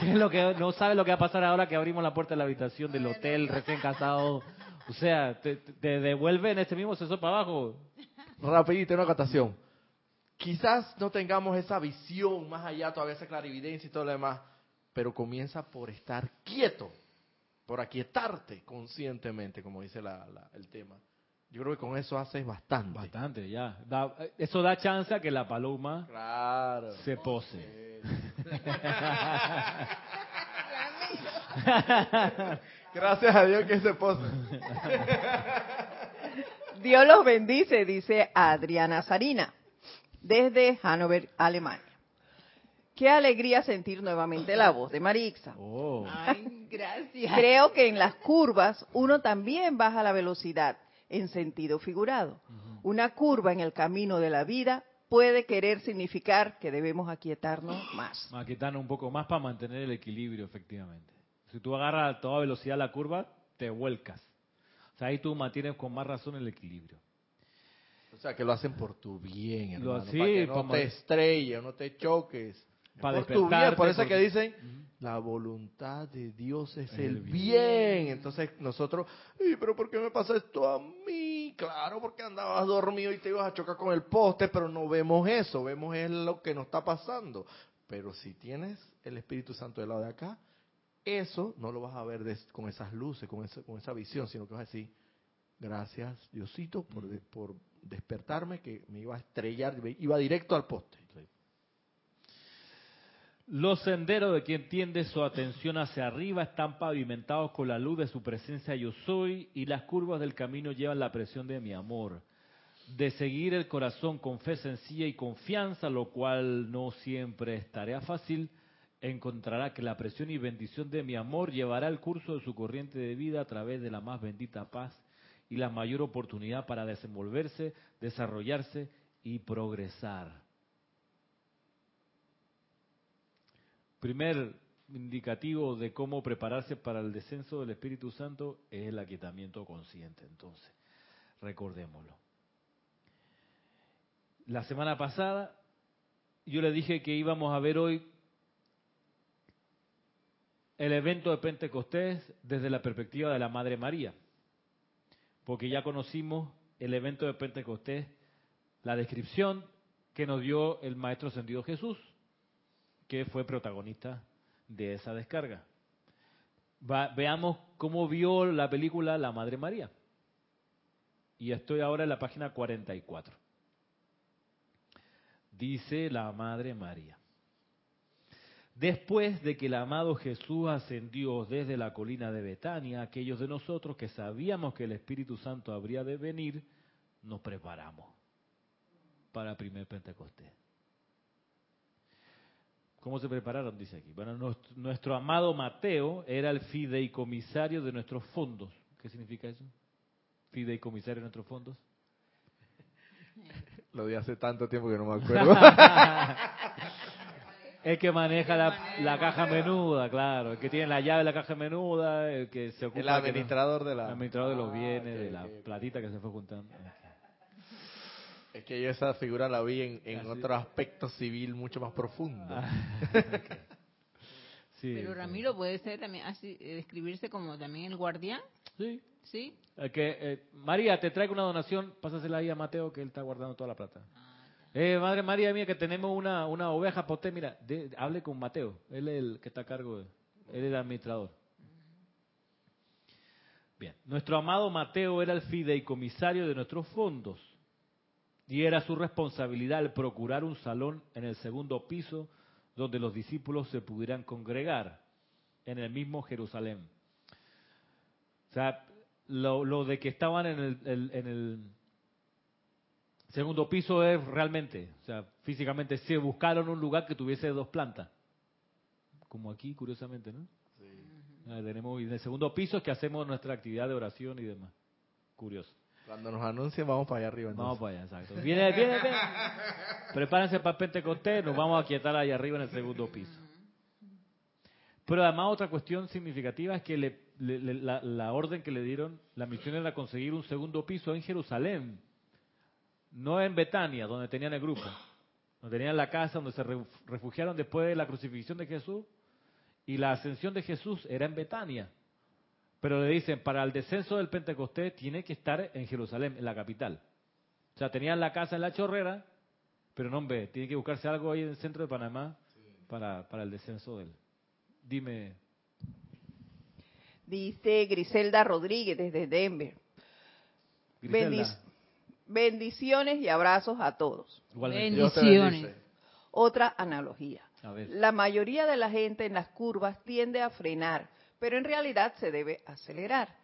que 0.00 0.10
es 0.10 0.14
lo 0.14 0.30
que 0.30 0.54
no 0.58 0.72
sabes 0.72 0.96
lo 0.96 1.04
que 1.04 1.10
va 1.10 1.16
a 1.16 1.18
pasar 1.18 1.44
ahora 1.44 1.66
que 1.68 1.76
abrimos 1.76 2.02
la 2.02 2.14
puerta 2.14 2.34
de 2.34 2.38
la 2.38 2.44
habitación 2.44 2.92
del 2.92 3.06
hotel 3.06 3.48
recién 3.48 3.80
casado? 3.80 4.42
O 4.88 4.92
sea, 4.94 5.38
te, 5.40 5.56
te 5.56 6.00
devuelven 6.00 6.58
este 6.58 6.76
mismo 6.76 6.94
sensor 6.94 7.20
para 7.20 7.36
abajo. 7.36 7.76
Rapidito, 8.40 8.94
una 8.94 9.02
acotación. 9.02 9.54
Quizás 10.38 10.94
no 10.98 11.10
tengamos 11.10 11.58
esa 11.58 11.78
visión 11.78 12.48
más 12.48 12.64
allá, 12.64 12.92
todavía 12.92 13.14
esa 13.14 13.26
clarividencia 13.26 13.86
y 13.86 13.90
todo 13.90 14.04
lo 14.04 14.12
demás, 14.12 14.40
pero 14.94 15.12
comienza 15.12 15.62
por 15.62 15.90
estar 15.90 16.30
quieto 16.42 16.90
por 17.68 17.80
aquietarte 17.82 18.64
conscientemente, 18.64 19.62
como 19.62 19.82
dice 19.82 20.00
el 20.54 20.68
tema. 20.68 20.96
Yo 21.50 21.60
creo 21.60 21.74
que 21.74 21.80
con 21.80 21.98
eso 21.98 22.16
haces 22.16 22.46
bastante. 22.46 22.98
Bastante, 22.98 23.46
ya. 23.46 23.76
eso 24.38 24.62
da 24.62 24.78
chance 24.78 25.14
a 25.14 25.20
que 25.20 25.30
la 25.30 25.46
paloma 25.46 26.08
se 27.04 27.18
pose. 27.18 28.00
Gracias 32.94 33.36
a 33.36 33.44
Dios 33.44 33.64
que 33.64 33.80
se 33.80 33.92
pose. 33.92 34.24
Dios 36.80 37.06
los 37.06 37.22
bendice, 37.22 37.84
dice 37.84 38.30
Adriana 38.34 39.02
Sarina, 39.02 39.52
desde 40.20 40.78
Hannover, 40.82 41.28
Alemania. 41.36 41.84
Qué 42.94 43.08
alegría 43.08 43.62
sentir 43.62 44.02
nuevamente 44.02 44.56
la 44.56 44.70
voz 44.70 44.90
de 44.90 44.98
Marixa. 44.98 45.54
Oh. 45.56 46.04
Ay, 46.10 46.66
gracias. 46.68 47.32
Creo 47.32 47.72
que 47.72 47.86
en 47.86 47.98
las 47.98 48.16
curvas 48.16 48.84
uno 48.92 49.20
también 49.20 49.78
baja 49.78 50.02
la 50.02 50.12
velocidad 50.12 50.78
en 51.08 51.28
sentido 51.28 51.78
figurado. 51.78 52.40
Una 52.82 53.14
curva 53.14 53.52
en 53.52 53.60
el 53.60 53.72
camino 53.72 54.18
de 54.18 54.30
la 54.30 54.44
vida 54.44 54.84
puede 55.08 55.46
querer 55.46 55.80
significar 55.80 56.58
que 56.58 56.70
debemos 56.70 57.08
aquietarnos 57.08 57.82
más. 57.94 58.28
Maquetando 58.32 58.78
un 58.78 58.86
poco 58.86 59.10
más 59.10 59.26
para 59.26 59.40
mantener 59.40 59.82
el 59.82 59.92
equilibrio, 59.92 60.44
efectivamente. 60.44 61.12
Si 61.52 61.60
tú 61.60 61.74
agarras 61.74 62.16
a 62.16 62.20
toda 62.20 62.40
velocidad 62.40 62.76
la 62.76 62.92
curva, 62.92 63.26
te 63.56 63.70
vuelcas. 63.70 64.20
O 64.94 64.98
sea, 64.98 65.08
ahí 65.08 65.18
tú 65.18 65.34
mantienes 65.34 65.76
con 65.76 65.94
más 65.94 66.06
razón 66.06 66.34
el 66.34 66.48
equilibrio. 66.48 66.98
O 68.18 68.20
sea, 68.20 68.34
que 68.34 68.44
lo 68.44 68.52
hacen 68.52 68.72
por 68.74 68.94
tu 68.94 69.18
bien, 69.20 69.72
hermano. 69.72 70.04
para 70.18 70.26
que 70.26 70.46
no 70.48 70.54
te 70.74 70.82
estrelles, 70.82 71.62
no 71.62 71.72
te 71.74 71.96
choques. 71.96 72.66
Para 73.00 73.18
por 73.18 73.26
tu 73.26 73.48
bien, 73.48 73.76
por 73.76 73.88
eso 73.88 74.02
que 74.08 74.16
dicen, 74.18 74.88
la 74.98 75.18
voluntad 75.18 76.08
de 76.08 76.32
Dios 76.32 76.76
es 76.76 76.92
Es 76.92 76.98
el 76.98 77.20
bien. 77.20 78.08
Entonces 78.08 78.50
nosotros, 78.60 79.06
"Ay, 79.40 79.54
pero 79.60 79.76
¿por 79.76 79.88
qué 79.88 79.98
me 80.00 80.10
pasa 80.10 80.36
esto 80.36 80.68
a 80.68 80.80
mí? 80.80 81.54
Claro, 81.56 82.00
porque 82.00 82.24
andabas 82.24 82.66
dormido 82.66 83.12
y 83.12 83.18
te 83.18 83.28
ibas 83.28 83.46
a 83.46 83.54
chocar 83.54 83.76
con 83.76 83.92
el 83.92 84.02
poste, 84.02 84.48
pero 84.48 84.68
no 84.68 84.88
vemos 84.88 85.28
eso, 85.28 85.62
vemos 85.62 85.94
es 85.94 86.10
lo 86.10 86.42
que 86.42 86.52
nos 86.56 86.64
está 86.64 86.84
pasando. 86.84 87.46
Pero 87.86 88.12
si 88.14 88.34
tienes 88.34 88.80
el 89.04 89.16
Espíritu 89.16 89.54
Santo 89.54 89.80
del 89.80 89.90
lado 89.90 90.00
de 90.02 90.08
acá, 90.10 90.36
eso 91.04 91.54
no 91.58 91.70
lo 91.70 91.80
vas 91.82 91.94
a 91.94 92.02
ver 92.02 92.24
des- 92.24 92.44
con 92.50 92.68
esas 92.68 92.92
luces, 92.92 93.28
con 93.28 93.44
esa, 93.44 93.62
con 93.62 93.78
esa 93.78 93.92
visión, 93.92 94.26
sino 94.26 94.46
que 94.48 94.54
vas 94.54 94.62
a 94.62 94.64
decir, 94.64 94.92
gracias 95.60 96.16
Diosito 96.32 96.82
por, 96.82 97.08
por 97.30 97.54
despertarme 97.82 98.60
que 98.60 98.84
me 98.88 99.00
iba 99.00 99.14
a 99.14 99.18
estrellar, 99.18 99.76
iba 99.98 100.18
directo 100.18 100.54
al 100.54 100.66
poste. 100.66 100.98
Los 103.50 103.80
senderos 103.80 104.34
de 104.34 104.42
quien 104.42 104.68
tiende 104.68 105.04
su 105.04 105.22
atención 105.22 105.78
hacia 105.78 106.06
arriba 106.06 106.42
están 106.42 106.78
pavimentados 106.78 107.52
con 107.52 107.66
la 107.66 107.78
luz 107.78 107.96
de 107.96 108.06
su 108.06 108.22
presencia 108.22 108.74
yo 108.74 108.92
soy 109.06 109.48
y 109.54 109.64
las 109.64 109.84
curvas 109.84 110.20
del 110.20 110.34
camino 110.34 110.70
llevan 110.70 110.98
la 110.98 111.12
presión 111.12 111.46
de 111.46 111.58
mi 111.58 111.72
amor. 111.72 112.20
De 112.94 113.10
seguir 113.12 113.54
el 113.54 113.66
corazón 113.66 114.18
con 114.18 114.38
fe 114.40 114.56
sencilla 114.56 115.06
y 115.06 115.14
confianza, 115.14 115.88
lo 115.88 116.10
cual 116.10 116.70
no 116.70 116.90
siempre 116.90 117.54
es 117.56 117.72
tarea 117.72 118.02
fácil, 118.02 118.50
encontrará 119.00 119.72
que 119.72 119.80
la 119.80 119.96
presión 119.96 120.30
y 120.30 120.36
bendición 120.36 120.90
de 120.90 121.02
mi 121.02 121.16
amor 121.16 121.50
llevará 121.50 121.88
el 121.88 122.00
curso 122.00 122.34
de 122.34 122.44
su 122.44 122.54
corriente 122.54 122.98
de 122.98 123.14
vida 123.14 123.40
a 123.40 123.46
través 123.46 123.80
de 123.80 123.90
la 123.90 124.02
más 124.02 124.20
bendita 124.20 124.70
paz 124.70 124.94
y 125.48 125.56
la 125.56 125.70
mayor 125.70 126.02
oportunidad 126.02 126.66
para 126.66 126.84
desenvolverse, 126.84 127.74
desarrollarse 128.00 128.90
y 129.22 129.38
progresar. 129.40 130.42
Primer 134.00 134.54
indicativo 134.88 135.76
de 135.76 135.92
cómo 135.92 136.22
prepararse 136.22 136.76
para 136.76 137.00
el 137.00 137.12
descenso 137.12 137.60
del 137.60 137.70
Espíritu 137.70 138.10
Santo 138.10 138.60
es 138.70 138.88
el 138.88 138.98
aquietamiento 138.98 139.64
consciente. 139.64 140.24
Entonces, 140.24 140.72
recordémoslo. 141.40 142.16
La 144.46 144.62
semana 144.64 144.96
pasada 144.96 145.54
yo 146.46 146.62
le 146.62 146.72
dije 146.72 147.02
que 147.02 147.14
íbamos 147.14 147.54
a 147.54 147.58
ver 147.58 147.76
hoy 147.76 148.02
el 150.78 150.92
evento 150.92 151.30
de 151.30 151.38
Pentecostés 151.38 152.32
desde 152.42 152.70
la 152.70 152.80
perspectiva 152.80 153.32
de 153.32 153.38
la 153.38 153.48
Madre 153.48 153.76
María, 153.76 154.14
porque 155.48 155.70
ya 155.70 155.82
conocimos 155.82 156.50
el 156.78 156.92
evento 156.92 157.24
de 157.24 157.32
Pentecostés, 157.32 158.06
la 158.82 158.96
descripción 158.96 159.64
que 160.12 160.26
nos 160.26 160.42
dio 160.42 160.78
el 160.82 160.94
Maestro 160.94 161.28
Ascendido 161.28 161.62
Jesús, 161.62 161.96
que 163.06 163.24
fue 163.24 163.46
protagonista 163.46 164.22
de 164.68 164.92
esa 164.92 165.14
descarga. 165.14 165.64
Veamos 166.80 167.56
cómo 167.78 168.06
vio 168.08 168.44
la 168.44 168.68
película 168.68 169.16
La 169.16 169.32
Madre 169.32 169.56
María. 169.56 169.90
Y 171.38 171.52
estoy 171.52 171.80
ahora 171.80 172.02
en 172.02 172.10
la 172.10 172.18
página 172.18 172.52
44. 172.52 173.34
Dice 175.52 176.10
la 176.10 176.30
Madre 176.30 176.74
María. 176.74 177.17
Después 178.78 179.42
de 179.42 179.56
que 179.56 179.66
el 179.66 179.74
amado 179.74 180.14
Jesús 180.14 180.68
ascendió 180.68 181.44
desde 181.44 181.76
la 181.76 181.92
colina 181.92 182.30
de 182.30 182.42
Betania, 182.42 183.02
aquellos 183.02 183.40
de 183.40 183.48
nosotros 183.48 183.96
que 183.96 184.08
sabíamos 184.08 184.72
que 184.74 184.84
el 184.84 184.92
Espíritu 184.92 185.36
Santo 185.36 185.72
habría 185.72 186.04
de 186.04 186.16
venir, 186.16 186.62
nos 187.22 187.40
preparamos 187.40 188.06
para 189.32 189.50
el 189.50 189.56
primer 189.56 189.88
Pentecostés. 189.88 190.52
¿Cómo 193.00 193.18
se 193.18 193.28
prepararon? 193.28 193.76
Dice 193.76 193.96
aquí. 193.96 194.12
Bueno, 194.12 194.36
nuestro, 194.36 194.70
nuestro 194.76 195.14
amado 195.16 195.52
Mateo 195.54 196.24
era 196.28 196.50
el 196.50 196.60
fideicomisario 196.60 197.82
de 197.82 197.90
nuestros 197.90 198.24
fondos. 198.26 198.70
¿Qué 198.98 199.08
significa 199.08 199.48
eso? 199.48 199.64
Fideicomisario 200.52 201.16
de 201.16 201.22
nuestros 201.22 201.46
fondos. 201.46 201.76
Lo 203.92 204.06
di 204.06 204.14
hace 204.14 204.36
tanto 204.36 204.68
tiempo 204.68 204.88
que 204.88 204.98
no 204.98 205.06
me 205.06 205.24
acuerdo. 205.24 205.52
El 207.88 207.98
que 207.98 208.12
maneja 208.12 208.54
la, 208.54 208.96
la 209.00 209.18
caja 209.18 209.46
menuda, 209.46 210.10
claro. 210.10 210.52
El 210.52 210.58
que 210.58 210.68
tiene 210.68 210.86
la 210.88 211.00
llave 211.00 211.20
de 211.20 211.24
la 211.24 211.32
caja 211.32 211.54
menuda, 211.54 212.30
el 212.30 212.50
que 212.50 212.72
se 212.72 212.84
ocupa 212.84 213.00
el 213.00 213.08
administrador 213.08 213.82
de 213.84 213.92
el 213.92 214.00
administrador 214.00 214.50
de 214.50 214.56
los 214.56 214.68
Ah, 214.68 214.72
bienes, 214.72 215.18
de 215.18 215.30
la 215.30 215.46
platita 215.64 215.98
que 216.02 216.10
se 216.10 216.20
fue 216.20 216.30
juntando. 216.30 216.74
Es 218.52 218.64
que 218.64 218.82
yo 218.82 218.90
esa 218.90 219.14
figura 219.14 219.48
la 219.48 219.62
vi 219.62 219.80
en, 219.80 220.02
en 220.04 220.26
otro 220.26 220.54
aspecto 220.54 221.08
civil 221.08 221.54
mucho 221.54 221.80
más 221.80 221.92
profundo. 221.94 222.44
Ah, 222.50 222.68
sí, 224.80 224.92
Pero. 224.94 225.14
Ramiro 225.14 225.56
puede 225.56 225.78
ser 225.78 225.98
también 225.98 226.26
así, 226.26 226.58
eh, 226.60 226.74
describirse 226.76 227.30
como 227.30 227.56
también 227.56 227.86
el 227.92 227.96
guardián, 227.96 228.40
Sí. 228.76 229.00
¿sí? 229.22 229.56
El 229.78 229.90
que, 229.90 230.16
eh, 230.20 230.42
María, 230.52 231.00
te 231.00 231.10
traigo 231.10 231.32
una 231.32 231.42
donación, 231.42 231.94
pásasela 232.02 232.36
ahí 232.38 232.50
a 232.50 232.54
Mateo 232.54 232.92
que 232.92 233.00
él 233.00 233.08
está 233.08 233.22
guardando 233.22 233.54
toda 233.54 233.68
la 233.68 233.74
plata. 233.74 234.02
Eh, 234.74 234.98
madre 235.00 235.22
María 235.22 235.52
mía, 235.52 235.66
que 235.66 235.74
tenemos 235.74 236.10
una, 236.16 236.46
una 236.46 236.70
oveja 236.70 237.06
para 237.06 237.30
mira, 237.30 237.56
de- 237.66 237.90
hable 237.96 238.22
con 238.22 238.38
Mateo, 238.38 238.78
él 238.90 239.08
es 239.08 239.18
el 239.18 239.40
que 239.40 239.48
está 239.48 239.62
a 239.62 239.64
cargo, 239.64 239.98
de, 239.98 240.04
él 240.52 240.64
es 240.64 240.64
el 240.64 240.76
administrador. 240.76 241.30
Bien, 243.78 243.94
nuestro 244.04 244.36
amado 244.36 244.68
Mateo 244.70 245.22
era 245.22 245.32
el 245.32 245.42
fideicomisario 245.42 246.46
de 246.48 246.54
nuestros 246.54 246.86
fondos 246.88 247.40
y 248.46 248.62
era 248.64 248.80
su 248.82 248.96
responsabilidad 248.96 249.80
el 249.80 249.92
procurar 249.92 250.42
un 250.44 250.56
salón 250.56 251.02
en 251.14 251.24
el 251.24 251.36
segundo 251.36 251.86
piso 251.86 252.28
donde 252.74 252.98
los 252.98 253.14
discípulos 253.14 253.68
se 253.70 253.80
pudieran 253.80 254.22
congregar 254.24 255.00
en 255.64 255.78
el 255.78 255.90
mismo 255.90 256.22
Jerusalén. 256.22 256.88
O 258.50 258.54
sea, 258.54 258.84
lo, 259.26 259.64
lo 259.64 259.84
de 259.84 259.98
que 259.98 260.08
estaban 260.08 260.46
en 260.46 260.58
el- 260.84 261.10
en 261.12 261.26
el 261.26 261.58
segundo 263.28 263.68
piso 263.68 264.02
es 264.02 264.22
realmente, 264.26 264.88
o 265.02 265.04
sea, 265.04 265.24
físicamente 265.42 265.98
se 265.98 266.16
buscaron 266.16 266.68
un 266.68 266.80
lugar 266.80 267.06
que 267.06 267.14
tuviese 267.14 267.48
dos 267.48 267.68
plantas. 267.68 268.08
Como 269.28 269.50
aquí, 269.50 269.74
curiosamente, 269.74 270.32
¿no? 270.32 270.46
Ah, 271.50 271.60
tenemos, 271.62 272.00
y 272.00 272.04
en 272.04 272.12
el 272.12 272.20
segundo 272.20 272.54
piso 272.54 272.76
es 272.78 272.82
que 272.82 272.90
hacemos 272.90 273.26
nuestra 273.26 273.54
actividad 273.54 273.88
de 273.88 273.94
oración 273.94 274.38
y 274.38 274.42
demás. 274.42 274.70
Curioso. 275.36 275.72
Cuando 276.06 276.30
nos 276.32 276.42
anuncien 276.42 276.86
vamos 276.86 277.06
para 277.06 277.18
allá 277.20 277.28
arriba. 277.28 277.52
Vamos 277.54 277.78
para 277.78 277.92
allá, 277.98 278.04
exacto. 278.04 278.34
Viene, 278.42 278.72
viene, 278.72 278.94
viene. 279.00 279.16
Prepárense 280.14 280.60
para 280.60 280.76
Pentecostés, 280.78 281.44
nos 281.44 281.54
vamos 281.56 281.82
a 281.82 281.86
quietar 281.86 282.16
allá 282.16 282.34
arriba 282.34 282.56
en 282.56 282.62
el 282.62 282.70
segundo 282.70 283.06
piso. 283.08 283.32
Pero 285.04 285.22
además 285.24 285.46
otra 285.52 285.68
cuestión 285.68 286.08
significativa 286.08 286.74
es 286.76 286.82
que 286.82 286.96
le- 286.98 287.18
le- 287.38 287.58
le- 287.60 287.74
la, 287.74 288.02
la 288.02 288.32
orden 288.32 288.62
que 288.62 288.70
le 288.70 288.82
dieron, 288.82 289.18
la 289.36 289.46
misión 289.46 289.74
era 289.74 289.94
conseguir 289.94 290.34
un 290.34 290.42
segundo 290.44 290.84
piso 290.84 291.14
en 291.14 291.22
Jerusalén, 291.22 291.98
no 293.12 293.40
en 293.40 293.54
Betania, 293.54 294.06
donde 294.06 294.28
tenían 294.28 294.52
el 294.52 294.60
grupo, 294.60 294.82
donde 295.60 295.78
tenían 295.78 295.96
la 295.96 296.10
casa, 296.10 296.34
donde 296.34 296.52
se 296.52 296.62
re- 296.62 296.84
refugiaron 297.06 297.56
después 297.56 297.86
de 297.88 297.96
la 297.96 298.06
crucifixión 298.06 298.58
de 298.58 298.66
Jesús, 298.66 299.04
y 299.86 299.96
la 299.96 300.12
ascensión 300.12 300.52
de 300.54 300.62
Jesús 300.62 301.06
era 301.08 301.26
en 301.26 301.34
Betania. 301.34 301.90
Pero 302.80 303.02
le 303.02 303.08
dicen, 303.08 303.40
para 303.42 303.64
el 303.64 303.72
descenso 303.72 304.18
del 304.18 304.28
Pentecostés 304.28 304.94
tiene 304.94 305.24
que 305.24 305.32
estar 305.32 305.70
en 305.74 305.86
Jerusalén, 305.86 306.36
en 306.38 306.44
la 306.44 306.54
capital. 306.54 307.00
O 307.74 307.78
sea, 307.78 307.90
tenían 307.90 308.20
la 308.20 308.32
casa 308.32 308.56
en 308.56 308.62
la 308.62 308.72
chorrera, 308.72 309.24
pero 309.94 310.10
no, 310.10 310.18
hombre, 310.18 310.46
tiene 310.48 310.68
que 310.68 310.76
buscarse 310.76 311.08
algo 311.08 311.32
ahí 311.32 311.42
en 311.42 311.48
el 311.48 311.56
centro 311.56 311.82
de 311.82 311.88
Panamá 311.88 312.36
para, 312.86 313.26
para 313.28 313.42
el 313.42 313.50
descenso 313.50 313.98
de 313.98 314.04
él. 314.04 314.12
Dime, 314.84 315.34
Dice 317.26 317.84
Griselda 317.86 318.42
Rodríguez 318.42 318.96
desde 318.96 319.26
Denver. 319.26 319.74
Griselda, 321.02 321.60
bendiciones 322.28 323.20
y 323.20 323.28
abrazos 323.28 323.78
a 323.80 323.96
todos. 323.96 324.42
Bendiciones. 324.54 325.74
Otra 326.30 326.74
analogía. 326.76 327.42
A 327.62 327.72
ver. 327.72 327.88
La 327.90 328.12
mayoría 328.12 328.66
de 328.66 328.76
la 328.76 328.90
gente 328.90 329.26
en 329.26 329.34
las 329.34 329.48
curvas 329.48 329.98
tiende 330.04 330.40
a 330.40 330.50
frenar, 330.50 331.08
pero 331.40 331.58
en 331.58 331.64
realidad 331.64 332.14
se 332.18 332.30
debe 332.30 332.60
acelerar, 332.66 333.34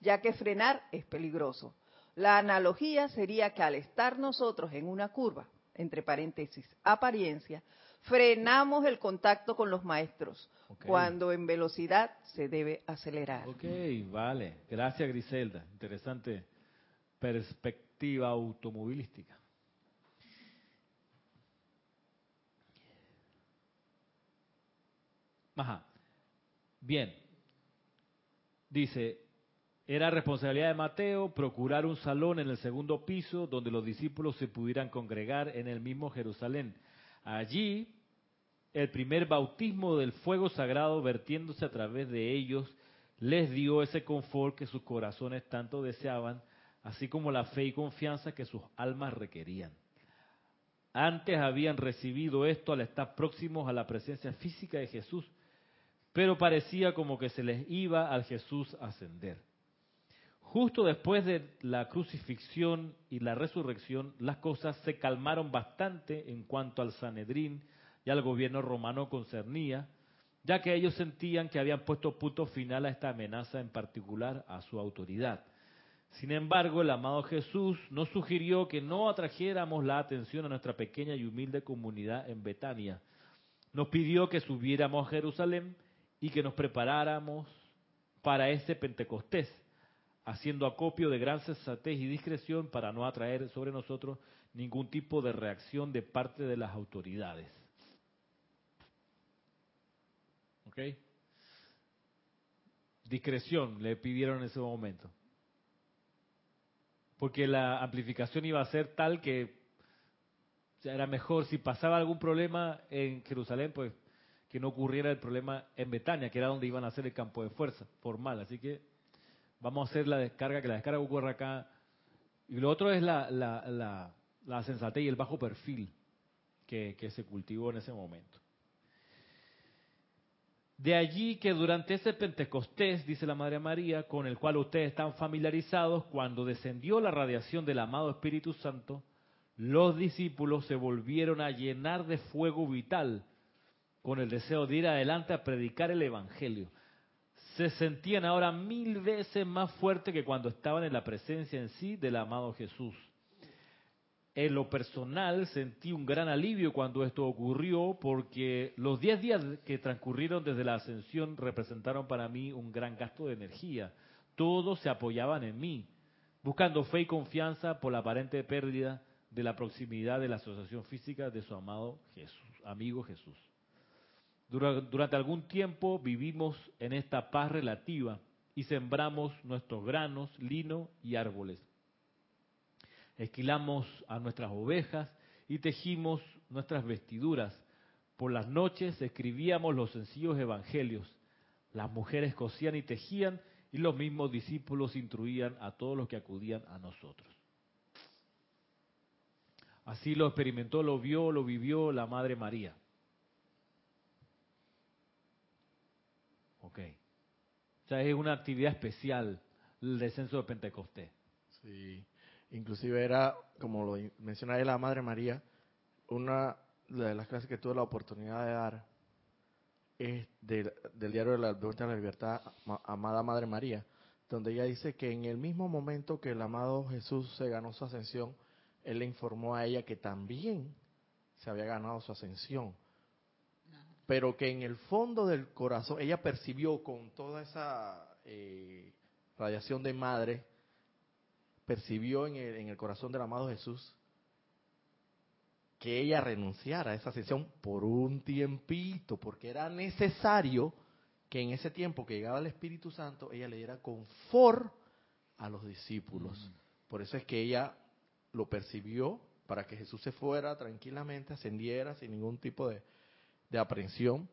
ya 0.00 0.20
que 0.20 0.32
frenar 0.32 0.82
es 0.92 1.04
peligroso. 1.04 1.74
La 2.14 2.38
analogía 2.38 3.08
sería 3.08 3.50
que 3.54 3.62
al 3.62 3.74
estar 3.74 4.18
nosotros 4.18 4.72
en 4.72 4.86
una 4.86 5.08
curva, 5.08 5.48
entre 5.74 6.02
paréntesis, 6.02 6.64
apariencia, 6.84 7.62
frenamos 8.02 8.84
el 8.84 9.00
contacto 9.00 9.56
con 9.56 9.70
los 9.70 9.84
maestros, 9.84 10.48
cuando 10.86 11.32
en 11.32 11.46
velocidad 11.46 12.12
se 12.34 12.48
debe 12.48 12.84
acelerar. 12.86 13.48
Ok, 13.48 13.64
vale. 14.10 14.58
Gracias, 14.70 15.08
Griselda. 15.08 15.64
Interesante 15.72 16.44
perspectiva 17.18 17.93
automovilística. 18.22 19.38
Ajá. 25.56 25.86
Bien. 26.80 27.14
Dice, 28.68 29.20
era 29.86 30.10
responsabilidad 30.10 30.68
de 30.68 30.74
Mateo 30.74 31.34
procurar 31.34 31.86
un 31.86 31.96
salón 31.96 32.38
en 32.40 32.48
el 32.48 32.56
segundo 32.58 33.04
piso 33.04 33.46
donde 33.46 33.70
los 33.70 33.84
discípulos 33.84 34.36
se 34.36 34.48
pudieran 34.48 34.88
congregar 34.88 35.48
en 35.56 35.68
el 35.68 35.80
mismo 35.80 36.10
Jerusalén. 36.10 36.74
Allí, 37.22 37.94
el 38.72 38.90
primer 38.90 39.26
bautismo 39.26 39.96
del 39.96 40.12
fuego 40.12 40.48
sagrado 40.48 41.00
vertiéndose 41.02 41.64
a 41.64 41.70
través 41.70 42.08
de 42.10 42.32
ellos 42.32 42.72
les 43.18 43.50
dio 43.50 43.82
ese 43.82 44.04
confort 44.04 44.56
que 44.56 44.66
sus 44.66 44.82
corazones 44.82 45.48
tanto 45.48 45.82
deseaban, 45.82 46.42
así 46.84 47.08
como 47.08 47.32
la 47.32 47.44
fe 47.44 47.64
y 47.64 47.72
confianza 47.72 48.32
que 48.32 48.44
sus 48.44 48.62
almas 48.76 49.12
requerían. 49.14 49.72
Antes 50.92 51.38
habían 51.38 51.76
recibido 51.76 52.46
esto 52.46 52.72
al 52.72 52.82
estar 52.82 53.16
próximos 53.16 53.68
a 53.68 53.72
la 53.72 53.86
presencia 53.86 54.32
física 54.34 54.78
de 54.78 54.86
Jesús, 54.86 55.28
pero 56.12 56.38
parecía 56.38 56.94
como 56.94 57.18
que 57.18 57.30
se 57.30 57.42
les 57.42 57.68
iba 57.68 58.12
al 58.12 58.22
Jesús 58.24 58.76
ascender. 58.80 59.38
Justo 60.40 60.84
después 60.84 61.24
de 61.24 61.56
la 61.62 61.88
crucifixión 61.88 62.94
y 63.10 63.18
la 63.18 63.34
resurrección, 63.34 64.14
las 64.20 64.36
cosas 64.36 64.76
se 64.84 64.98
calmaron 64.98 65.50
bastante 65.50 66.30
en 66.30 66.44
cuanto 66.44 66.80
al 66.80 66.92
Sanedrín 66.92 67.64
y 68.04 68.10
al 68.10 68.22
gobierno 68.22 68.62
romano 68.62 69.08
concernía, 69.08 69.88
ya 70.44 70.62
que 70.62 70.74
ellos 70.74 70.94
sentían 70.94 71.48
que 71.48 71.58
habían 71.58 71.80
puesto 71.80 72.16
punto 72.18 72.46
final 72.46 72.84
a 72.84 72.90
esta 72.90 73.08
amenaza 73.08 73.58
en 73.58 73.70
particular 73.70 74.44
a 74.46 74.60
su 74.62 74.78
autoridad. 74.78 75.44
Sin 76.20 76.30
embargo, 76.30 76.82
el 76.82 76.90
amado 76.90 77.24
Jesús 77.24 77.76
nos 77.90 78.08
sugirió 78.10 78.68
que 78.68 78.80
no 78.80 79.08
atrajéramos 79.08 79.84
la 79.84 79.98
atención 79.98 80.44
a 80.44 80.48
nuestra 80.48 80.76
pequeña 80.76 81.16
y 81.16 81.24
humilde 81.24 81.62
comunidad 81.62 82.30
en 82.30 82.42
Betania. 82.42 83.00
Nos 83.72 83.88
pidió 83.88 84.28
que 84.28 84.38
subiéramos 84.40 85.06
a 85.06 85.10
Jerusalén 85.10 85.74
y 86.20 86.30
que 86.30 86.42
nos 86.42 86.54
preparáramos 86.54 87.48
para 88.22 88.48
ese 88.48 88.76
Pentecostés, 88.76 89.52
haciendo 90.24 90.66
acopio 90.66 91.10
de 91.10 91.18
gran 91.18 91.40
sensatez 91.40 91.98
y 91.98 92.06
discreción 92.06 92.68
para 92.68 92.92
no 92.92 93.04
atraer 93.04 93.48
sobre 93.48 93.72
nosotros 93.72 94.18
ningún 94.52 94.88
tipo 94.88 95.20
de 95.20 95.32
reacción 95.32 95.92
de 95.92 96.02
parte 96.02 96.44
de 96.44 96.56
las 96.56 96.70
autoridades. 96.70 97.50
¿Ok? 100.68 100.78
Discreción 103.04 103.82
le 103.82 103.96
pidieron 103.96 104.38
en 104.38 104.44
ese 104.44 104.60
momento. 104.60 105.10
Porque 107.18 107.46
la 107.46 107.82
amplificación 107.82 108.44
iba 108.44 108.60
a 108.60 108.66
ser 108.66 108.94
tal 108.94 109.20
que 109.20 109.54
era 110.82 111.06
mejor 111.06 111.46
si 111.46 111.58
pasaba 111.58 111.96
algún 111.96 112.18
problema 112.18 112.80
en 112.90 113.22
Jerusalén, 113.24 113.72
pues 113.72 113.92
que 114.48 114.60
no 114.60 114.68
ocurriera 114.68 115.10
el 115.10 115.18
problema 115.18 115.64
en 115.76 115.90
Betania, 115.90 116.30
que 116.30 116.38
era 116.38 116.48
donde 116.48 116.66
iban 116.66 116.84
a 116.84 116.88
hacer 116.88 117.06
el 117.06 117.12
campo 117.12 117.42
de 117.42 117.50
fuerza 117.50 117.84
formal. 118.00 118.40
Así 118.40 118.58
que 118.58 118.82
vamos 119.60 119.88
a 119.88 119.90
hacer 119.90 120.06
la 120.06 120.18
descarga, 120.18 120.62
que 120.62 120.68
la 120.68 120.74
descarga 120.74 121.00
ocurra 121.00 121.30
acá. 121.30 121.66
Y 122.48 122.58
lo 122.58 122.70
otro 122.70 122.92
es 122.92 123.02
la, 123.02 123.30
la, 123.30 123.64
la, 123.66 124.14
la 124.46 124.62
sensatez 124.62 125.02
y 125.02 125.08
el 125.08 125.16
bajo 125.16 125.38
perfil 125.38 125.92
que, 126.66 126.94
que 126.98 127.10
se 127.10 127.24
cultivó 127.24 127.70
en 127.70 127.78
ese 127.78 127.92
momento. 127.92 128.38
De 130.76 130.94
allí 130.94 131.36
que 131.36 131.50
durante 131.50 131.94
ese 131.94 132.12
Pentecostés, 132.12 133.06
dice 133.06 133.26
la 133.26 133.34
Madre 133.34 133.58
María, 133.58 134.04
con 134.04 134.26
el 134.26 134.38
cual 134.38 134.56
ustedes 134.56 134.88
están 134.88 135.14
familiarizados, 135.14 136.04
cuando 136.06 136.44
descendió 136.44 137.00
la 137.00 137.10
radiación 137.10 137.64
del 137.64 137.78
amado 137.78 138.10
Espíritu 138.10 138.52
Santo, 138.54 139.02
los 139.56 139.96
discípulos 139.96 140.66
se 140.66 140.74
volvieron 140.74 141.40
a 141.40 141.50
llenar 141.50 142.06
de 142.06 142.18
fuego 142.18 142.66
vital 142.66 143.24
con 144.02 144.20
el 144.20 144.28
deseo 144.28 144.66
de 144.66 144.76
ir 144.76 144.86
adelante 144.86 145.32
a 145.32 145.44
predicar 145.44 145.90
el 145.90 146.02
Evangelio. 146.02 146.70
Se 147.56 147.70
sentían 147.70 148.24
ahora 148.24 148.50
mil 148.50 149.00
veces 149.00 149.46
más 149.46 149.72
fuertes 149.74 150.12
que 150.12 150.24
cuando 150.24 150.48
estaban 150.48 150.82
en 150.82 150.92
la 150.92 151.04
presencia 151.04 151.60
en 151.60 151.68
sí 151.68 151.96
del 151.96 152.16
amado 152.16 152.52
Jesús. 152.52 152.94
En 154.36 154.52
lo 154.52 154.68
personal 154.68 155.46
sentí 155.48 155.92
un 155.92 156.04
gran 156.04 156.26
alivio 156.26 156.72
cuando 156.72 157.04
esto 157.04 157.24
ocurrió 157.24 157.96
porque 158.00 158.74
los 158.76 158.98
diez 158.98 159.20
días 159.20 159.44
que 159.64 159.78
transcurrieron 159.78 160.42
desde 160.42 160.64
la 160.64 160.74
ascensión 160.74 161.36
representaron 161.36 162.08
para 162.08 162.28
mí 162.28 162.52
un 162.52 162.72
gran 162.72 162.96
gasto 162.96 163.26
de 163.26 163.34
energía. 163.34 163.92
Todos 164.34 164.80
se 164.80 164.88
apoyaban 164.88 165.44
en 165.44 165.60
mí, 165.60 165.86
buscando 166.42 166.82
fe 166.82 167.02
y 167.02 167.06
confianza 167.06 167.78
por 167.78 167.92
la 167.92 167.98
aparente 167.98 168.42
pérdida 168.42 169.02
de 169.30 169.44
la 169.44 169.54
proximidad 169.54 170.18
de 170.18 170.28
la 170.28 170.36
asociación 170.36 170.82
física 170.84 171.30
de 171.30 171.42
su 171.42 171.54
amado 171.54 172.00
Jesús, 172.16 172.50
amigo 172.64 173.04
Jesús. 173.04 173.38
Durante 174.48 175.14
algún 175.14 175.46
tiempo 175.46 176.00
vivimos 176.00 176.56
en 176.80 176.92
esta 176.92 177.30
paz 177.30 177.52
relativa 177.52 178.18
y 178.56 178.64
sembramos 178.64 179.32
nuestros 179.44 179.84
granos, 179.84 180.36
lino 180.40 180.90
y 181.04 181.14
árboles. 181.14 181.60
Esquilamos 183.16 183.86
a 184.08 184.18
nuestras 184.18 184.50
ovejas 184.50 185.08
y 185.48 185.58
tejimos 185.58 186.20
nuestras 186.48 186.84
vestiduras. 186.84 187.58
Por 188.16 188.32
las 188.32 188.48
noches 188.48 189.00
escribíamos 189.00 189.74
los 189.74 189.92
sencillos 189.92 190.38
evangelios. 190.38 191.12
Las 191.72 191.90
mujeres 191.90 192.34
cosían 192.34 192.76
y 192.76 192.82
tejían 192.82 193.40
y 193.72 193.78
los 193.78 193.96
mismos 193.96 194.30
discípulos 194.30 194.94
instruían 194.96 195.56
a 195.60 195.72
todos 195.72 195.96
los 195.96 196.08
que 196.08 196.16
acudían 196.16 196.62
a 196.68 196.78
nosotros. 196.78 197.28
Así 199.84 200.14
lo 200.14 200.26
experimentó, 200.26 200.82
lo 200.82 200.98
vio, 200.98 201.30
lo 201.30 201.44
vivió 201.44 201.92
la 201.92 202.06
Madre 202.06 202.36
María. 202.36 202.74
Ok. 206.60 206.78
O 207.84 207.88
sea, 207.88 208.02
es 208.02 208.14
una 208.14 208.32
actividad 208.32 208.72
especial 208.72 209.40
el 209.82 209.98
descenso 209.98 210.38
de 210.38 210.44
Pentecostés. 210.44 211.10
Sí, 211.60 212.02
inclusive 212.54 213.04
era, 213.04 213.34
como 213.60 213.84
lo 213.84 214.10
menciona 214.18 214.54
ahí 214.54 214.64
la 214.64 214.78
Madre 214.78 215.02
María, 215.02 215.42
una 216.08 216.56
de 216.88 217.14
las 217.14 217.26
clases 217.26 217.48
que 217.48 217.58
tuve 217.58 217.74
la 217.74 217.82
oportunidad 217.82 218.44
de 218.46 218.52
dar 218.52 218.86
es 219.98 220.26
del, 220.40 220.72
diario 220.94 221.32
de 221.32 221.38
la 221.38 221.48
a 221.50 221.86
la 221.86 221.94
Libertad, 221.94 222.40
Ma- 222.64 222.80
Amada 222.84 223.22
Madre 223.22 223.46
María, 223.46 223.84
donde 224.28 224.52
ella 224.52 224.64
dice 224.64 224.94
que 224.94 225.10
en 225.10 225.24
el 225.24 225.36
mismo 225.36 225.68
momento 225.68 226.20
que 226.20 226.30
el 226.30 226.42
amado 226.42 226.86
Jesús 226.86 227.34
se 227.36 227.48
ganó 227.48 227.72
su 227.72 227.84
ascensión, 227.84 228.34
él 228.82 228.98
le 228.98 229.04
informó 229.04 229.54
a 229.54 229.64
ella 229.64 229.82
que 229.82 229.96
también 229.96 230.74
se 231.36 231.50
había 231.50 231.64
ganado 231.64 232.00
su 232.00 232.12
ascensión, 232.12 232.74
pero 234.06 234.36
que 234.36 234.50
en 234.50 234.62
el 234.62 234.76
fondo 234.76 235.26
del 235.26 235.48
corazón 235.48 236.00
ella 236.00 236.22
percibió 236.22 236.82
con 236.82 237.10
toda 237.10 237.42
esa 237.42 238.16
eh, 238.24 238.92
radiación 239.38 239.82
de 239.82 239.92
madre, 239.92 240.44
percibió 241.64 242.26
en 242.26 242.36
el, 242.36 242.56
en 242.56 242.68
el 242.68 242.76
corazón 242.76 243.12
del 243.12 243.22
amado 243.22 243.48
Jesús 243.48 243.94
que 245.84 246.00
ella 246.00 246.22
renunciara 246.22 246.92
a 246.92 246.94
esa 246.94 247.10
ascensión 247.10 247.46
por 247.60 247.84
un 247.84 248.22
tiempito, 248.22 249.18
porque 249.18 249.50
era 249.50 249.68
necesario 249.68 250.72
que 251.28 251.42
en 251.42 251.50
ese 251.50 251.70
tiempo 251.70 252.06
que 252.06 252.14
llegaba 252.14 252.38
el 252.38 252.46
Espíritu 252.46 252.90
Santo, 252.90 253.30
ella 253.32 253.48
le 253.48 253.56
diera 253.56 253.82
confort 253.82 254.72
a 255.36 255.50
los 255.50 255.62
discípulos. 255.66 256.50
Por 256.88 257.02
eso 257.02 257.16
es 257.16 257.24
que 257.26 257.40
ella 257.40 257.76
lo 258.32 258.48
percibió 258.48 259.20
para 259.46 259.66
que 259.66 259.76
Jesús 259.76 260.00
se 260.00 260.12
fuera 260.12 260.56
tranquilamente, 260.56 261.34
ascendiera 261.34 261.94
sin 261.96 262.12
ningún 262.12 262.38
tipo 262.38 262.68
de, 262.68 262.82
de 263.50 263.58
aprensión. 263.58 264.26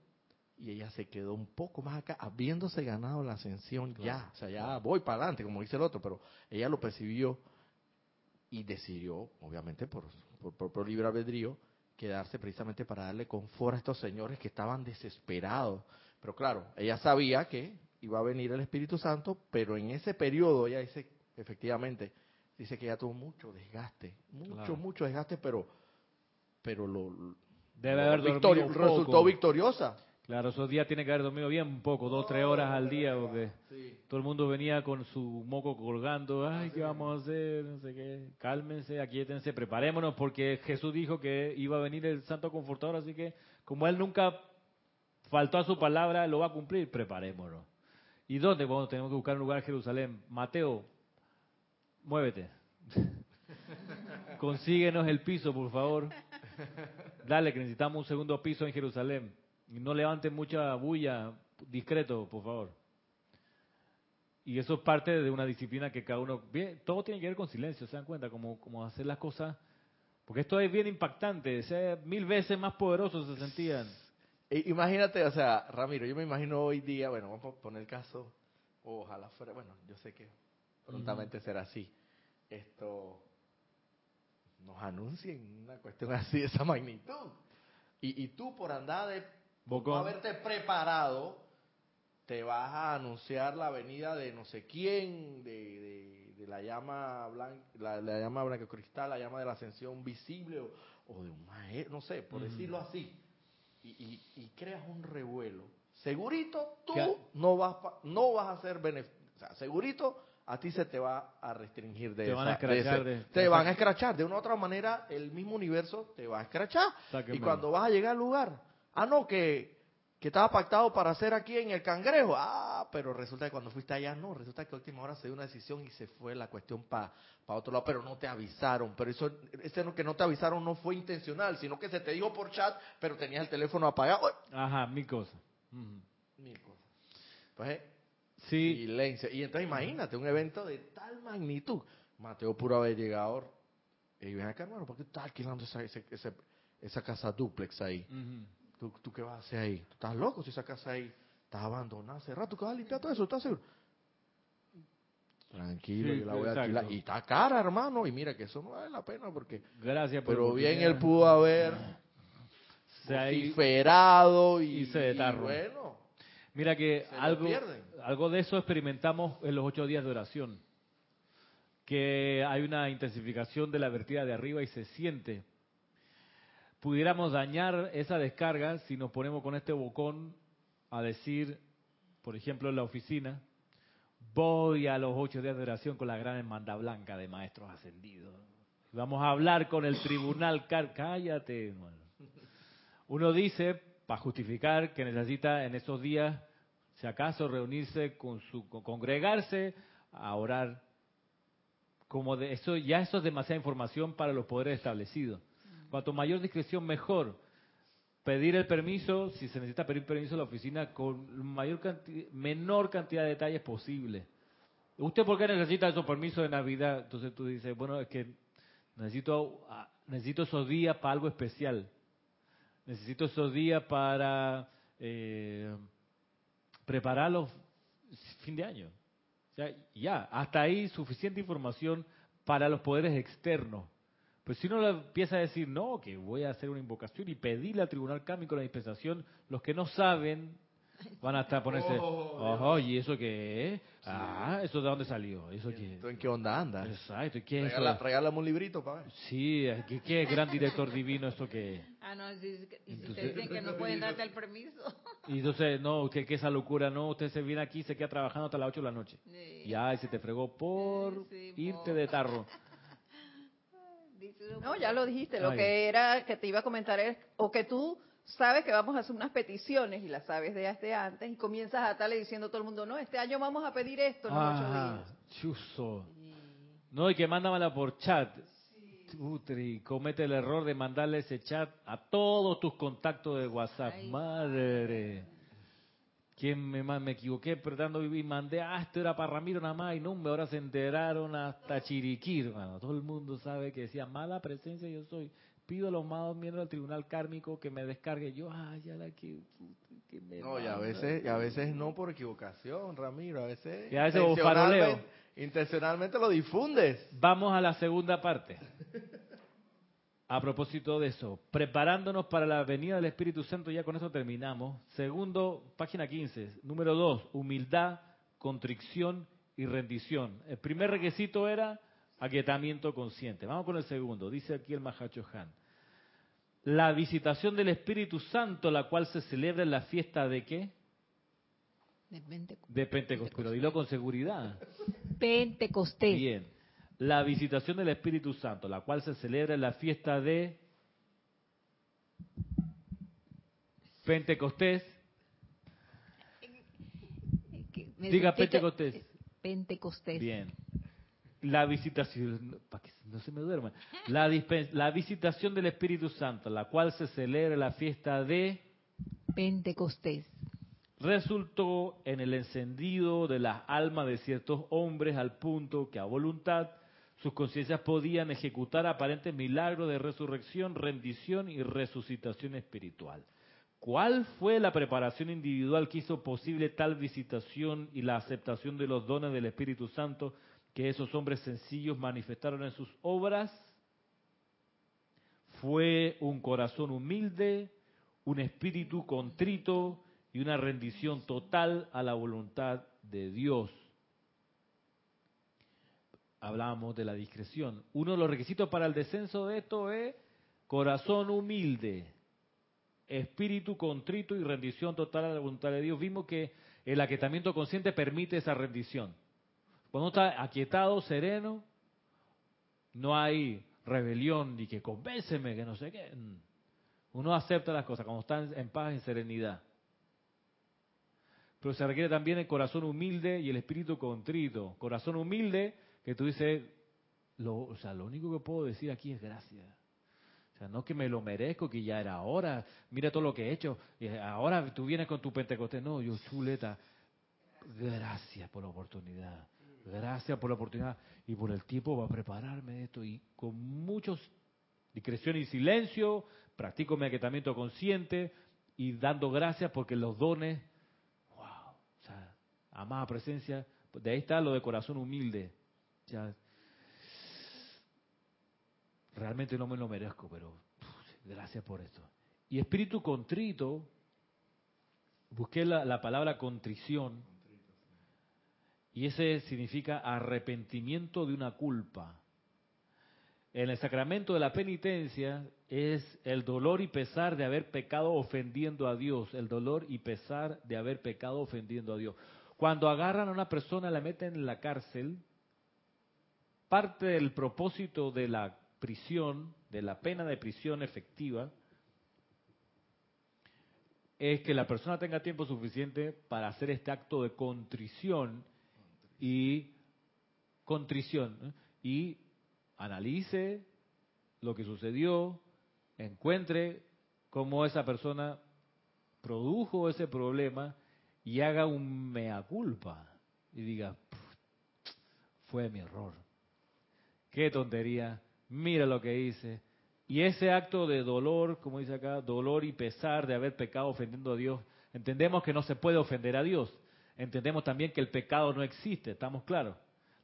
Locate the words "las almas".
363.39-364.05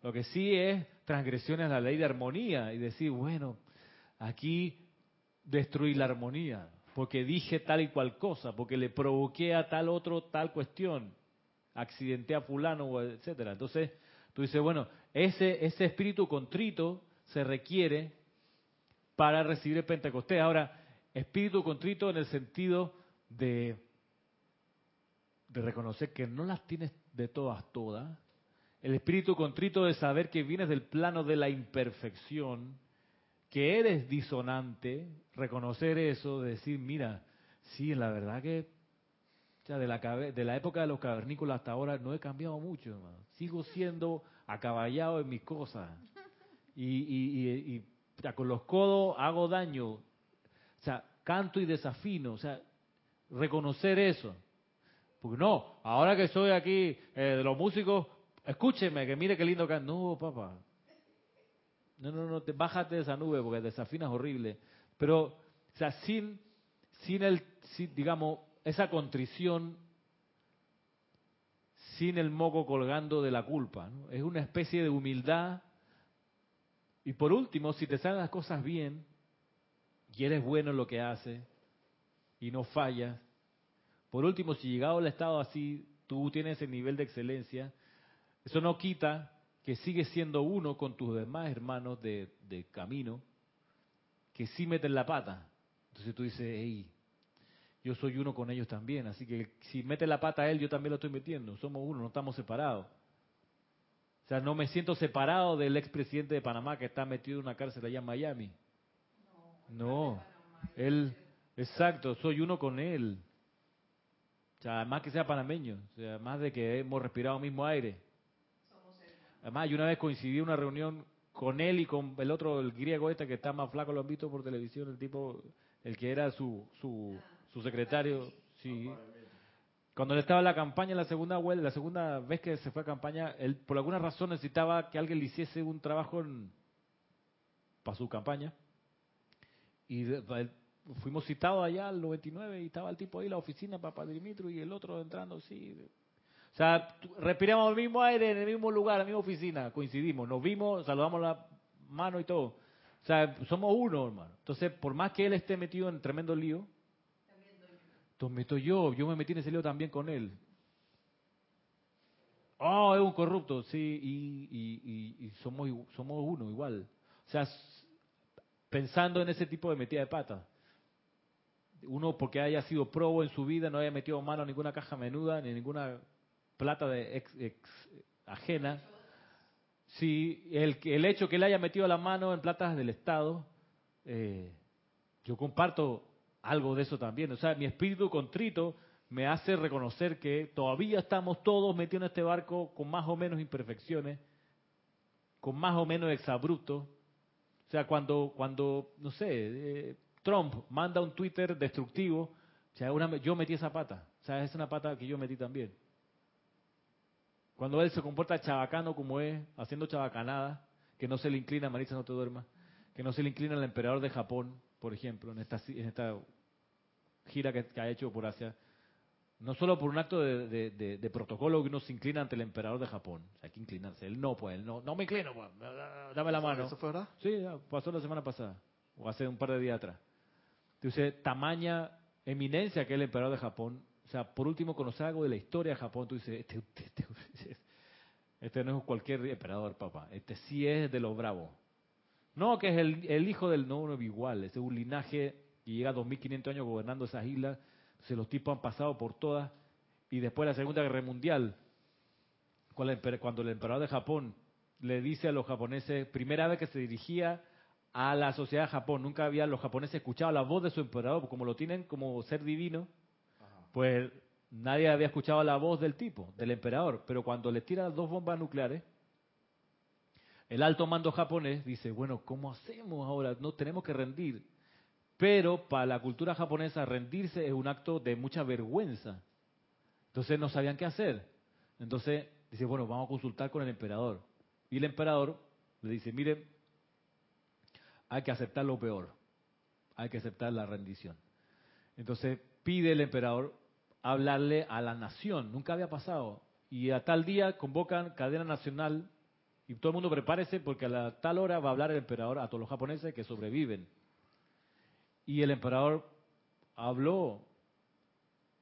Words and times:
Lo 0.04 0.12
que 0.12 0.24
sí 0.24 0.54
es 0.54 0.86
transgresiones 1.06 1.68
a 1.68 1.76
la 1.76 1.82
ley 1.82 1.98
de 1.98 2.06
armonía 2.06 2.74
y 2.74 2.78
decir, 2.78 3.12
bueno, 3.12 3.58
aquí 4.20 4.78
destruí 5.44 5.94
la 5.94 6.06
armonía, 6.06 6.68
porque 6.94 7.24
dije 7.24 7.62
tal 7.62 7.82
y 7.82 7.88
cual 7.88 8.18
cosa, 8.18 8.56
porque 8.56 8.76
le 8.76 8.90
provoqué 8.90 9.56
a 9.56 9.70
tal 9.70 9.88
otro 9.88 10.24
tal 10.24 10.52
cuestión, 10.52 11.14
accidenté 11.74 12.36
a 12.36 12.42
fulano, 12.42 13.02
etcétera. 13.02 13.54
Entonces, 13.54 13.92
tú 14.38 14.44
dices, 14.44 14.62
bueno, 14.62 14.88
ese, 15.16 15.66
espíritu 15.66 16.28
contrito 16.28 17.02
se 17.26 17.44
requiere 17.44 18.12
para 19.16 19.42
recibir 19.42 19.80
el 19.80 19.84
Pentecostés. 19.84 20.40
Ahora, 20.40 20.80
espíritu 21.12 21.64
contrito 21.64 22.12
en 22.12 22.18
el 22.18 22.26
sentido 22.28 22.94
de, 23.30 23.84
reconocer 25.50 26.14
que 26.14 26.28
no 26.28 26.44
las 26.44 26.68
tienes 26.68 26.92
de 27.14 27.28
todas, 27.28 27.66
todas. 27.72 28.16
El 28.84 28.94
espíritu 28.94 29.36
contrito 29.36 29.86
de 29.86 29.96
saber 29.96 30.30
que 30.30 30.44
vienes 30.44 30.70
del 30.70 30.84
plano 30.84 31.24
de 31.24 31.36
la 31.36 31.50
imperfección, 31.50 32.78
que 33.50 33.80
eres 33.80 34.08
disonante, 34.08 35.08
reconocer 35.34 35.98
eso, 35.98 36.44
de 36.44 36.52
decir, 36.52 36.78
mira, 36.78 37.24
sí, 37.76 37.96
la 37.96 38.12
verdad 38.12 38.44
que 38.44 38.68
de, 39.68 39.88
la, 39.88 39.98
de 39.98 40.46
la 40.46 40.56
época 40.56 40.82
de 40.82 40.88
los 40.88 41.00
cavernícolas 41.00 41.62
hasta 41.62 41.72
ahora 41.72 41.98
no 41.98 42.14
he 42.14 42.20
cambiado 42.20 42.60
mucho, 42.60 42.92
hermano. 42.92 43.27
Sigo 43.38 43.64
siendo 43.64 44.24
acaballado 44.46 45.20
en 45.20 45.30
mis 45.30 45.42
cosas. 45.44 45.90
Y, 46.76 46.86
y, 46.86 47.76
y- 47.76 47.86
con 48.36 48.48
los 48.48 48.64
codos 48.64 49.16
hago 49.20 49.48
daño. 49.48 49.90
O 49.90 50.02
sea, 50.80 51.04
canto 51.24 51.60
y 51.60 51.66
desafino. 51.66 52.34
O 52.34 52.38
sea, 52.38 52.60
reconocer 53.30 54.00
eso. 54.00 54.36
Porque 55.22 55.38
no, 55.38 55.80
ahora 55.84 56.16
que 56.16 56.28
soy 56.28 56.52
aquí 56.52 56.98
eh, 57.16 57.36
de 57.38 57.44
los 57.44 57.58
músicos, 57.58 58.08
escúcheme, 58.46 59.06
que 59.06 59.16
mire 59.16 59.36
qué 59.38 59.46
lindo 59.46 59.68
canto. 59.68 59.92
No, 59.94 60.18
papá. 60.20 60.58
No, 62.00 62.12
no, 62.12 62.28
no, 62.28 62.42
te, 62.42 62.52
bájate 62.52 62.96
de 62.96 63.02
esa 63.02 63.18
nube 63.18 63.42
porque 63.42 63.62
desafinas 63.62 64.10
horrible. 64.10 64.58
Pero, 64.98 65.24
o 65.26 65.78
sea, 65.78 65.92
sin, 66.04 66.40
sin 67.02 67.24
el, 67.24 67.42
sin, 67.76 67.94
digamos, 67.96 68.40
esa 68.64 68.90
contrición, 68.90 69.78
sin 71.98 72.18
el 72.18 72.30
moco 72.30 72.66
colgando 72.66 73.22
de 73.22 73.32
la 73.32 73.44
culpa. 73.44 73.90
Es 74.12 74.22
una 74.22 74.40
especie 74.40 74.84
de 74.84 74.90
humildad. 74.90 75.62
Y 77.04 77.14
por 77.14 77.32
último, 77.32 77.74
si 77.74 77.88
te 77.88 77.98
salen 77.98 78.20
las 78.20 78.30
cosas 78.30 78.64
bien, 78.64 79.06
y 80.16 80.24
eres 80.24 80.44
bueno 80.44 80.72
en 80.72 80.78
lo 80.78 80.88
que 80.88 81.02
haces, 81.02 81.44
y 82.40 82.52
no 82.52 82.64
fallas, 82.64 83.20
por 84.10 84.26
último, 84.26 84.56
si 84.56 84.70
llegado 84.70 85.00
al 85.00 85.08
estado 85.08 85.40
así, 85.40 85.88
tú 86.08 86.32
tienes 86.32 86.62
el 86.62 86.72
nivel 86.72 86.96
de 86.96 87.04
excelencia, 87.04 87.74
eso 88.46 88.62
no 88.62 88.78
quita 88.78 89.32
que 89.66 89.76
sigues 89.76 90.08
siendo 90.10 90.42
uno 90.44 90.78
con 90.78 90.96
tus 90.96 91.16
demás 91.16 91.52
hermanos 91.52 92.02
de, 92.02 92.34
de 92.48 92.66
camino, 92.72 93.22
que 94.34 94.48
sí 94.48 94.66
meten 94.66 94.94
la 94.94 95.06
pata. 95.06 95.48
Entonces 95.90 96.16
tú 96.16 96.24
dices, 96.24 96.40
hey, 96.40 96.90
yo 97.88 97.96
soy 97.96 98.18
uno 98.18 98.34
con 98.34 98.52
ellos 98.52 98.68
también, 98.68 99.08
así 99.08 99.26
que 99.26 99.50
si 99.62 99.82
mete 99.82 100.06
la 100.06 100.20
pata 100.20 100.42
a 100.42 100.52
él, 100.52 100.60
yo 100.60 100.68
también 100.68 100.92
lo 100.92 100.96
estoy 100.96 101.10
metiendo, 101.10 101.56
somos 101.58 101.82
uno, 101.86 102.02
no 102.02 102.08
estamos 102.08 102.36
separados. 102.36 102.86
O 102.86 104.28
sea, 104.28 104.42
no 104.42 104.56
me 104.56 104.68
siento 104.68 104.94
separado 104.94 105.56
del 105.56 105.78
expresidente 105.78 106.36
de 106.36 106.42
Panamá 106.42 106.78
que 106.78 106.84
está 106.84 107.06
metido 107.06 107.40
en 107.40 107.46
una 107.46 107.56
cárcel 107.56 107.86
allá 107.86 108.00
en 108.00 108.06
Miami. 108.06 108.52
No, 109.70 110.22
él, 110.76 111.16
exacto, 111.56 112.16
soy 112.16 112.42
uno 112.42 112.60
con 112.60 112.78
él. 112.78 113.18
O 114.60 114.62
sea, 114.62 114.82
además 114.82 115.02
que 115.02 115.12
sea 115.12 115.26
panameño, 115.26 115.78
o 115.94 115.96
sea, 115.96 116.16
además 116.16 116.42
de 116.42 116.52
que 116.52 116.80
hemos 116.80 117.02
respirado 117.02 117.38
el 117.38 117.44
mismo 117.44 117.66
aire. 117.66 117.96
Además, 119.44 119.70
yo 119.70 119.78
una 119.78 119.86
vez 119.86 119.98
coincidí 119.98 120.40
en 120.40 120.44
una 120.44 120.58
reunión 120.58 121.06
con 121.32 121.62
él 121.62 121.80
y 121.80 121.86
con 121.86 122.16
el 122.18 122.32
otro, 122.32 122.60
el 122.60 122.74
griego 122.74 123.10
este 123.10 123.28
que 123.28 123.36
está 123.36 123.54
más 123.54 123.72
flaco, 123.72 123.94
lo 123.94 124.02
han 124.02 124.08
visto 124.08 124.30
por 124.30 124.44
televisión, 124.44 124.90
el 124.90 124.98
tipo, 124.98 125.42
el 125.86 125.96
que 125.96 126.12
era 126.12 126.32
su, 126.32 126.68
su, 126.82 127.18
su 127.58 127.64
secretario, 127.64 128.32
sí. 128.62 128.88
Cuando 129.96 130.14
él 130.14 130.20
estaba 130.20 130.42
en 130.42 130.46
la 130.46 130.54
campaña, 130.54 130.94
la 130.94 131.06
segunda 131.06 131.38
vuelta, 131.38 131.64
la 131.64 131.72
segunda 131.72 132.20
vez 132.20 132.40
que 132.40 132.56
se 132.58 132.70
fue 132.70 132.84
a 132.84 132.86
campaña, 132.86 133.32
él 133.40 133.56
por 133.56 133.78
alguna 133.78 133.98
razón 133.98 134.30
necesitaba 134.30 134.92
que 134.92 135.00
alguien 135.00 135.18
le 135.18 135.26
hiciese 135.26 135.64
un 135.64 135.80
trabajo 135.80 136.22
en- 136.22 136.52
para 137.82 137.98
su 137.98 138.08
campaña. 138.08 138.54
Y 139.88 140.06
fuimos 141.02 141.26
citados 141.26 141.66
allá 141.66 141.88
al 141.88 142.00
99 142.00 142.62
y 142.62 142.68
estaba 142.68 142.92
el 142.92 142.98
tipo 142.98 143.20
ahí 143.20 143.30
la 143.30 143.38
oficina, 143.38 143.80
Papá 143.80 144.06
Dimitro, 144.06 144.52
y 144.52 144.60
el 144.60 144.72
otro 144.72 145.02
entrando, 145.02 145.42
sí. 145.42 145.84
O 146.54 146.56
sea, 146.58 146.96
respiramos 147.18 147.72
el 147.72 147.76
mismo 147.76 148.04
aire 148.04 148.32
en 148.32 148.38
el 148.38 148.46
mismo 148.46 148.70
lugar, 148.70 148.96
en 148.96 149.00
la 149.00 149.06
misma 149.06 149.20
oficina, 149.20 149.72
coincidimos, 149.72 150.30
nos 150.30 150.44
vimos, 150.44 150.86
saludamos 150.86 151.22
la 151.22 151.48
mano 151.90 152.20
y 152.20 152.24
todo. 152.24 152.56
O 153.02 153.06
sea, 153.08 153.36
somos 153.48 153.74
uno, 153.76 154.08
hermano. 154.08 154.32
Entonces, 154.40 154.72
por 154.74 154.94
más 154.94 155.12
que 155.14 155.26
él 155.26 155.34
esté 155.34 155.58
metido 155.58 155.90
en 155.90 156.00
tremendo 156.02 156.36
lío, 156.36 156.68
entonces 158.18 158.36
meto 158.36 158.58
yo, 158.58 158.96
yo 158.96 159.06
me 159.06 159.16
metí 159.16 159.34
en 159.34 159.38
ese 159.38 159.52
lío 159.52 159.62
también 159.62 159.92
con 159.92 160.10
él. 160.10 160.32
Oh, 162.58 162.96
es 162.96 163.02
un 163.02 163.12
corrupto, 163.12 163.62
sí, 163.62 163.78
y, 164.02 164.48
y- 164.50 164.82
y- 165.24 165.26
y 165.28 165.30
somos, 165.44 165.70
somos 165.96 166.24
uno 166.26 166.50
igual. 166.50 166.88
O 167.28 167.30
sea, 167.30 167.48
pensando 168.72 169.22
en 169.22 169.30
ese 169.30 169.46
tipo 169.46 169.70
de 169.70 169.76
metida 169.76 170.00
de 170.00 170.08
pata. 170.08 170.44
Uno 171.84 172.18
porque 172.18 172.42
haya 172.42 172.64
sido 172.64 172.90
probo 172.90 173.22
en 173.22 173.30
su 173.30 173.46
vida, 173.46 173.70
no 173.70 173.78
haya 173.78 173.92
metido 173.92 174.20
mano 174.24 174.42
en 174.42 174.48
ninguna 174.48 174.74
caja 174.74 174.98
menuda, 174.98 175.40
ni 175.40 175.54
ninguna 175.54 176.00
plata 176.58 176.88
de 176.88 177.18
ex, 177.18 177.36
ex- 177.40 177.90
ajena. 178.26 178.82
Sí, 180.00 180.50
el, 180.52 180.76
el 180.86 181.06
hecho 181.06 181.30
que 181.30 181.36
él 181.36 181.44
haya 181.44 181.60
metido 181.60 181.88
la 181.88 181.98
mano 182.00 182.34
en 182.34 182.42
platas 182.42 182.76
del 182.76 182.90
Estado, 182.90 183.46
eh, 184.06 184.52
yo 185.24 185.38
comparto 185.38 186.07
algo 186.48 186.76
de 186.76 186.84
eso 186.84 186.98
también. 186.98 187.32
O 187.32 187.38
sea, 187.38 187.56
mi 187.56 187.66
espíritu 187.66 188.10
contrito 188.10 188.76
me 189.10 189.28
hace 189.28 189.56
reconocer 189.56 190.20
que 190.20 190.52
todavía 190.54 191.00
estamos 191.00 191.44
todos 191.44 191.76
metidos 191.76 192.04
en 192.04 192.08
este 192.08 192.24
barco 192.24 192.74
con 192.74 192.90
más 192.90 193.08
o 193.08 193.16
menos 193.16 193.40
imperfecciones, 193.40 194.20
con 195.40 195.56
más 195.56 195.76
o 195.76 195.86
menos 195.86 196.12
exabruptos. 196.12 196.84
O 196.84 197.70
sea, 197.70 197.86
cuando, 197.86 198.34
cuando 198.36 198.92
no 199.00 199.12
sé, 199.12 199.28
eh, 199.30 199.96
Trump 200.24 200.56
manda 200.70 201.02
un 201.02 201.12
Twitter 201.12 201.58
destructivo, 201.58 202.22
o 202.22 202.78
sea, 202.78 202.92
una- 202.92 203.18
yo 203.18 203.36
metí 203.36 203.54
esa 203.54 203.72
pata. 203.72 204.06
O 204.22 204.26
sea, 204.26 204.44
es 204.44 204.54
una 204.56 204.68
pata 204.68 204.98
que 204.98 205.08
yo 205.08 205.18
metí 205.18 205.36
también. 205.38 205.74
Cuando 207.56 207.82
él 207.82 207.90
se 207.92 208.02
comporta 208.02 208.40
chabacano 208.40 208.96
como 208.96 209.20
es, 209.20 209.42
haciendo 209.58 209.86
chabacanada, 209.88 210.66
que 210.98 211.08
no 211.08 211.18
se 211.18 211.30
le 211.30 211.38
inclina, 211.38 211.70
Marisa, 211.70 211.96
no 211.96 212.04
te 212.04 212.14
duermas, 212.14 212.46
que 212.94 213.04
no 213.04 213.14
se 213.14 213.24
le 213.24 213.30
inclina 213.30 213.56
al 213.56 213.64
emperador 213.64 214.00
de 214.00 214.10
Japón, 214.10 214.60
por 214.80 214.94
ejemplo, 214.94 215.32
en 215.32 215.40
esta, 215.40 215.60
en 215.68 215.88
esta 215.88 216.16
gira 217.28 217.54
que, 217.54 217.66
que 217.68 217.82
ha 217.82 217.90
hecho 217.90 218.12
por 218.12 218.26
Asia, 218.26 218.56
no 219.40 219.54
solo 219.56 219.78
por 219.78 219.90
un 219.90 219.98
acto 220.00 220.20
de, 220.20 220.48
de- 220.48 220.72
de- 220.72 220.98
de 220.98 221.10
protocolo 221.10 221.62
que 221.62 221.70
uno 221.70 221.80
se 221.80 221.94
inclina 221.94 222.22
ante 222.22 222.36
el 222.36 222.42
emperador 222.42 222.80
de 222.80 222.88
Japón, 222.88 223.24
hay 223.42 223.52
que 223.52 223.60
inclinarse, 223.60 224.08
él 224.08 224.20
no, 224.20 224.36
pues, 224.36 224.58
él 224.58 224.66
no, 224.66 224.82
no 224.82 224.96
me 224.96 225.04
inclino, 225.04 225.34
pues, 225.34 225.50
dame 226.16 226.32
la 226.32 226.42
mano. 226.42 226.66
¿Eso 226.66 226.78
fue 226.78 226.90
verdad? 226.92 227.08
Sí, 227.22 227.44
pasó 227.70 227.92
la 227.92 228.02
semana 228.02 228.24
pasada, 228.24 228.58
o 228.98 229.08
hace 229.08 229.28
un 229.28 229.38
par 229.38 229.52
de 229.52 229.60
días 229.60 229.78
atrás. 229.78 229.98
Entonces, 230.76 231.22
tamaña 231.24 231.92
eminencia 232.26 232.86
que 232.88 232.94
es 232.94 232.98
el 232.98 233.04
emperador 233.04 233.34
de 233.34 233.40
Japón. 233.40 233.84
O 234.06 234.10
sea, 234.10 234.24
por 234.34 234.48
último, 234.48 234.76
conocer 234.76 235.06
algo 235.08 235.24
de 235.24 235.30
la 235.30 235.36
historia 235.36 235.74
de 235.74 235.80
Japón, 235.80 236.08
tú 236.08 236.16
dices, 236.16 236.40
este, 236.40 236.58
este, 236.58 236.84
este- 236.86 237.58
este 238.42 238.64
no 238.64 238.78
es 238.78 238.84
cualquier 238.86 239.26
emperador, 239.26 239.76
papá. 239.78 240.08
Este 240.12 240.36
sí 240.36 240.68
es 240.68 240.92
de 240.92 241.00
los 241.00 241.16
bravos. 241.18 241.50
No, 242.36 242.58
que 242.60 242.70
es 242.70 242.78
el, 242.78 243.06
el 243.10 243.28
hijo 243.28 243.50
del 243.50 243.68
no, 243.68 243.88
no 243.88 244.00
igual. 244.02 244.44
Ese 244.44 244.60
es 244.60 244.66
un 244.66 244.76
linaje 244.76 245.36
y 245.68 245.76
llega 245.76 245.90
a 245.90 245.94
2500 245.94 246.54
años 246.54 246.66
gobernando 246.66 247.04
esas 247.04 247.26
islas. 247.26 247.60
Entonces, 247.92 248.16
los 248.16 248.30
tipos 248.30 248.56
han 248.56 248.62
pasado 248.62 248.98
por 248.98 249.14
todas. 249.14 249.52
Y 250.10 250.22
después 250.22 250.46
de 250.46 250.52
la 250.52 250.56
Segunda 250.56 250.82
Guerra 250.82 251.02
Mundial, 251.02 251.58
cuando 252.74 253.42
el 253.42 253.50
emperador 253.50 253.82
de 253.82 253.90
Japón 253.90 254.34
le 254.80 255.02
dice 255.02 255.28
a 255.28 255.34
los 255.34 255.46
japoneses, 255.46 256.08
primera 256.08 256.48
vez 256.48 256.58
que 256.58 256.68
se 256.68 256.80
dirigía 256.80 257.44
a 257.92 258.16
la 258.16 258.32
sociedad 258.32 258.64
de 258.64 258.70
Japón, 258.70 259.02
nunca 259.02 259.26
había 259.26 259.46
los 259.46 259.60
japoneses 259.60 259.96
escuchado 259.96 260.32
la 260.32 260.42
voz 260.42 260.64
de 260.64 260.70
su 260.70 260.80
emperador, 260.80 261.28
como 261.28 261.44
lo 261.44 261.58
tienen 261.58 261.84
como 261.84 262.24
ser 262.24 262.46
divino, 262.46 262.88
pues 263.74 264.10
nadie 264.50 264.88
había 264.88 265.08
escuchado 265.08 265.44
la 265.44 265.58
voz 265.58 265.82
del 265.82 265.96
tipo, 265.96 266.34
del 266.38 266.52
emperador. 266.52 267.04
Pero 267.06 267.24
cuando 267.24 267.52
le 267.52 267.60
tira 267.60 267.90
dos 267.90 268.10
bombas 268.10 268.40
nucleares, 268.40 268.84
el 270.48 270.64
alto 270.64 270.88
mando 270.88 271.12
japonés 271.12 271.66
dice, 271.66 271.92
bueno, 271.92 272.22
¿cómo 272.24 272.52
hacemos 272.52 273.06
ahora? 273.06 273.36
No 273.42 273.54
tenemos 273.54 273.84
que 273.84 273.92
rendir. 273.92 274.46
Pero 275.18 275.68
para 275.68 275.88
la 275.88 276.00
cultura 276.00 276.36
japonesa 276.36 276.86
rendirse 276.86 277.46
es 277.46 277.52
un 277.52 277.68
acto 277.68 278.00
de 278.00 278.16
mucha 278.16 278.44
vergüenza. 278.44 279.20
Entonces 280.08 280.40
no 280.40 280.48
sabían 280.48 280.78
qué 280.78 280.86
hacer. 280.86 281.28
Entonces 281.80 282.28
dice, 282.52 282.66
bueno, 282.66 282.88
vamos 282.88 283.06
a 283.06 283.10
consultar 283.10 283.50
con 283.50 283.64
el 283.64 283.70
emperador. 283.70 284.22
Y 284.70 284.78
el 284.78 284.84
emperador 284.84 285.40
le 285.82 285.92
dice, 285.92 286.12
mire, 286.12 286.46
hay 288.10 288.22
que 288.22 288.32
aceptar 288.32 288.64
lo 288.64 288.80
peor. 288.80 289.10
Hay 289.96 290.10
que 290.10 290.18
aceptar 290.18 290.54
la 290.54 290.68
rendición. 290.68 291.16
Entonces 291.98 292.40
pide 292.64 292.92
el 292.92 293.02
emperador 293.02 293.54
hablarle 294.04 294.68
a 294.70 294.82
la 294.82 294.94
nación. 294.94 295.52
Nunca 295.52 295.74
había 295.74 295.90
pasado. 295.90 296.42
Y 296.70 296.92
a 296.92 297.04
tal 297.04 297.26
día 297.26 297.58
convocan 297.58 298.12
cadena 298.12 298.44
nacional 298.44 299.10
y 299.68 299.76
todo 299.76 299.90
el 299.90 299.94
mundo 299.96 300.10
prepárese 300.10 300.60
porque 300.60 300.86
a 300.86 301.20
tal 301.22 301.40
hora 301.40 301.60
va 301.60 301.70
a 301.70 301.72
hablar 301.72 301.92
el 301.92 301.98
emperador 301.98 302.40
a 302.40 302.48
todos 302.48 302.60
los 302.60 302.70
japoneses 302.70 303.14
que 303.14 303.24
sobreviven. 303.24 303.88
Y 305.28 305.44
el 305.44 305.52
emperador 305.52 306.10
habló 306.76 307.46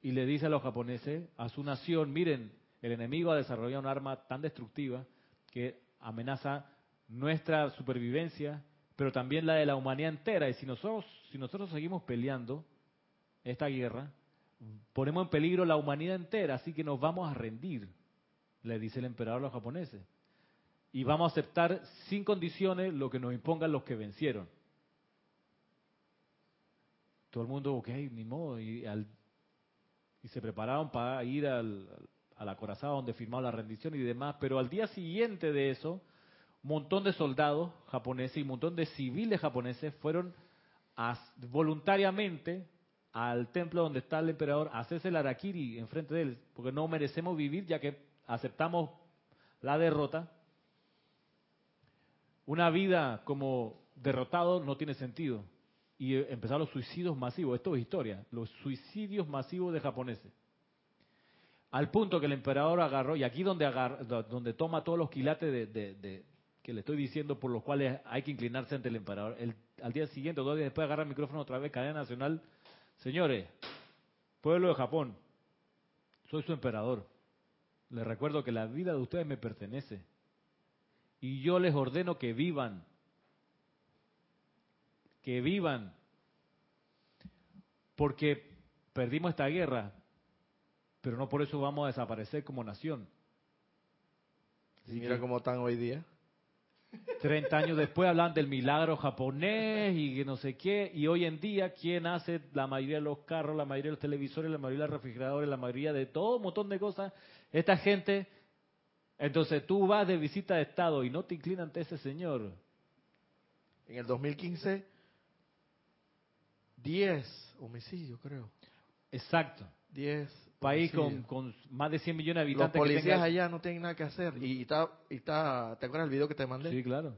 y 0.02 0.10
le 0.12 0.26
dice 0.26 0.46
a 0.46 0.48
los 0.48 0.62
japoneses, 0.62 1.28
a 1.38 1.48
su 1.48 1.62
nación, 1.62 2.12
miren, 2.12 2.52
el 2.82 2.92
enemigo 2.92 3.30
ha 3.30 3.36
desarrollado 3.36 3.80
un 3.80 3.86
arma 3.86 4.26
tan 4.26 4.42
destructiva 4.42 5.06
que 5.50 5.80
amenaza 6.00 6.66
nuestra 7.08 7.70
supervivencia, 7.70 8.62
pero 8.96 9.12
también 9.12 9.46
la 9.46 9.54
de 9.54 9.64
la 9.64 9.76
humanidad 9.76 10.10
entera. 10.10 10.48
Y 10.48 10.54
si 10.54 10.66
nosotros, 10.66 11.04
si 11.30 11.38
nosotros 11.38 11.70
seguimos 11.70 12.02
peleando 12.02 12.64
esta 13.44 13.68
guerra, 13.68 14.10
ponemos 14.92 15.24
en 15.24 15.30
peligro 15.30 15.64
la 15.64 15.76
humanidad 15.76 16.16
entera, 16.16 16.56
así 16.56 16.72
que 16.72 16.82
nos 16.82 16.98
vamos 16.98 17.30
a 17.30 17.34
rendir, 17.34 17.88
le 18.64 18.78
dice 18.80 18.98
el 18.98 19.04
emperador 19.04 19.38
a 19.38 19.42
los 19.42 19.52
japoneses. 19.52 20.02
Y 20.92 21.04
vamos 21.04 21.30
a 21.30 21.32
aceptar 21.32 21.80
sin 22.08 22.24
condiciones 22.24 22.92
lo 22.92 23.08
que 23.08 23.20
nos 23.20 23.32
impongan 23.32 23.70
los 23.70 23.84
que 23.84 23.94
vencieron. 23.94 24.48
Todo 27.36 27.44
el 27.44 27.50
mundo, 27.50 27.74
ok, 27.74 27.88
ni 27.88 28.24
modo, 28.24 28.58
y, 28.58 28.86
al- 28.86 29.06
y 30.22 30.28
se 30.28 30.40
prepararon 30.40 30.90
para 30.90 31.22
ir 31.22 31.46
al, 31.46 31.86
a 32.34 32.46
la 32.46 32.56
donde 32.80 33.12
firmaron 33.12 33.44
la 33.44 33.50
rendición 33.50 33.94
y 33.94 33.98
demás, 33.98 34.36
pero 34.40 34.58
al 34.58 34.70
día 34.70 34.86
siguiente 34.86 35.52
de 35.52 35.68
eso, 35.68 36.00
un 36.62 36.70
montón 36.70 37.04
de 37.04 37.12
soldados 37.12 37.74
japoneses 37.88 38.38
y 38.38 38.40
un 38.40 38.48
montón 38.48 38.74
de 38.74 38.86
civiles 38.86 39.38
japoneses 39.38 39.94
fueron 39.96 40.32
voluntariamente 41.50 42.66
al 43.12 43.52
templo 43.52 43.82
donde 43.82 43.98
está 43.98 44.20
el 44.20 44.30
emperador 44.30 44.70
a 44.72 44.78
hacerse 44.78 45.08
el 45.08 45.16
harakiri 45.16 45.78
enfrente 45.78 46.14
de 46.14 46.22
él, 46.22 46.38
porque 46.54 46.72
no 46.72 46.88
merecemos 46.88 47.36
vivir 47.36 47.66
ya 47.66 47.78
que 47.78 47.98
aceptamos 48.26 48.88
la 49.60 49.76
derrota. 49.76 50.32
Una 52.46 52.70
vida 52.70 53.20
como 53.26 53.78
derrotado 53.94 54.64
no 54.64 54.78
tiene 54.78 54.94
sentido. 54.94 55.44
Y 55.98 56.14
empezaron 56.14 56.60
los 56.62 56.70
suicidios 56.70 57.16
masivos, 57.16 57.56
esto 57.56 57.74
es 57.74 57.82
historia, 57.82 58.24
los 58.30 58.50
suicidios 58.62 59.26
masivos 59.28 59.72
de 59.72 59.80
japoneses. 59.80 60.32
Al 61.70 61.90
punto 61.90 62.20
que 62.20 62.26
el 62.26 62.32
emperador 62.32 62.80
agarró, 62.80 63.16
y 63.16 63.24
aquí 63.24 63.42
donde, 63.42 63.64
agarra, 63.64 64.02
donde 64.04 64.52
toma 64.52 64.84
todos 64.84 64.98
los 64.98 65.10
quilates 65.10 65.72
de- 65.72 66.24
que 66.62 66.72
le 66.72 66.80
estoy 66.80 66.96
diciendo 66.96 67.38
por 67.38 67.50
los 67.50 67.62
cuales 67.62 68.00
hay 68.06 68.22
que 68.22 68.30
inclinarse 68.32 68.74
ante 68.74 68.88
el 68.88 68.96
emperador, 68.96 69.36
el- 69.38 69.54
al 69.82 69.92
día 69.92 70.06
siguiente, 70.08 70.40
dos 70.40 70.56
días 70.56 70.66
después, 70.66 70.84
agarra 70.84 71.02
el 71.04 71.08
micrófono 71.08 71.40
otra 71.40 71.58
vez, 71.58 71.70
cadena 71.70 72.00
nacional, 72.00 72.42
señores, 72.98 73.48
pueblo 74.40 74.68
de 74.68 74.74
Japón, 74.74 75.16
soy 76.30 76.42
su 76.42 76.52
emperador. 76.52 77.06
Les 77.90 78.04
recuerdo 78.04 78.42
que 78.42 78.52
la 78.52 78.66
vida 78.66 78.92
de 78.92 78.98
ustedes 78.98 79.26
me 79.26 79.36
pertenece. 79.36 80.02
Y 81.20 81.40
yo 81.40 81.58
les 81.60 81.74
ordeno 81.74 82.18
que 82.18 82.32
vivan. 82.32 82.84
Que 85.26 85.40
vivan. 85.40 85.92
Porque 87.96 88.48
perdimos 88.92 89.30
esta 89.30 89.48
guerra, 89.48 89.92
pero 91.00 91.16
no 91.16 91.28
por 91.28 91.42
eso 91.42 91.60
vamos 91.60 91.82
a 91.82 91.86
desaparecer 91.88 92.44
como 92.44 92.62
nación. 92.62 93.08
Y 94.86 95.00
mira 95.00 95.18
cómo 95.18 95.38
están 95.38 95.58
hoy 95.58 95.74
día. 95.74 96.04
30 97.20 97.56
años 97.56 97.76
después 97.76 98.08
hablan 98.08 98.34
del 98.34 98.46
milagro 98.46 98.96
japonés 98.96 99.96
y 99.96 100.14
que 100.14 100.24
no 100.24 100.36
sé 100.36 100.56
qué. 100.56 100.92
Y 100.94 101.08
hoy 101.08 101.24
en 101.24 101.40
día, 101.40 101.74
¿quién 101.74 102.06
hace 102.06 102.42
la 102.52 102.68
mayoría 102.68 102.98
de 102.98 103.02
los 103.02 103.18
carros, 103.24 103.56
la 103.56 103.64
mayoría 103.64 103.90
de 103.90 103.94
los 103.96 104.00
televisores, 104.00 104.48
la 104.48 104.58
mayoría 104.58 104.84
de 104.84 104.90
los 104.90 105.02
refrigeradores, 105.02 105.48
la 105.48 105.56
mayoría 105.56 105.92
de 105.92 106.06
todo 106.06 106.36
un 106.36 106.42
montón 106.42 106.68
de 106.68 106.78
cosas? 106.78 107.12
Esta 107.50 107.76
gente. 107.78 108.28
Entonces 109.18 109.66
tú 109.66 109.88
vas 109.88 110.06
de 110.06 110.18
visita 110.18 110.54
de 110.54 110.62
Estado 110.62 111.02
y 111.02 111.10
no 111.10 111.24
te 111.24 111.34
inclinan 111.34 111.64
ante 111.64 111.80
ese 111.80 111.98
señor. 111.98 112.52
En 113.88 113.96
el 113.96 114.06
2015, 114.06 114.94
10 116.76 117.54
homicidios, 117.60 118.20
creo. 118.20 118.50
Exacto. 119.10 119.66
10 119.92 120.30
País 120.58 120.90
con, 120.90 121.54
más 121.70 121.90
de 121.90 121.98
100 121.98 122.16
millones 122.16 122.46
de 122.46 122.52
Los 122.52 122.62
habitantes. 122.62 122.72
que 122.72 122.78
policías 122.78 123.04
tenga- 123.18 123.22
allá 123.24 123.48
no 123.48 123.60
tienen 123.60 123.82
nada 123.82 123.94
que 123.94 124.04
hacer. 124.04 124.42
Y 124.42 124.62
está, 124.62 124.88
y 125.10 125.16
está, 125.16 125.76
¿te 125.78 125.86
acuerdas 125.86 126.06
el 126.06 126.10
video 126.10 126.26
que 126.26 126.34
te 126.34 126.46
mandé? 126.46 126.70
Sí, 126.70 126.82
claro. 126.82 127.14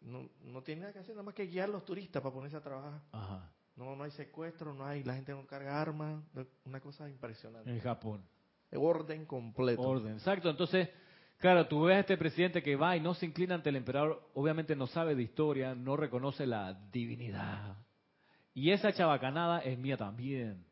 No, 0.00 0.28
no 0.42 0.62
tienen 0.62 0.82
nada 0.82 0.92
que 0.92 0.98
hacer, 0.98 1.14
nada 1.14 1.22
más 1.24 1.34
que 1.34 1.46
guiar 1.46 1.68
a 1.68 1.72
los 1.72 1.84
turistas 1.84 2.20
para 2.22 2.34
ponerse 2.34 2.56
a 2.56 2.60
trabajar. 2.60 3.00
Ajá. 3.12 3.50
No, 3.76 3.94
no 3.94 4.04
hay 4.04 4.10
secuestro, 4.10 4.74
no 4.74 4.84
hay, 4.84 5.04
la 5.04 5.14
gente 5.14 5.32
no 5.32 5.46
carga 5.46 5.80
armas, 5.80 6.22
una 6.64 6.80
cosa 6.80 7.08
impresionante. 7.08 7.70
En 7.70 7.80
Japón. 7.80 8.22
Orden 8.72 9.26
completo. 9.26 9.82
Orden, 9.82 10.14
exacto. 10.14 10.50
Entonces, 10.50 10.88
claro, 11.38 11.66
tú 11.68 11.82
ves 11.84 11.96
a 11.96 12.00
este 12.00 12.16
presidente 12.16 12.62
que 12.62 12.74
va 12.74 12.96
y 12.96 13.00
no 13.00 13.14
se 13.14 13.26
inclina 13.26 13.54
ante 13.54 13.68
el 13.68 13.76
emperador, 13.76 14.28
obviamente 14.34 14.74
no 14.74 14.86
sabe 14.88 15.14
de 15.14 15.22
historia, 15.22 15.74
no 15.74 15.96
reconoce 15.96 16.46
la 16.46 16.74
divinidad. 16.90 17.76
Y 18.56 18.70
esa 18.70 18.90
chabacanada 18.90 19.58
es 19.58 19.78
mía 19.78 19.98
también. 19.98 20.64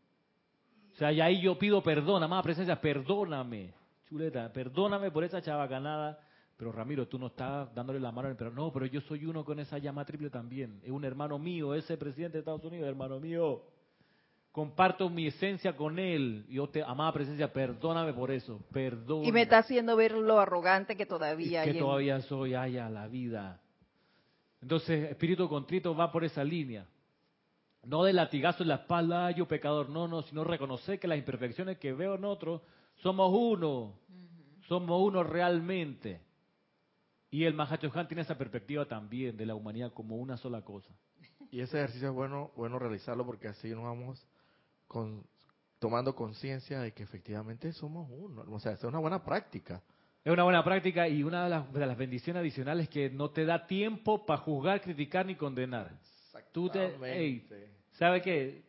O 0.95 0.97
sea, 0.97 1.13
y 1.13 1.21
ahí 1.21 1.43
yo 1.43 1.59
pido 1.59 1.83
perdón, 1.83 2.23
amada 2.23 2.43
presencia, 2.43 2.81
perdóname, 2.81 3.75
chuleta, 4.09 4.51
perdóname 4.51 5.11
por 5.11 5.23
esa 5.23 5.43
chabacanada. 5.43 6.19
Pero 6.57 6.73
Ramiro, 6.73 7.07
tú 7.07 7.19
no 7.19 7.27
estás 7.27 7.75
dándole 7.75 8.01
la 8.01 8.11
mano 8.11 8.29
al 8.29 8.33
emperador. 8.33 8.59
No, 8.59 8.73
pero 8.73 8.87
yo 8.87 9.03
soy 9.03 9.27
uno 9.27 9.45
con 9.45 9.59
esa 9.59 9.77
llama 9.77 10.07
triple 10.07 10.31
también. 10.31 10.81
Es 10.83 10.91
un 10.91 11.05
hermano 11.05 11.39
mío, 11.39 11.75
ese 11.75 11.99
presidente 11.99 12.39
de 12.39 12.39
Estados 12.39 12.65
Unidos, 12.65 12.89
hermano 12.89 13.21
mío. 13.21 13.61
Comparto 14.51 15.11
mi 15.11 15.27
esencia 15.27 15.77
con 15.77 15.99
él. 15.99 16.47
Yo 16.49 16.67
te, 16.71 16.83
amada 16.83 17.13
presencia, 17.13 17.53
perdóname 17.53 18.15
por 18.15 18.31
eso. 18.31 18.65
Perdóname. 18.73 19.29
Y 19.29 19.33
me 19.33 19.43
está 19.43 19.59
haciendo 19.59 19.95
ver 19.95 20.13
lo 20.13 20.41
arrogante 20.41 20.97
que 20.97 21.05
todavía 21.05 21.63
hay. 21.63 21.73
que 21.75 21.79
todavía 21.81 22.19
soy 22.23 22.55
haya 22.55 22.89
la 22.89 23.09
vida. 23.09 23.61
Entonces, 24.63 25.11
espíritu 25.11 25.51
contrito 25.51 25.95
va 25.95 26.11
por 26.11 26.25
esa 26.25 26.43
línea. 26.43 26.87
No 27.87 28.05
de 28.05 28.13
latigazo 28.13 28.63
en 28.63 28.69
la 28.69 28.77
espalda, 28.77 29.27
"Ay, 29.27 29.35
yo 29.35 29.47
pecador, 29.47 29.89
no, 29.89 30.09
no, 30.09 30.23
sino 30.23 30.45
reconocer 30.45 30.99
que 30.99 31.09
las 31.09 31.19
imperfecciones 31.19 31.79
que 31.79 31.93
veo 31.93 32.15
en 32.15 32.25
otros 32.25 32.63
somos 32.97 33.31
uno, 33.33 33.99
somos 34.69 35.03
uno 35.03 35.23
realmente. 35.23 36.21
Y 37.31 37.45
el 37.45 37.55
Mahachohan 37.55 38.07
tiene 38.07 38.23
esa 38.23 38.39
perspectiva 38.39 38.87
también 38.87 39.37
de 39.37 39.47
la 39.47 39.55
humanidad 39.55 39.93
como 39.93 40.17
una 40.17 40.37
sola 40.37 40.63
cosa. 40.63 40.95
Y 41.51 41.61
ese 41.61 41.79
ejercicio 41.79 42.09
es 42.09 42.15
bueno, 42.15 42.53
bueno 42.57 42.79
realizarlo 42.79 43.27
porque 43.27 43.49
así 43.49 43.71
nos 43.71 43.85
vamos 43.85 44.27
con, 44.87 45.27
tomando 45.79 46.15
conciencia 46.15 46.81
de 46.81 46.93
que 46.93 47.03
efectivamente 47.03 47.73
somos 47.73 48.09
uno. 48.11 48.45
O 48.49 48.61
sea, 48.61 48.73
es 48.73 48.85
una 48.85 48.99
buena 48.99 49.25
práctica. 49.25 49.83
Es 50.25 50.33
una 50.33 50.45
buena 50.45 50.65
práctica 50.65 51.07
y 51.09 51.23
una 51.23 51.45
de 51.45 51.51
las, 51.51 51.73
de 51.73 51.87
las 51.87 51.99
bendiciones 51.99 52.41
adicionales 52.41 52.89
que 52.89 53.11
no 53.11 53.31
te 53.31 53.45
da 53.45 53.67
tiempo 53.67 54.25
para 54.25 54.41
juzgar, 54.41 54.81
criticar 54.81 55.27
ni 55.27 55.35
condenar. 55.35 55.91
Tú 56.53 56.69
te. 56.71 57.74
¿Sabe 57.95 58.23
qué? 58.23 58.65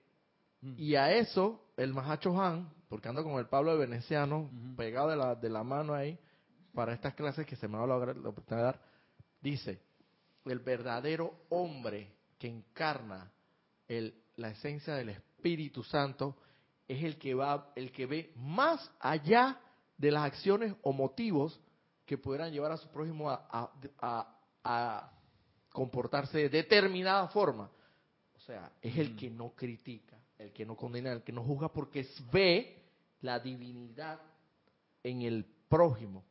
Y 0.78 0.96
a 0.96 1.12
eso, 1.12 1.62
el 1.78 1.94
Mahacho 1.94 2.40
Han, 2.42 2.70
porque 2.90 3.08
ando 3.10 3.24
con 3.24 3.34
el 3.40 3.48
Pablo 3.48 3.72
de 3.74 3.80
Veneciano, 3.86 4.50
pegado 4.78 5.10
de 5.10 5.16
la, 5.16 5.36
de 5.36 5.50
la 5.50 5.64
mano 5.64 5.94
ahí, 5.94 6.18
para 6.74 6.94
estas 6.94 7.14
clases 7.14 7.46
que 7.46 7.56
se 7.56 7.68
me 7.68 7.78
va 7.78 7.84
a 7.84 7.88
lograr 7.88 8.18
la 8.18 8.30
oportunidad 8.30 8.66
de 8.68 8.72
dar, 8.72 8.82
dice, 9.42 9.82
el 10.46 10.60
verdadero 10.60 11.34
hombre 11.50 12.12
que 12.38 12.48
encarna 12.48 13.32
el, 13.88 14.14
la 14.36 14.50
esencia 14.50 14.96
del 14.96 15.10
Espíritu 15.10 15.84
Santo 15.84 16.36
es 16.88 17.04
el 17.04 17.18
que 17.18 17.34
va, 17.34 17.72
el 17.76 17.92
que 17.92 18.06
ve 18.06 18.34
más 18.36 18.92
allá 19.00 19.60
de 19.98 20.12
las 20.12 20.24
acciones 20.26 20.76
o 20.84 20.92
motivos 20.94 21.60
que 22.06 22.18
pudieran 22.18 22.52
llevar 22.52 22.72
a 22.72 22.78
su 22.78 22.90
prójimo 22.90 23.30
a, 23.32 23.48
a- 23.50 23.72
a- 24.00 24.38
a 24.64 25.12
comportarse 25.72 26.38
de 26.38 26.50
determinada 26.50 27.28
forma. 27.30 27.70
O 28.46 28.48
sea, 28.48 28.72
es 28.80 28.96
el 29.00 29.14
Mm. 29.14 29.16
que 29.18 29.30
no 29.32 29.50
critica, 29.56 30.16
el 30.38 30.52
que 30.54 30.68
no 30.68 30.76
condena, 30.78 31.12
el 31.12 31.24
que 31.24 31.32
no 31.32 31.44
juzga, 31.44 31.68
porque 31.74 32.08
ve 32.32 32.78
la 33.22 33.40
divinidad 33.40 34.22
en 35.02 35.24
el 35.24 35.44
prójimo. 35.68 36.24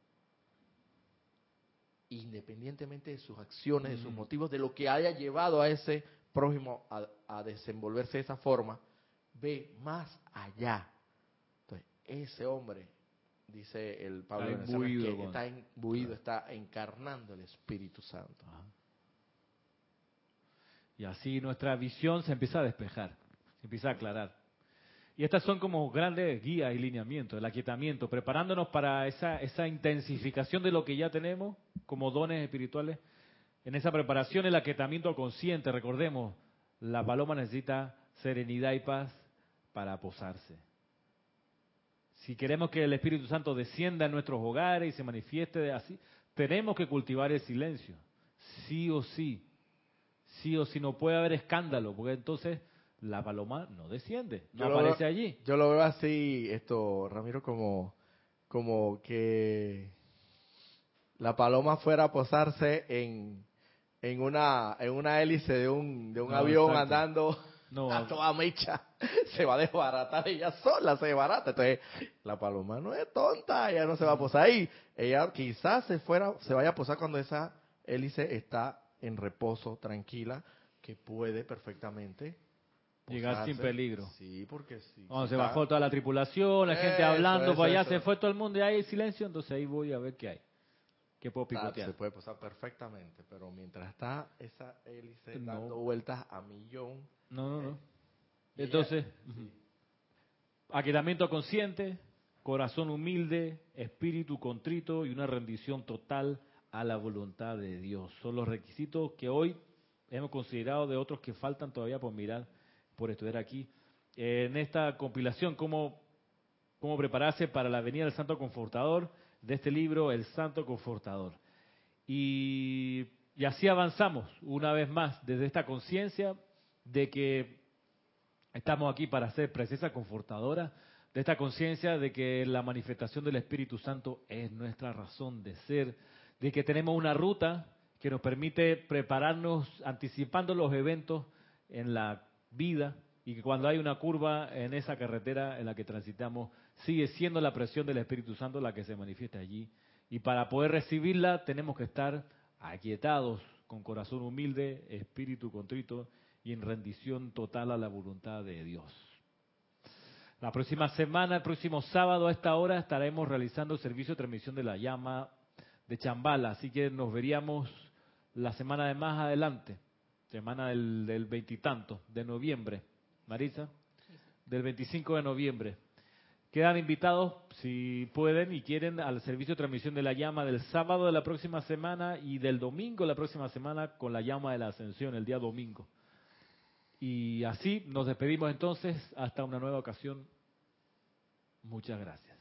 Independientemente 2.11 3.11
de 3.11 3.19
sus 3.19 3.37
acciones, 3.37 3.91
de 3.91 3.99
sus 3.99 4.13
Mm. 4.13 4.15
motivos, 4.15 4.49
de 4.49 4.59
lo 4.59 4.73
que 4.73 4.89
haya 4.89 5.11
llevado 5.11 5.61
a 5.61 5.69
ese 5.69 6.05
prójimo 6.33 6.87
a, 6.89 7.05
a 7.27 7.43
desenvolverse 7.43 8.19
de 8.19 8.23
esa 8.23 8.37
forma, 8.37 8.79
ve 9.35 9.75
más 9.81 10.17
allá. 10.35 10.89
Entonces, 11.63 11.85
ese 12.05 12.47
hombre, 12.47 12.87
dice 13.49 14.07
el 14.07 14.23
Pablo 14.23 14.51
Está 14.51 14.79
que 14.79 15.25
está 15.25 15.47
imbuido, 15.49 16.15
está 16.15 16.53
encarnando 16.53 17.35
el 17.35 17.41
Espíritu 17.41 18.01
Santo. 18.03 18.45
Ajá. 18.47 18.63
Y 20.97 21.05
así 21.05 21.41
nuestra 21.41 21.75
visión 21.77 22.23
se 22.23 22.33
empieza 22.33 22.61
a 22.61 22.63
despejar, 22.63 23.17
se 23.61 23.67
empieza 23.67 23.89
a 23.89 23.93
aclarar. 23.93 24.37
Y 25.17 25.25
estas 25.25 25.45
son 25.45 25.59
como 25.59 25.91
grandes 25.91 26.43
guías 26.43 26.75
y 26.75 26.79
lineamientos, 26.79 27.39
el 27.39 27.45
aquietamiento, 27.45 28.09
preparándonos 28.09 28.69
para 28.69 29.07
esa, 29.07 29.69
intensificación 29.69 30.63
de 30.63 30.73
lo 30.73 30.85
que 30.85 30.97
ya 30.97 31.11
tenemos 31.11 31.57
como 31.87 32.11
dones 32.11 32.43
espirituales. 32.43 32.99
En 33.65 33.75
esa 33.77 33.93
preparación, 33.93 34.45
el 34.47 34.57
aquietamiento 34.57 35.15
consciente, 35.15 35.71
recordemos, 35.71 36.35
la 36.81 37.05
paloma 37.05 37.35
necesita 37.35 37.97
serenidad 38.15 38.73
y 38.73 38.81
paz 38.81 39.15
para 39.73 39.99
posarse. 40.01 40.59
Si 42.25 42.37
queremos 42.37 42.71
que 42.71 42.85
el 42.85 42.93
Espíritu 42.93 43.27
Santo 43.27 43.55
descienda 43.55 44.07
en 44.07 44.13
nuestros 44.13 44.41
hogares 44.43 44.95
y 44.95 44.97
se 44.97 45.05
manifieste 45.05 45.73
así, 45.73 45.99
tenemos 46.35 46.75
que 46.75 46.89
cultivar 46.89 47.31
el 47.31 47.41
silencio, 47.41 47.97
sí 48.67 48.91
o 48.91 49.03
sí 49.03 49.45
sí 50.43 50.57
o 50.57 50.65
sí 50.67 50.81
no 50.81 50.99
puede 50.99 51.17
haber 51.17 51.33
escándalo, 51.33 51.95
porque 51.95 52.13
entonces 52.13 52.61
la 53.01 53.23
paloma 53.23 53.67
no 53.71 53.89
desciende, 53.89 54.49
no 54.53 54.67
Yo 54.69 54.73
aparece 54.73 55.05
veo- 55.05 55.09
allí. 55.09 55.39
Yo 55.45 55.57
lo 55.57 55.71
veo 55.71 55.83
así, 55.83 56.49
esto, 56.51 57.09
Ramiro, 57.09 57.43
como, 57.43 57.95
como 58.49 59.01
que 59.03 59.91
la 61.19 61.37
paloma 61.37 61.77
fuera 61.79 62.05
a 62.05 62.13
posarse 62.13 62.85
en, 62.89 63.45
en 64.03 64.21
una, 64.21 64.77
en 64.81 64.91
una 64.93 65.21
hélice 65.23 65.53
de 65.53 65.69
un, 65.69 66.13
de 66.13 66.21
un 66.21 66.31
No, 66.31 66.37
avión 66.39 66.71
exacto. 66.71 66.83
andando 66.95 67.39
No, 67.71 67.93
a 67.93 68.07
toda 68.07 68.33
mecha. 68.33 68.81
Se 69.37 69.45
va 69.45 69.55
a 69.55 69.59
desbaratar 69.59 70.27
ella 70.29 70.53
sola, 70.63 70.97
se 70.97 71.07
desbarata. 71.07 71.51
Entonces, 71.51 71.81
la 72.23 72.39
paloma 72.39 72.81
no 72.81 72.95
es 72.95 73.13
tonta, 73.13 73.71
ella 73.71 73.85
no 73.85 73.97
se 73.97 74.05
va 74.05 74.13
a 74.13 74.19
posar 74.19 74.43
ahí. 74.45 74.69
Ella 74.97 75.31
quizás 75.33 75.85
se 75.87 75.99
fuera, 75.99 76.33
se 76.41 76.55
vaya 76.55 76.71
a 76.71 76.75
posar 76.75 76.97
cuando 76.97 77.19
esa 77.19 77.53
hélice 77.85 78.35
está 78.35 78.81
en 79.07 79.17
reposo, 79.17 79.77
tranquila, 79.81 80.43
que 80.81 80.97
puede 80.97 81.45
perfectamente 81.45 82.37
Llegar 83.09 83.33
posarse. 83.35 83.53
sin 83.53 83.61
peligro. 83.63 84.07
Sí, 84.19 84.47
porque 84.49 84.81
sí. 84.81 85.05
Cuando 85.07 85.27
se 85.29 85.37
bajó 85.37 85.67
toda 85.69 85.81
la 85.81 85.91
tripulación, 85.91 86.69
la 86.69 86.77
gente 86.77 87.03
hablando, 87.03 87.53
eso, 87.53 87.57
para 87.57 87.71
allá 87.71 87.81
eso. 87.83 87.91
se 87.91 88.01
fue 88.01 88.17
todo 88.17 88.31
el 88.31 88.37
mundo 88.37 88.59
y 88.59 88.63
hay 88.63 88.83
silencio, 88.85 89.27
entonces 89.27 89.51
ahí 89.53 89.67
voy 89.67 89.93
a 89.93 89.99
ver 89.99 90.17
qué 90.17 90.29
hay. 90.31 90.41
¿Qué 91.21 91.31
puedo 91.31 91.45
Está- 91.47 91.61
picotear? 91.61 91.89
se 91.89 91.95
puede 91.95 92.11
posar 92.11 92.39
perfectamente, 92.39 93.23
pero 93.29 93.51
mientras 93.51 93.89
está 93.91 94.31
esa 94.39 94.77
hélice 94.85 95.39
No. 95.39 95.53
dando 95.53 95.77
vueltas 95.77 96.27
a 96.31 96.41
millón, 96.43 97.07
No, 97.31 97.49
no, 97.49 97.63
no. 97.71 97.79
y 98.57 98.63
Entonces, 98.63 99.05
ella- 99.05 99.35
sí. 99.35 99.51
aquietamiento 100.71 101.29
consciente, 101.29 101.99
corazón 102.43 102.91
humilde, 102.91 103.61
espíritu 103.75 104.39
contrito 104.39 105.07
y 105.07 105.11
una 105.11 105.27
rendición 105.27 105.85
total 105.85 106.41
a 106.75 106.83
la 106.83 106.97
voluntad 106.97 107.57
de 107.57 107.79
Dios. 107.81 108.13
Son 108.21 108.35
los 108.35 108.49
requisitos 108.49 109.13
que 109.13 109.29
hoy 109.29 109.57
hemos 110.11 110.29
considerado 110.29 110.89
de 110.89 110.97
otros 110.97 111.21
que 111.21 111.33
faltan 111.33 111.73
todavía 111.73 112.01
por 112.01 112.13
mirar, 112.13 112.49
por 112.97 113.13
estudiar 113.13 113.37
aquí. 113.37 113.69
En 114.17 114.57
esta 114.57 114.97
compilación, 114.97 115.55
cómo, 115.55 116.01
cómo 116.81 116.97
prepararse 116.97 117.47
para 117.47 117.69
la 117.69 117.81
venida 117.81 118.05
del 118.05 118.13
Santo 118.13 118.37
Confortador, 118.37 119.09
de 119.41 119.55
este 119.55 119.71
libro, 119.71 120.11
El 120.11 120.25
Santo 120.25 120.67
Confortador. 120.67 121.35
Y, 122.09 123.07
y 123.37 123.45
así 123.45 123.69
avanzamos 123.69 124.29
una 124.43 124.73
vez 124.73 124.89
más 124.89 125.25
desde 125.25 125.47
esta 125.47 125.65
conciencia 125.65 126.35
de 126.85 127.09
que 127.09 127.57
estamos 128.53 128.93
aquí 128.93 129.07
para 129.07 129.31
ser 129.31 129.53
presencia 129.53 129.93
confortadora, 129.93 130.73
de 131.15 131.21
esta 131.21 131.37
conciencia 131.37 131.99
de 131.99 132.11
que 132.11 132.45
la 132.45 132.63
manifestación 132.63 133.25
del 133.25 133.37
Espíritu 133.37 133.79
Santo 133.79 134.25
es 134.29 134.51
nuestra 134.51 134.93
razón 134.93 135.45
de 135.45 135.55
ser, 135.69 135.97
de 136.41 136.53
que 136.53 136.65
tenemos 136.65 136.97
una 136.97 137.15
ruta 137.15 137.67
que 138.01 138.11
nos 138.11 138.21
permite 138.21 138.77
prepararnos 138.77 139.69
anticipando 139.85 140.55
los 140.55 140.73
eventos 140.73 141.27
en 141.69 141.95
la 141.95 142.27
vida 142.51 142.97
y 143.25 143.35
que 143.35 143.43
cuando 143.43 143.69
hay 143.69 143.79
una 143.79 143.95
curva 143.95 144.55
en 144.55 144.75
esa 144.75 144.97
carretera 144.97 145.59
en 145.59 145.67
la 145.67 145.75
que 145.75 145.85
transitamos, 145.85 146.51
sigue 146.85 147.07
siendo 147.09 147.41
la 147.41 147.55
presión 147.55 147.87
del 147.87 147.99
Espíritu 147.99 148.35
Santo 148.35 148.61
la 148.61 148.75
que 148.75 148.85
se 148.85 148.97
manifiesta 148.97 149.39
allí. 149.39 149.71
Y 150.11 150.19
para 150.19 150.49
poder 150.49 150.73
recibirla 150.73 151.45
tenemos 151.45 151.77
que 151.77 151.85
estar 151.85 152.25
aquietados, 152.61 153.41
con 153.67 153.83
corazón 153.83 154.23
humilde, 154.23 154.85
espíritu 154.91 155.51
contrito 155.51 156.09
y 156.43 156.53
en 156.53 156.61
rendición 156.61 157.33
total 157.33 157.71
a 157.71 157.79
la 157.79 157.89
voluntad 157.89 158.45
de 158.45 158.63
Dios. 158.63 158.93
La 160.41 160.53
próxima 160.53 160.89
semana, 160.91 161.37
el 161.37 161.43
próximo 161.43 161.81
sábado 161.81 162.27
a 162.27 162.31
esta 162.31 162.55
hora, 162.55 162.79
estaremos 162.79 163.27
realizando 163.27 163.73
el 163.73 163.81
servicio 163.81 164.13
de 164.13 164.19
transmisión 164.19 164.55
de 164.55 164.63
la 164.63 164.77
llama 164.77 165.31
de 165.87 165.99
Chambala, 165.99 166.51
así 166.51 166.71
que 166.71 166.91
nos 166.91 167.13
veríamos 167.13 167.71
la 168.35 168.53
semana 168.53 168.89
de 168.89 168.95
más 168.95 169.19
adelante, 169.19 169.79
semana 170.31 170.69
del 170.69 171.27
veintitanto 171.29 172.01
de 172.09 172.25
noviembre. 172.25 172.83
Marisa, 173.27 173.69
del 174.47 174.63
25 174.63 175.17
de 175.17 175.23
noviembre. 175.23 175.77
Quedan 176.51 176.77
invitados, 176.77 177.35
si 177.61 178.09
pueden 178.15 178.53
y 178.53 178.63
quieren, 178.63 179.01
al 179.01 179.21
servicio 179.23 179.55
de 179.55 179.59
transmisión 179.59 179.95
de 179.95 180.03
la 180.03 180.13
llama 180.13 180.45
del 180.45 180.61
sábado 180.61 181.07
de 181.07 181.13
la 181.13 181.25
próxima 181.25 181.63
semana 181.63 182.19
y 182.19 182.39
del 182.39 182.61
domingo 182.61 183.03
de 183.05 183.09
la 183.09 183.17
próxima 183.17 183.49
semana 183.49 183.97
con 183.99 184.13
la 184.13 184.21
llama 184.21 184.53
de 184.53 184.59
la 184.59 184.69
ascensión, 184.69 185.15
el 185.17 185.25
día 185.25 185.39
domingo. 185.39 185.89
Y 187.01 187.43
así 187.43 187.83
nos 187.89 188.07
despedimos 188.07 188.51
entonces 188.53 188.97
hasta 189.17 189.43
una 189.43 189.59
nueva 189.59 189.79
ocasión. 189.79 190.27
Muchas 191.65 191.99
gracias. 191.99 192.34